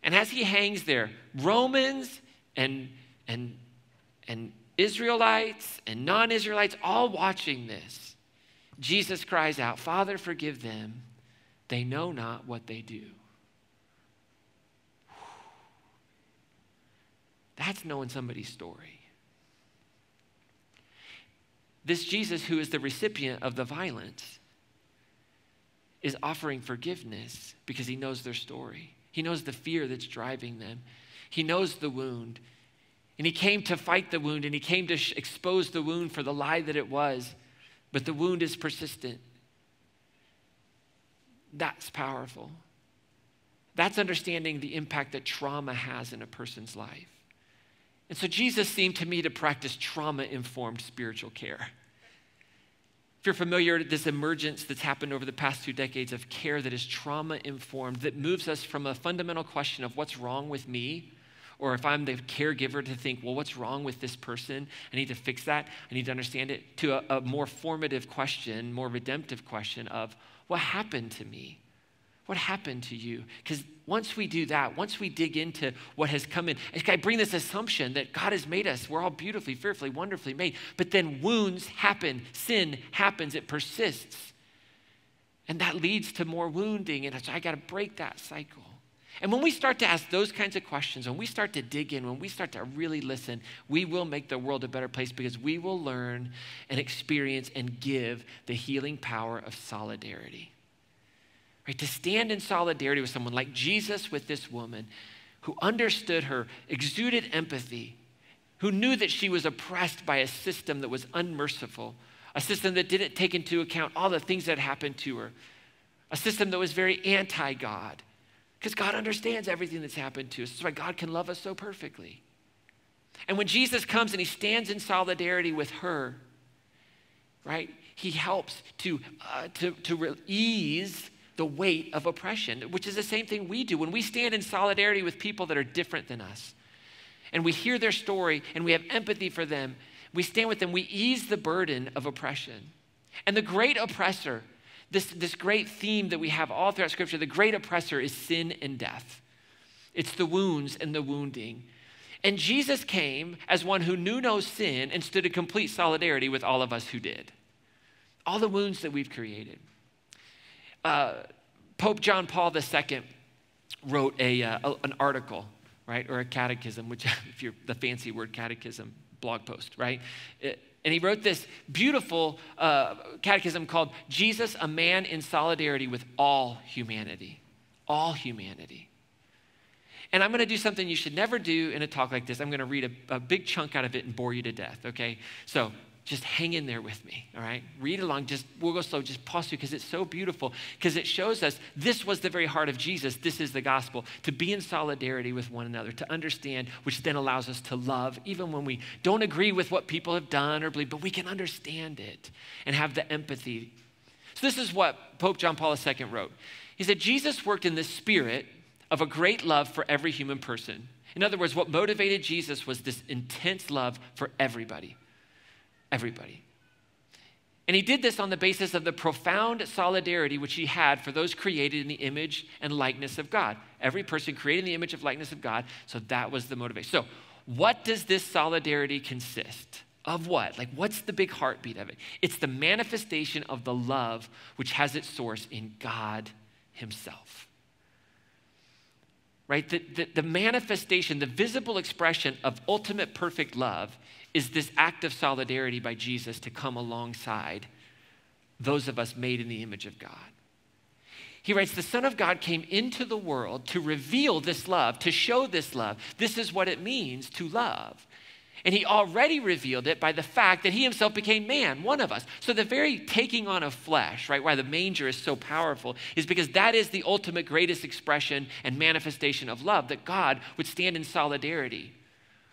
And 0.03 0.13
as 0.13 0.29
he 0.29 0.43
hangs 0.43 0.83
there, 0.83 1.09
Romans 1.39 2.21
and, 2.55 2.89
and, 3.27 3.57
and 4.27 4.51
Israelites 4.77 5.81
and 5.87 6.05
non 6.05 6.31
Israelites 6.31 6.77
all 6.83 7.09
watching 7.09 7.65
this, 7.65 8.15
Jesus 8.79 9.25
cries 9.25 9.57
out, 9.57 9.79
Father, 9.79 10.19
forgive 10.19 10.61
them. 10.61 11.01
They 11.67 11.83
know 11.83 12.11
not 12.11 12.45
what 12.45 12.67
they 12.67 12.81
do. 12.81 13.05
That's 17.61 17.85
knowing 17.85 18.09
somebody's 18.09 18.49
story. 18.49 19.01
This 21.85 22.03
Jesus, 22.03 22.43
who 22.43 22.57
is 22.57 22.71
the 22.71 22.79
recipient 22.79 23.43
of 23.43 23.55
the 23.55 23.63
violence, 23.63 24.39
is 26.01 26.17
offering 26.23 26.59
forgiveness 26.59 27.53
because 27.67 27.85
he 27.85 27.95
knows 27.95 28.23
their 28.23 28.33
story. 28.33 28.95
He 29.11 29.21
knows 29.21 29.43
the 29.43 29.51
fear 29.51 29.85
that's 29.85 30.07
driving 30.07 30.57
them. 30.57 30.81
He 31.29 31.43
knows 31.43 31.75
the 31.75 31.91
wound. 31.91 32.39
And 33.19 33.27
he 33.27 33.31
came 33.31 33.61
to 33.63 33.77
fight 33.77 34.09
the 34.09 34.19
wound 34.19 34.43
and 34.43 34.55
he 34.55 34.59
came 34.59 34.87
to 34.87 34.97
sh- 34.97 35.13
expose 35.15 35.69
the 35.69 35.83
wound 35.83 36.13
for 36.13 36.23
the 36.23 36.33
lie 36.33 36.61
that 36.61 36.75
it 36.75 36.89
was. 36.89 37.35
But 37.91 38.05
the 38.05 38.13
wound 38.13 38.41
is 38.41 38.55
persistent. 38.55 39.19
That's 41.53 41.91
powerful. 41.91 42.49
That's 43.75 43.99
understanding 43.99 44.61
the 44.61 44.73
impact 44.73 45.11
that 45.11 45.25
trauma 45.25 45.75
has 45.75 46.11
in 46.11 46.23
a 46.23 46.27
person's 46.27 46.75
life. 46.75 47.10
And 48.11 48.17
so 48.17 48.27
Jesus 48.27 48.67
seemed 48.67 48.97
to 48.97 49.05
me 49.05 49.21
to 49.21 49.29
practice 49.29 49.77
trauma 49.79 50.23
informed 50.23 50.81
spiritual 50.81 51.29
care. 51.29 51.69
If 53.21 53.25
you're 53.25 53.33
familiar 53.33 53.77
with 53.77 53.89
this 53.89 54.05
emergence 54.05 54.65
that's 54.65 54.81
happened 54.81 55.13
over 55.13 55.23
the 55.23 55.31
past 55.31 55.63
two 55.63 55.71
decades 55.71 56.11
of 56.11 56.27
care 56.27 56.61
that 56.61 56.73
is 56.73 56.85
trauma 56.85 57.39
informed, 57.45 58.01
that 58.01 58.17
moves 58.17 58.49
us 58.49 58.65
from 58.65 58.85
a 58.85 58.93
fundamental 58.93 59.45
question 59.45 59.85
of 59.85 59.95
what's 59.95 60.17
wrong 60.17 60.49
with 60.49 60.67
me, 60.67 61.13
or 61.57 61.73
if 61.73 61.85
I'm 61.85 62.03
the 62.03 62.17
caregiver 62.17 62.83
to 62.83 62.95
think, 62.95 63.21
well, 63.23 63.33
what's 63.33 63.55
wrong 63.55 63.85
with 63.85 64.01
this 64.01 64.17
person? 64.17 64.67
I 64.91 64.97
need 64.97 65.07
to 65.07 65.15
fix 65.15 65.45
that. 65.45 65.67
I 65.89 65.95
need 65.95 66.07
to 66.07 66.11
understand 66.11 66.51
it, 66.51 66.75
to 66.79 66.95
a, 66.95 67.19
a 67.19 67.21
more 67.21 67.47
formative 67.47 68.09
question, 68.09 68.73
more 68.73 68.89
redemptive 68.89 69.45
question 69.45 69.87
of 69.87 70.17
what 70.47 70.59
happened 70.59 71.13
to 71.13 71.23
me? 71.23 71.59
What 72.27 72.37
happened 72.37 72.83
to 72.83 72.95
you? 72.95 73.23
Because 73.43 73.63
once 73.85 74.15
we 74.15 74.27
do 74.27 74.45
that, 74.45 74.77
once 74.77 74.99
we 74.99 75.09
dig 75.09 75.35
into 75.35 75.73
what 75.95 76.09
has 76.09 76.25
come 76.25 76.47
in, 76.47 76.57
I 76.87 76.95
bring 76.95 77.17
this 77.17 77.33
assumption 77.33 77.93
that 77.93 78.13
God 78.13 78.31
has 78.31 78.47
made 78.47 78.67
us. 78.67 78.89
We're 78.89 79.01
all 79.01 79.09
beautifully, 79.09 79.55
fearfully, 79.55 79.89
wonderfully 79.89 80.33
made. 80.33 80.55
But 80.77 80.91
then 80.91 81.21
wounds 81.21 81.67
happen, 81.67 82.21
sin 82.31 82.77
happens, 82.91 83.35
it 83.35 83.47
persists. 83.47 84.33
And 85.47 85.59
that 85.59 85.75
leads 85.75 86.11
to 86.13 86.25
more 86.25 86.47
wounding. 86.47 87.05
And 87.05 87.21
I 87.27 87.39
got 87.39 87.51
to 87.51 87.57
break 87.57 87.97
that 87.97 88.19
cycle. 88.19 88.63
And 89.19 89.31
when 89.31 89.41
we 89.41 89.51
start 89.51 89.79
to 89.79 89.85
ask 89.85 90.09
those 90.09 90.31
kinds 90.31 90.55
of 90.55 90.63
questions, 90.63 91.07
when 91.07 91.17
we 91.17 91.25
start 91.25 91.51
to 91.53 91.61
dig 91.61 91.91
in, 91.91 92.07
when 92.07 92.19
we 92.19 92.29
start 92.29 92.53
to 92.53 92.63
really 92.63 93.01
listen, 93.01 93.41
we 93.67 93.83
will 93.83 94.05
make 94.05 94.29
the 94.29 94.37
world 94.37 94.63
a 94.63 94.67
better 94.67 94.87
place 94.87 95.11
because 95.11 95.37
we 95.37 95.57
will 95.57 95.83
learn 95.83 96.31
and 96.69 96.79
experience 96.79 97.51
and 97.55 97.79
give 97.79 98.23
the 98.45 98.53
healing 98.53 98.97
power 98.97 99.39
of 99.39 99.53
solidarity. 99.53 100.53
Right? 101.67 101.77
To 101.77 101.87
stand 101.87 102.31
in 102.31 102.39
solidarity 102.39 103.01
with 103.01 103.09
someone 103.09 103.33
like 103.33 103.53
Jesus 103.53 104.11
with 104.11 104.27
this 104.27 104.51
woman 104.51 104.87
who 105.41 105.55
understood 105.61 106.25
her, 106.25 106.47
exuded 106.69 107.29
empathy, 107.33 107.97
who 108.59 108.71
knew 108.71 108.95
that 108.95 109.11
she 109.11 109.29
was 109.29 109.45
oppressed 109.45 110.05
by 110.05 110.17
a 110.17 110.27
system 110.27 110.81
that 110.81 110.89
was 110.89 111.07
unmerciful, 111.13 111.95
a 112.35 112.41
system 112.41 112.75
that 112.75 112.89
didn't 112.89 113.15
take 113.15 113.33
into 113.33 113.61
account 113.61 113.91
all 113.95 114.09
the 114.09 114.19
things 114.19 114.45
that 114.45 114.59
happened 114.59 114.97
to 114.97 115.17
her, 115.17 115.31
a 116.11 116.17
system 116.17 116.51
that 116.51 116.59
was 116.59 116.71
very 116.71 117.03
anti 117.05 117.53
God. 117.53 118.03
Because 118.59 118.75
God 118.75 118.93
understands 118.93 119.47
everything 119.47 119.81
that's 119.81 119.95
happened 119.95 120.29
to 120.31 120.43
us. 120.43 120.51
That's 120.51 120.63
why 120.63 120.71
God 120.71 120.95
can 120.95 121.11
love 121.11 121.29
us 121.29 121.39
so 121.39 121.55
perfectly. 121.55 122.21
And 123.27 123.37
when 123.37 123.47
Jesus 123.47 123.85
comes 123.85 124.11
and 124.11 124.19
he 124.19 124.25
stands 124.25 124.69
in 124.69 124.79
solidarity 124.79 125.51
with 125.51 125.71
her, 125.71 126.15
right, 127.43 127.69
he 127.95 128.11
helps 128.11 128.61
to, 128.79 128.99
uh, 129.27 129.47
to, 129.55 129.71
to 129.71 130.15
ease 130.27 131.09
the 131.37 131.45
weight 131.45 131.93
of 131.93 132.05
oppression, 132.05 132.61
which 132.71 132.87
is 132.87 132.95
the 132.95 133.03
same 133.03 133.25
thing 133.25 133.47
we 133.47 133.63
do 133.63 133.77
when 133.77 133.91
we 133.91 134.01
stand 134.01 134.33
in 134.33 134.41
solidarity 134.41 135.01
with 135.01 135.19
people 135.19 135.45
that 135.47 135.57
are 135.57 135.63
different 135.63 136.07
than 136.07 136.21
us. 136.21 136.53
And 137.33 137.45
we 137.45 137.51
hear 137.51 137.79
their 137.79 137.91
story 137.91 138.43
and 138.55 138.65
we 138.65 138.73
have 138.73 138.83
empathy 138.89 139.29
for 139.29 139.45
them. 139.45 139.75
We 140.13 140.23
stand 140.23 140.49
with 140.49 140.59
them, 140.59 140.71
we 140.71 140.81
ease 140.83 141.27
the 141.27 141.37
burden 141.37 141.89
of 141.95 142.05
oppression. 142.05 142.71
And 143.25 143.35
the 143.35 143.41
great 143.41 143.77
oppressor, 143.77 144.43
this, 144.89 145.05
this 145.05 145.35
great 145.35 145.69
theme 145.69 146.09
that 146.09 146.19
we 146.19 146.29
have 146.29 146.51
all 146.51 146.71
throughout 146.71 146.91
Scripture, 146.91 147.17
the 147.17 147.25
great 147.25 147.53
oppressor 147.53 147.99
is 147.99 148.11
sin 148.13 148.53
and 148.61 148.77
death. 148.77 149.21
It's 149.93 150.13
the 150.13 150.25
wounds 150.25 150.75
and 150.75 150.93
the 150.93 151.01
wounding. 151.01 151.63
And 152.23 152.37
Jesus 152.37 152.83
came 152.83 153.37
as 153.47 153.65
one 153.65 153.81
who 153.81 153.97
knew 153.97 154.21
no 154.21 154.39
sin 154.39 154.91
and 154.91 155.03
stood 155.03 155.25
in 155.25 155.31
complete 155.31 155.67
solidarity 155.67 156.29
with 156.29 156.43
all 156.43 156.61
of 156.61 156.71
us 156.71 156.87
who 156.87 156.99
did. 156.99 157.31
All 158.25 158.37
the 158.37 158.47
wounds 158.47 158.81
that 158.81 158.91
we've 158.91 159.09
created. 159.09 159.59
Uh, 160.83 161.13
Pope 161.77 161.99
John 161.99 162.27
Paul 162.27 162.55
II 162.55 163.01
wrote 163.87 164.15
a, 164.19 164.43
uh, 164.43 164.73
an 164.83 164.93
article, 164.99 165.45
right, 165.87 166.09
or 166.09 166.19
a 166.19 166.25
catechism, 166.25 166.89
which, 166.89 167.05
if 167.29 167.41
you're 167.41 167.53
the 167.65 167.75
fancy 167.75 168.11
word 168.11 168.33
catechism, 168.33 168.93
blog 169.19 169.45
post, 169.45 169.77
right? 169.77 170.01
It, 170.39 170.59
and 170.83 170.93
he 170.93 170.99
wrote 170.99 171.21
this 171.21 171.45
beautiful 171.71 172.39
uh, 172.57 172.95
catechism 173.21 173.67
called 173.67 173.91
Jesus, 174.09 174.55
a 174.59 174.67
Man 174.67 175.05
in 175.05 175.21
Solidarity 175.21 175.87
with 175.87 176.05
All 176.17 176.57
Humanity. 176.65 177.39
All 177.87 178.13
humanity. 178.13 178.89
And 180.11 180.23
I'm 180.23 180.31
going 180.31 180.39
to 180.39 180.45
do 180.45 180.57
something 180.57 180.87
you 180.87 180.95
should 180.95 181.15
never 181.15 181.39
do 181.39 181.69
in 181.69 181.81
a 181.81 181.87
talk 181.87 182.11
like 182.11 182.25
this. 182.25 182.41
I'm 182.41 182.49
going 182.49 182.59
to 182.59 182.65
read 182.65 182.83
a, 183.09 183.15
a 183.15 183.19
big 183.19 183.45
chunk 183.45 183.75
out 183.75 183.85
of 183.85 183.95
it 183.95 184.05
and 184.05 184.15
bore 184.15 184.33
you 184.33 184.41
to 184.43 184.51
death, 184.51 184.79
okay? 184.85 185.19
So 185.45 185.71
just 186.03 186.23
hang 186.23 186.53
in 186.53 186.65
there 186.65 186.81
with 186.81 187.05
me, 187.05 187.27
all 187.35 187.43
right? 187.43 187.63
Read 187.79 187.99
along, 187.99 188.25
just 188.25 188.45
we'll 188.59 188.73
go 188.73 188.81
slow, 188.81 189.01
just 189.01 189.23
pause 189.23 189.47
through 189.47 189.59
because 189.59 189.73
it's 189.73 189.85
so 189.85 190.03
beautiful, 190.03 190.51
because 190.77 190.95
it 190.95 191.05
shows 191.05 191.43
us 191.43 191.59
this 191.75 192.05
was 192.05 192.21
the 192.21 192.29
very 192.29 192.47
heart 192.47 192.69
of 192.69 192.77
Jesus. 192.77 193.17
This 193.17 193.39
is 193.39 193.53
the 193.53 193.61
gospel, 193.61 194.05
to 194.23 194.31
be 194.31 194.51
in 194.51 194.61
solidarity 194.61 195.31
with 195.31 195.51
one 195.51 195.67
another, 195.67 195.91
to 195.91 196.11
understand, 196.11 196.69
which 196.83 197.03
then 197.03 197.15
allows 197.15 197.47
us 197.47 197.61
to 197.61 197.75
love, 197.75 198.19
even 198.25 198.51
when 198.51 198.65
we 198.65 198.79
don't 199.03 199.21
agree 199.21 199.51
with 199.51 199.69
what 199.69 199.87
people 199.87 200.15
have 200.15 200.29
done 200.29 200.63
or 200.63 200.71
believe, 200.71 200.89
but 200.89 201.01
we 201.01 201.11
can 201.11 201.27
understand 201.27 201.99
it 201.99 202.31
and 202.65 202.75
have 202.75 202.95
the 202.95 203.09
empathy. 203.11 203.71
So 204.33 204.47
this 204.47 204.57
is 204.57 204.73
what 204.73 205.19
Pope 205.19 205.37
John 205.37 205.55
Paul 205.55 205.75
II 205.75 206.05
wrote. 206.05 206.31
He 206.75 206.83
said, 206.83 206.99
Jesus 206.99 207.45
worked 207.45 207.65
in 207.65 207.75
the 207.75 207.83
spirit 207.83 208.47
of 208.89 209.01
a 209.01 209.05
great 209.05 209.45
love 209.45 209.69
for 209.69 209.85
every 209.87 210.09
human 210.09 210.39
person. 210.39 210.87
In 211.15 211.21
other 211.21 211.37
words, 211.37 211.53
what 211.53 211.69
motivated 211.69 212.23
Jesus 212.23 212.65
was 212.65 212.81
this 212.81 213.03
intense 213.07 213.69
love 213.69 213.99
for 214.15 214.31
everybody 214.39 214.95
everybody. 215.91 216.43
And 217.67 217.75
he 217.75 217.81
did 217.81 218.01
this 218.01 218.19
on 218.19 218.29
the 218.29 218.37
basis 218.37 218.73
of 218.73 218.83
the 218.83 218.91
profound 218.91 219.65
solidarity 219.67 220.37
which 220.37 220.55
he 220.55 220.65
had 220.65 221.01
for 221.01 221.11
those 221.11 221.33
created 221.33 221.81
in 221.81 221.87
the 221.87 221.95
image 221.95 222.45
and 222.59 222.73
likeness 222.73 223.17
of 223.17 223.29
God. 223.29 223.55
Every 223.79 224.03
person 224.03 224.35
created 224.35 224.59
in 224.59 224.65
the 224.65 224.73
image 224.73 224.93
of 224.93 225.03
likeness 225.03 225.31
of 225.31 225.41
God. 225.41 225.65
So 225.85 225.99
that 226.09 226.31
was 226.31 226.47
the 226.47 226.55
motivation. 226.55 226.91
So, 226.91 227.05
what 227.45 227.83
does 227.83 228.03
this 228.03 228.23
solidarity 228.23 228.99
consist? 228.99 229.83
Of 230.03 230.27
what? 230.27 230.57
Like, 230.57 230.69
what's 230.75 231.01
the 231.01 231.13
big 231.13 231.31
heartbeat 231.31 231.77
of 231.77 231.89
it? 231.89 231.97
It's 232.21 232.37
the 232.37 232.47
manifestation 232.47 233.43
of 233.43 233.63
the 233.63 233.73
love 233.73 234.29
which 234.55 234.71
has 234.71 234.95
its 234.95 235.07
source 235.07 235.47
in 235.51 235.75
God 235.79 236.31
Himself. 236.71 237.47
Right? 239.47 239.67
The, 239.69 239.79
the, 239.79 240.07
the 240.15 240.23
manifestation, 240.23 241.19
the 241.19 241.25
visible 241.25 241.77
expression 241.77 242.37
of 242.43 242.59
ultimate 242.67 243.13
perfect 243.13 243.55
love 243.55 243.95
is 244.33 244.51
this 244.51 244.71
act 244.77 245.03
of 245.03 245.13
solidarity 245.13 245.79
by 245.79 245.93
Jesus 245.93 246.39
to 246.41 246.49
come 246.49 246.77
alongside 246.77 247.67
those 248.59 248.87
of 248.87 248.99
us 248.99 249.15
made 249.15 249.41
in 249.41 249.49
the 249.49 249.63
image 249.63 249.85
of 249.85 249.99
God. 249.99 250.11
He 251.43 251.53
writes, 251.53 251.73
The 251.73 251.81
Son 251.81 252.05
of 252.05 252.17
God 252.17 252.39
came 252.39 252.65
into 252.69 253.03
the 253.03 253.17
world 253.17 253.67
to 253.69 253.81
reveal 253.81 254.39
this 254.39 254.67
love, 254.67 254.99
to 254.99 255.11
show 255.11 255.47
this 255.47 255.73
love. 255.73 255.97
This 256.17 256.37
is 256.37 256.53
what 256.53 256.67
it 256.67 256.81
means 256.81 257.29
to 257.31 257.47
love. 257.47 258.05
And 258.63 258.75
he 258.75 258.85
already 258.85 259.39
revealed 259.39 259.87
it 259.87 259.99
by 259.99 260.11
the 260.11 260.21
fact 260.21 260.61
that 260.63 260.73
he 260.73 260.83
himself 260.83 261.15
became 261.15 261.47
man, 261.47 261.81
one 261.81 261.99
of 261.99 262.11
us. 262.11 262.23
So 262.41 262.53
the 262.53 262.63
very 262.63 262.99
taking 262.99 263.47
on 263.47 263.63
of 263.63 263.73
flesh, 263.73 264.29
right, 264.29 264.43
why 264.43 264.53
the 264.53 264.63
manger 264.63 265.07
is 265.07 265.15
so 265.15 265.35
powerful, 265.35 265.95
is 266.15 266.27
because 266.27 266.49
that 266.49 266.75
is 266.75 266.89
the 266.89 267.03
ultimate 267.07 267.47
greatest 267.47 267.83
expression 267.83 268.45
and 268.63 268.77
manifestation 268.77 269.49
of 269.49 269.63
love, 269.63 269.87
that 269.87 270.05
God 270.05 270.39
would 270.57 270.67
stand 270.67 270.95
in 270.95 271.03
solidarity 271.03 271.93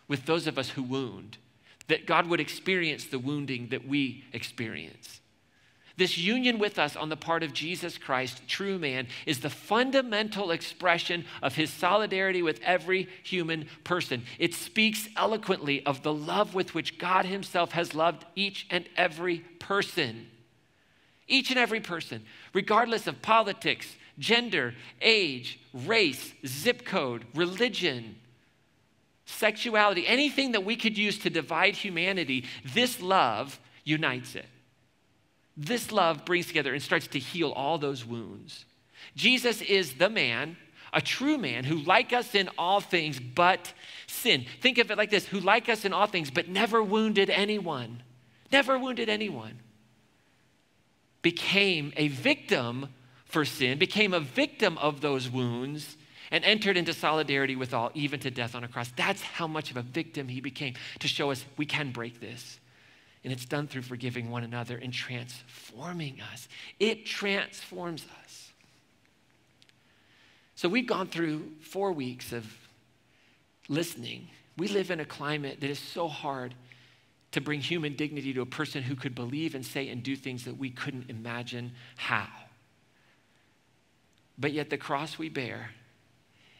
with 0.08 0.24
those 0.24 0.46
of 0.46 0.58
us 0.58 0.70
who 0.70 0.82
wound 0.82 1.36
that 1.88 2.06
God 2.06 2.26
would 2.26 2.40
experience 2.40 3.06
the 3.06 3.18
wounding 3.18 3.68
that 3.68 3.86
we 3.86 4.24
experience. 4.32 5.20
This 5.98 6.16
union 6.16 6.60
with 6.60 6.78
us 6.78 6.94
on 6.94 7.08
the 7.08 7.16
part 7.16 7.42
of 7.42 7.52
Jesus 7.52 7.98
Christ, 7.98 8.42
true 8.46 8.78
man, 8.78 9.08
is 9.26 9.40
the 9.40 9.50
fundamental 9.50 10.52
expression 10.52 11.24
of 11.42 11.56
his 11.56 11.70
solidarity 11.70 12.40
with 12.40 12.60
every 12.62 13.08
human 13.24 13.68
person. 13.82 14.22
It 14.38 14.54
speaks 14.54 15.08
eloquently 15.16 15.84
of 15.84 16.04
the 16.04 16.14
love 16.14 16.54
with 16.54 16.72
which 16.72 16.98
God 16.98 17.24
himself 17.24 17.72
has 17.72 17.96
loved 17.96 18.24
each 18.36 18.64
and 18.70 18.88
every 18.96 19.40
person. 19.58 20.28
Each 21.26 21.50
and 21.50 21.58
every 21.58 21.80
person, 21.80 22.22
regardless 22.54 23.08
of 23.08 23.20
politics, 23.20 23.96
gender, 24.20 24.74
age, 25.02 25.58
race, 25.74 26.32
zip 26.46 26.84
code, 26.84 27.24
religion, 27.34 28.14
sexuality, 29.28 30.06
anything 30.06 30.52
that 30.52 30.64
we 30.64 30.74
could 30.74 30.96
use 30.96 31.18
to 31.18 31.30
divide 31.30 31.76
humanity, 31.76 32.44
this 32.64 33.00
love 33.00 33.60
unites 33.84 34.34
it. 34.34 34.46
This 35.56 35.92
love 35.92 36.24
brings 36.24 36.46
together 36.46 36.72
and 36.72 36.82
starts 36.82 37.06
to 37.08 37.18
heal 37.18 37.50
all 37.50 37.78
those 37.78 38.04
wounds. 38.04 38.64
Jesus 39.14 39.60
is 39.60 39.94
the 39.94 40.08
man, 40.08 40.56
a 40.92 41.00
true 41.00 41.36
man, 41.36 41.64
who, 41.64 41.78
like 41.78 42.12
us 42.12 42.34
in 42.34 42.48
all 42.56 42.80
things 42.80 43.20
but 43.20 43.72
sin. 44.06 44.46
Think 44.60 44.78
of 44.78 44.90
it 44.90 44.96
like 44.96 45.10
this 45.10 45.26
who, 45.26 45.40
like 45.40 45.68
us 45.68 45.84
in 45.84 45.92
all 45.92 46.06
things, 46.06 46.30
but 46.30 46.48
never 46.48 46.82
wounded 46.82 47.28
anyone. 47.28 48.02
never 48.50 48.78
wounded 48.78 49.10
anyone, 49.10 49.58
became 51.20 51.92
a 51.96 52.08
victim 52.08 52.88
for 53.26 53.44
sin, 53.44 53.78
became 53.78 54.14
a 54.14 54.20
victim 54.20 54.78
of 54.78 55.02
those 55.02 55.28
wounds, 55.28 55.98
and 56.30 56.44
entered 56.44 56.76
into 56.76 56.92
solidarity 56.92 57.56
with 57.56 57.72
all, 57.72 57.90
even 57.94 58.20
to 58.20 58.30
death 58.30 58.54
on 58.54 58.64
a 58.64 58.68
cross. 58.68 58.90
That's 58.96 59.22
how 59.22 59.46
much 59.46 59.70
of 59.70 59.76
a 59.76 59.82
victim 59.82 60.28
he 60.28 60.40
became 60.40 60.74
to 61.00 61.08
show 61.08 61.30
us 61.30 61.44
we 61.56 61.66
can 61.66 61.90
break 61.90 62.20
this. 62.20 62.60
And 63.24 63.32
it's 63.32 63.44
done 63.44 63.66
through 63.66 63.82
forgiving 63.82 64.30
one 64.30 64.44
another 64.44 64.76
and 64.76 64.92
transforming 64.92 66.20
us. 66.32 66.48
It 66.78 67.04
transforms 67.04 68.06
us. 68.22 68.52
So 70.54 70.68
we've 70.68 70.86
gone 70.86 71.08
through 71.08 71.52
four 71.60 71.92
weeks 71.92 72.32
of 72.32 72.46
listening. 73.68 74.28
We 74.56 74.68
live 74.68 74.90
in 74.90 75.00
a 75.00 75.04
climate 75.04 75.60
that 75.60 75.70
is 75.70 75.78
so 75.78 76.08
hard 76.08 76.54
to 77.32 77.40
bring 77.40 77.60
human 77.60 77.94
dignity 77.94 78.32
to 78.32 78.40
a 78.40 78.46
person 78.46 78.82
who 78.82 78.96
could 78.96 79.14
believe 79.14 79.54
and 79.54 79.64
say 79.64 79.88
and 79.88 80.02
do 80.02 80.16
things 80.16 80.44
that 80.44 80.56
we 80.56 80.70
couldn't 80.70 81.10
imagine 81.10 81.72
how. 81.96 82.26
But 84.38 84.52
yet, 84.52 84.70
the 84.70 84.78
cross 84.78 85.18
we 85.18 85.28
bear, 85.28 85.70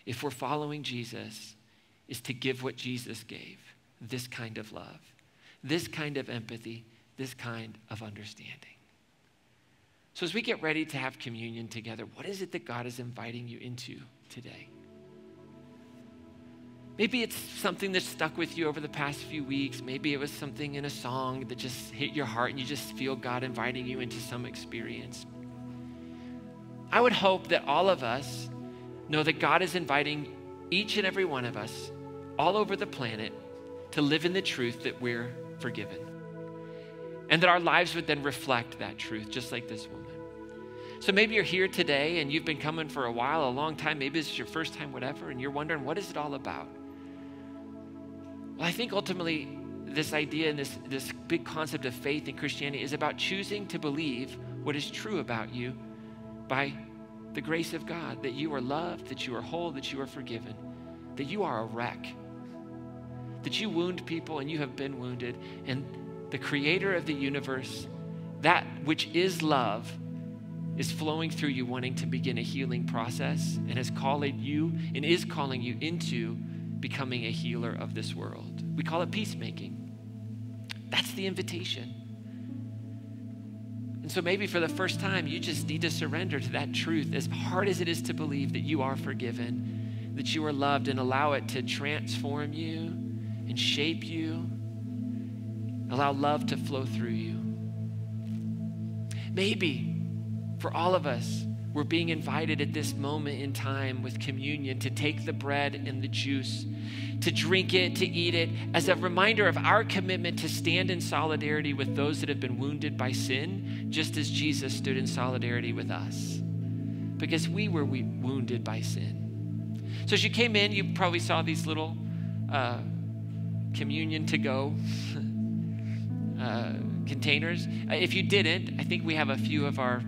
if 0.08 0.22
we're 0.22 0.30
following 0.30 0.82
Jesus, 0.82 1.54
is 2.08 2.22
to 2.22 2.32
give 2.32 2.62
what 2.62 2.76
Jesus 2.76 3.22
gave 3.24 3.58
this 4.00 4.26
kind 4.26 4.56
of 4.56 4.72
love, 4.72 5.00
this 5.62 5.86
kind 5.86 6.16
of 6.16 6.30
empathy, 6.30 6.86
this 7.18 7.34
kind 7.34 7.76
of 7.90 8.02
understanding. 8.02 8.78
So, 10.14 10.24
as 10.24 10.32
we 10.32 10.40
get 10.40 10.62
ready 10.62 10.86
to 10.86 10.96
have 10.96 11.18
communion 11.18 11.68
together, 11.68 12.04
what 12.14 12.24
is 12.24 12.40
it 12.40 12.52
that 12.52 12.64
God 12.64 12.86
is 12.86 12.98
inviting 12.98 13.48
you 13.48 13.58
into 13.58 13.98
today? 14.30 14.68
Maybe 16.96 17.22
it's 17.22 17.36
something 17.36 17.92
that 17.92 18.02
stuck 18.02 18.38
with 18.38 18.56
you 18.56 18.66
over 18.66 18.80
the 18.80 18.88
past 18.88 19.20
few 19.20 19.44
weeks. 19.44 19.82
Maybe 19.82 20.14
it 20.14 20.18
was 20.18 20.30
something 20.30 20.76
in 20.76 20.86
a 20.86 20.90
song 20.90 21.46
that 21.48 21.58
just 21.58 21.92
hit 21.92 22.14
your 22.14 22.26
heart 22.26 22.50
and 22.50 22.58
you 22.58 22.64
just 22.64 22.94
feel 22.94 23.14
God 23.14 23.44
inviting 23.44 23.86
you 23.86 24.00
into 24.00 24.18
some 24.20 24.46
experience. 24.46 25.26
I 26.90 27.02
would 27.02 27.12
hope 27.12 27.48
that 27.48 27.64
all 27.68 27.90
of 27.90 28.02
us 28.02 28.48
know 29.08 29.22
that 29.22 29.40
God 29.40 29.62
is 29.62 29.74
inviting 29.74 30.34
each 30.70 30.96
and 30.96 31.06
every 31.06 31.24
one 31.24 31.44
of 31.44 31.56
us 31.56 31.90
all 32.38 32.56
over 32.56 32.76
the 32.76 32.86
planet 32.86 33.32
to 33.92 34.02
live 34.02 34.24
in 34.24 34.32
the 34.32 34.42
truth 34.42 34.82
that 34.82 35.00
we're 35.00 35.34
forgiven. 35.58 35.98
And 37.30 37.42
that 37.42 37.48
our 37.48 37.60
lives 37.60 37.94
would 37.94 38.06
then 38.06 38.22
reflect 38.22 38.78
that 38.78 38.98
truth, 38.98 39.30
just 39.30 39.52
like 39.52 39.68
this 39.68 39.86
woman. 39.86 40.06
So 41.00 41.12
maybe 41.12 41.34
you're 41.34 41.44
here 41.44 41.68
today 41.68 42.20
and 42.20 42.32
you've 42.32 42.44
been 42.44 42.58
coming 42.58 42.88
for 42.88 43.04
a 43.04 43.12
while, 43.12 43.48
a 43.48 43.50
long 43.50 43.76
time. 43.76 43.98
Maybe 43.98 44.18
this 44.18 44.30
is 44.30 44.38
your 44.38 44.46
first 44.46 44.74
time, 44.74 44.92
whatever, 44.92 45.30
and 45.30 45.40
you're 45.40 45.50
wondering, 45.50 45.84
what 45.84 45.98
is 45.98 46.10
it 46.10 46.16
all 46.16 46.34
about? 46.34 46.68
Well, 48.56 48.66
I 48.66 48.72
think 48.72 48.92
ultimately, 48.92 49.58
this 49.84 50.12
idea 50.12 50.50
and 50.50 50.58
this, 50.58 50.76
this 50.88 51.12
big 51.28 51.44
concept 51.44 51.84
of 51.84 51.94
faith 51.94 52.28
in 52.28 52.36
Christianity 52.36 52.82
is 52.82 52.92
about 52.92 53.16
choosing 53.16 53.66
to 53.68 53.78
believe 53.78 54.36
what 54.64 54.74
is 54.74 54.90
true 54.90 55.20
about 55.20 55.54
you 55.54 55.72
by 56.48 56.72
the 57.38 57.42
grace 57.42 57.72
of 57.72 57.86
God 57.86 58.24
that 58.24 58.32
you 58.32 58.52
are 58.52 58.60
loved, 58.60 59.06
that 59.10 59.24
you 59.24 59.36
are 59.36 59.40
whole, 59.40 59.70
that 59.70 59.92
you 59.92 60.00
are 60.00 60.08
forgiven, 60.08 60.56
that 61.14 61.26
you 61.26 61.44
are 61.44 61.60
a 61.60 61.66
wreck, 61.66 62.04
that 63.44 63.60
you 63.60 63.70
wound 63.70 64.04
people 64.06 64.40
and 64.40 64.50
you 64.50 64.58
have 64.58 64.74
been 64.74 64.98
wounded, 64.98 65.38
and 65.64 65.86
the 66.30 66.38
creator 66.38 66.96
of 66.96 67.06
the 67.06 67.14
universe, 67.14 67.86
that 68.40 68.66
which 68.82 69.06
is 69.14 69.40
love, 69.40 69.88
is 70.76 70.90
flowing 70.90 71.30
through 71.30 71.50
you, 71.50 71.64
wanting 71.64 71.94
to 71.94 72.06
begin 72.06 72.38
a 72.38 72.42
healing 72.42 72.84
process, 72.84 73.54
and 73.68 73.76
has 73.76 73.88
called 73.88 74.24
you 74.24 74.72
and 74.96 75.04
is 75.04 75.24
calling 75.24 75.62
you 75.62 75.76
into 75.80 76.34
becoming 76.80 77.24
a 77.24 77.30
healer 77.30 77.70
of 77.70 77.94
this 77.94 78.16
world. 78.16 78.64
We 78.76 78.82
call 78.82 79.00
it 79.02 79.12
peacemaking. 79.12 79.92
That's 80.88 81.12
the 81.12 81.28
invitation. 81.28 81.97
And 84.08 84.12
so 84.14 84.22
maybe 84.22 84.46
for 84.46 84.58
the 84.58 84.70
first 84.70 85.00
time, 85.00 85.26
you 85.26 85.38
just 85.38 85.68
need 85.68 85.82
to 85.82 85.90
surrender 85.90 86.40
to 86.40 86.52
that 86.52 86.72
truth, 86.72 87.12
as 87.12 87.26
hard 87.26 87.68
as 87.68 87.82
it 87.82 87.88
is 87.88 88.00
to 88.04 88.14
believe 88.14 88.54
that 88.54 88.60
you 88.60 88.80
are 88.80 88.96
forgiven, 88.96 90.14
that 90.14 90.34
you 90.34 90.42
are 90.46 90.52
loved, 90.54 90.88
and 90.88 90.98
allow 90.98 91.34
it 91.34 91.46
to 91.48 91.60
transform 91.60 92.54
you 92.54 92.86
and 92.86 93.60
shape 93.60 94.02
you. 94.02 94.48
Allow 95.90 96.12
love 96.12 96.46
to 96.46 96.56
flow 96.56 96.86
through 96.86 97.10
you. 97.10 97.38
Maybe 99.30 100.02
for 100.58 100.72
all 100.72 100.94
of 100.94 101.06
us, 101.06 101.44
we're 101.72 101.84
being 101.84 102.08
invited 102.08 102.60
at 102.60 102.72
this 102.72 102.94
moment 102.94 103.40
in 103.40 103.52
time 103.52 104.02
with 104.02 104.18
communion 104.18 104.78
to 104.80 104.90
take 104.90 105.24
the 105.24 105.32
bread 105.32 105.74
and 105.74 106.02
the 106.02 106.08
juice, 106.08 106.64
to 107.20 107.30
drink 107.30 107.74
it, 107.74 107.96
to 107.96 108.06
eat 108.06 108.34
it, 108.34 108.48
as 108.74 108.88
a 108.88 108.96
reminder 108.96 109.46
of 109.46 109.56
our 109.58 109.84
commitment 109.84 110.38
to 110.40 110.48
stand 110.48 110.90
in 110.90 111.00
solidarity 111.00 111.74
with 111.74 111.94
those 111.94 112.20
that 112.20 112.28
have 112.28 112.40
been 112.40 112.58
wounded 112.58 112.96
by 112.96 113.12
sin, 113.12 113.86
just 113.90 114.16
as 114.16 114.30
Jesus 114.30 114.74
stood 114.74 114.96
in 114.96 115.06
solidarity 115.06 115.72
with 115.72 115.90
us. 115.90 116.40
Because 117.18 117.48
we 117.48 117.68
were 117.68 117.84
wounded 117.84 118.64
by 118.64 118.80
sin. 118.80 120.04
So 120.06 120.14
as 120.14 120.24
you 120.24 120.30
came 120.30 120.56
in, 120.56 120.72
you 120.72 120.94
probably 120.94 121.18
saw 121.18 121.42
these 121.42 121.66
little 121.66 121.96
uh, 122.50 122.78
communion 123.74 124.26
to 124.26 124.38
go. 124.38 124.74
uh, 126.40 126.72
containers. 127.06 127.66
If 127.90 128.14
you 128.14 128.22
didn't, 128.22 128.78
I 128.78 128.84
think 128.84 129.04
we 129.04 129.14
have 129.14 129.30
a 129.30 129.36
few 129.36 129.66
of 129.66 129.78
our 129.78 130.02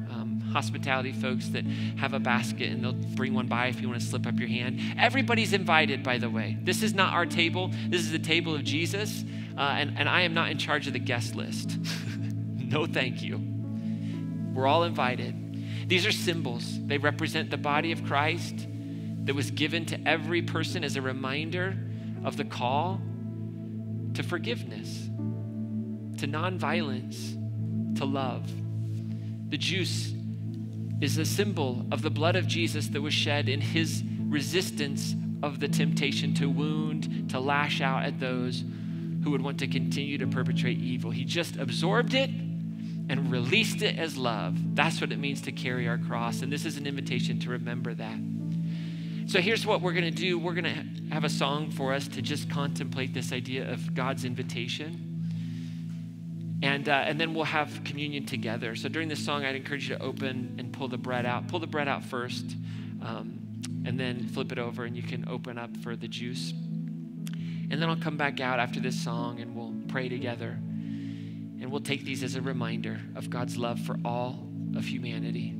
hospitality 0.51 1.13
folks 1.13 1.49
that 1.49 1.65
have 1.97 2.13
a 2.13 2.19
basket 2.19 2.71
and 2.71 2.85
they'll 2.85 2.93
bring 2.93 3.35
one 3.35 3.47
by 3.47 3.67
if 3.69 3.81
you 3.81 3.89
want 3.89 4.01
to 4.01 4.07
slip 4.07 4.27
up 4.27 4.39
your 4.39 4.49
hand. 4.49 4.81
Everybody's 4.99 5.53
invited, 5.53 6.03
by 6.03 6.19
the 6.19 6.29
way. 6.29 6.59
This 6.63 6.83
is 6.83 6.95
not 6.95 7.13
our 7.13 7.27
table, 7.27 7.71
this 7.89 8.03
is 8.03 8.13
the 8.13 8.19
table 8.19 8.55
of 8.55 8.65
Jesus, 8.65 9.25
uh, 9.57 9.61
and, 9.61 9.99
and 9.99 10.09
I 10.09 10.23
am 10.23 10.35
not 10.35 10.51
in 10.51 10.59
charge 10.59 10.87
of 10.87 10.93
the 10.93 10.99
guest 10.99 11.35
list. 11.35 11.79
no, 12.57 12.87
thank 12.87 13.23
you. 13.23 13.41
We're 14.53 14.67
all 14.67 14.85
invited. 14.85 15.89
These 15.89 16.07
are 16.07 16.13
symbols, 16.13 16.79
they 16.87 16.99
represent 16.99 17.51
the 17.51 17.57
body 17.57 17.93
of 17.93 18.05
Christ 18.05 18.67
that 19.25 19.35
was 19.35 19.51
given 19.51 19.87
to 19.87 20.09
every 20.09 20.43
person 20.43 20.85
as 20.85 20.97
a 20.97 21.03
reminder 21.03 21.77
of 22.25 22.37
the 22.37 22.45
call 22.45 23.01
to 24.15 24.23
forgiveness, 24.23 25.09
to 26.19 26.27
nonviolence, 26.27 27.37
to 27.97 28.05
love. 28.05 28.51
The 29.51 29.59
juice 29.59 30.13
is 31.01 31.17
a 31.19 31.25
symbol 31.25 31.87
of 31.91 32.03
the 32.03 32.11
blood 32.11 32.37
of 32.37 32.47
Jesus 32.47 32.89
that 32.89 33.01
was 33.01 33.15
shed 33.15 33.49
in 33.49 33.61
his 33.61 34.03
resistance 34.29 35.15
of 35.43 35.61
the 35.61 35.69
temptation 35.69 36.35
to 36.35 36.51
wound, 36.51 37.31
to 37.31 37.41
lash 37.41 37.81
out 37.81 38.05
at 38.05 38.21
those 38.21 38.65
who 39.25 39.31
would 39.31 39.43
want 39.43 39.59
to 39.59 39.67
continue 39.67 40.19
to 40.19 40.27
perpetrate 40.27 40.79
evil. 40.79 41.11
He 41.11 41.25
just 41.25 41.57
absorbed 41.57 42.15
it 42.15 42.31
and 42.31 43.31
released 43.31 43.83
it 43.83 43.99
as 43.99 44.17
love. 44.17 44.77
That's 44.77 45.01
what 45.01 45.11
it 45.11 45.19
means 45.19 45.43
to 45.43 45.53
carry 45.53 45.89
our 45.89 45.99
cross. 45.99 46.43
And 46.43 46.53
this 46.53 46.65
is 46.65 46.77
an 46.77 46.87
invitation 46.87 47.39
to 47.41 47.51
remember 47.51 47.95
that. 47.95 48.19
So 49.27 49.41
here's 49.41 49.67
what 49.67 49.81
we're 49.81 49.93
going 49.93 50.05
to 50.05 50.11
do 50.11 50.39
we're 50.39 50.55
going 50.55 50.65
to 50.65 51.15
have 51.15 51.25
a 51.25 51.29
song 51.29 51.71
for 51.71 51.93
us 51.93 52.09
to 52.09 52.23
just 52.23 52.51
contemplate 52.51 53.15
this 53.15 53.33
idea 53.33 53.71
of 53.71 53.95
God's 53.95 54.25
invitation. 54.25 55.10
And, 56.63 56.89
uh, 56.89 56.93
and 57.07 57.19
then 57.19 57.33
we'll 57.33 57.45
have 57.45 57.85
communion 57.85 58.27
together. 58.27 58.77
So 58.77 58.89
during 58.89 59.09
this 59.09 59.25
song, 59.25 59.45
I'd 59.45 59.57
encourage 59.57 59.89
you 59.89 59.97
to 59.97 60.03
open 60.03 60.57
and 60.59 60.73
pull 60.73 60.89
the 60.89 60.99
bread 60.99 61.25
out. 61.25 61.49
Pull 61.49 61.61
the 61.61 61.67
bread 61.67 61.89
out 61.89 62.05
first, 62.05 62.45
um, 63.03 63.39
and 63.87 63.99
then 63.99 64.29
flip 64.29 64.53
it 64.53 64.59
over, 64.59 64.85
and 64.85 64.95
you 64.95 65.03
can 65.03 65.27
open 65.29 65.57
up 65.57 65.75
for 65.79 65.97
the 65.97 66.09
juice. 66.09 66.53
And 66.53 67.73
then 67.73 67.89
I'll 67.89 67.97
come 67.97 68.17
back 68.17 68.41
out 68.41 68.59
after 68.59 68.81
this 68.81 68.99
song, 69.01 69.41
and 69.41 69.55
we'll 69.55 69.75
pray 69.89 70.09
together. 70.09 70.51
And 70.51 71.71
we'll 71.71 71.81
take 71.81 72.05
these 72.05 72.23
as 72.23 72.35
a 72.35 72.43
reminder 72.43 73.01
of 73.15 73.31
God's 73.31 73.57
love 73.57 73.81
for 73.81 73.99
all 74.05 74.47
of 74.77 74.85
humanity. 74.85 75.60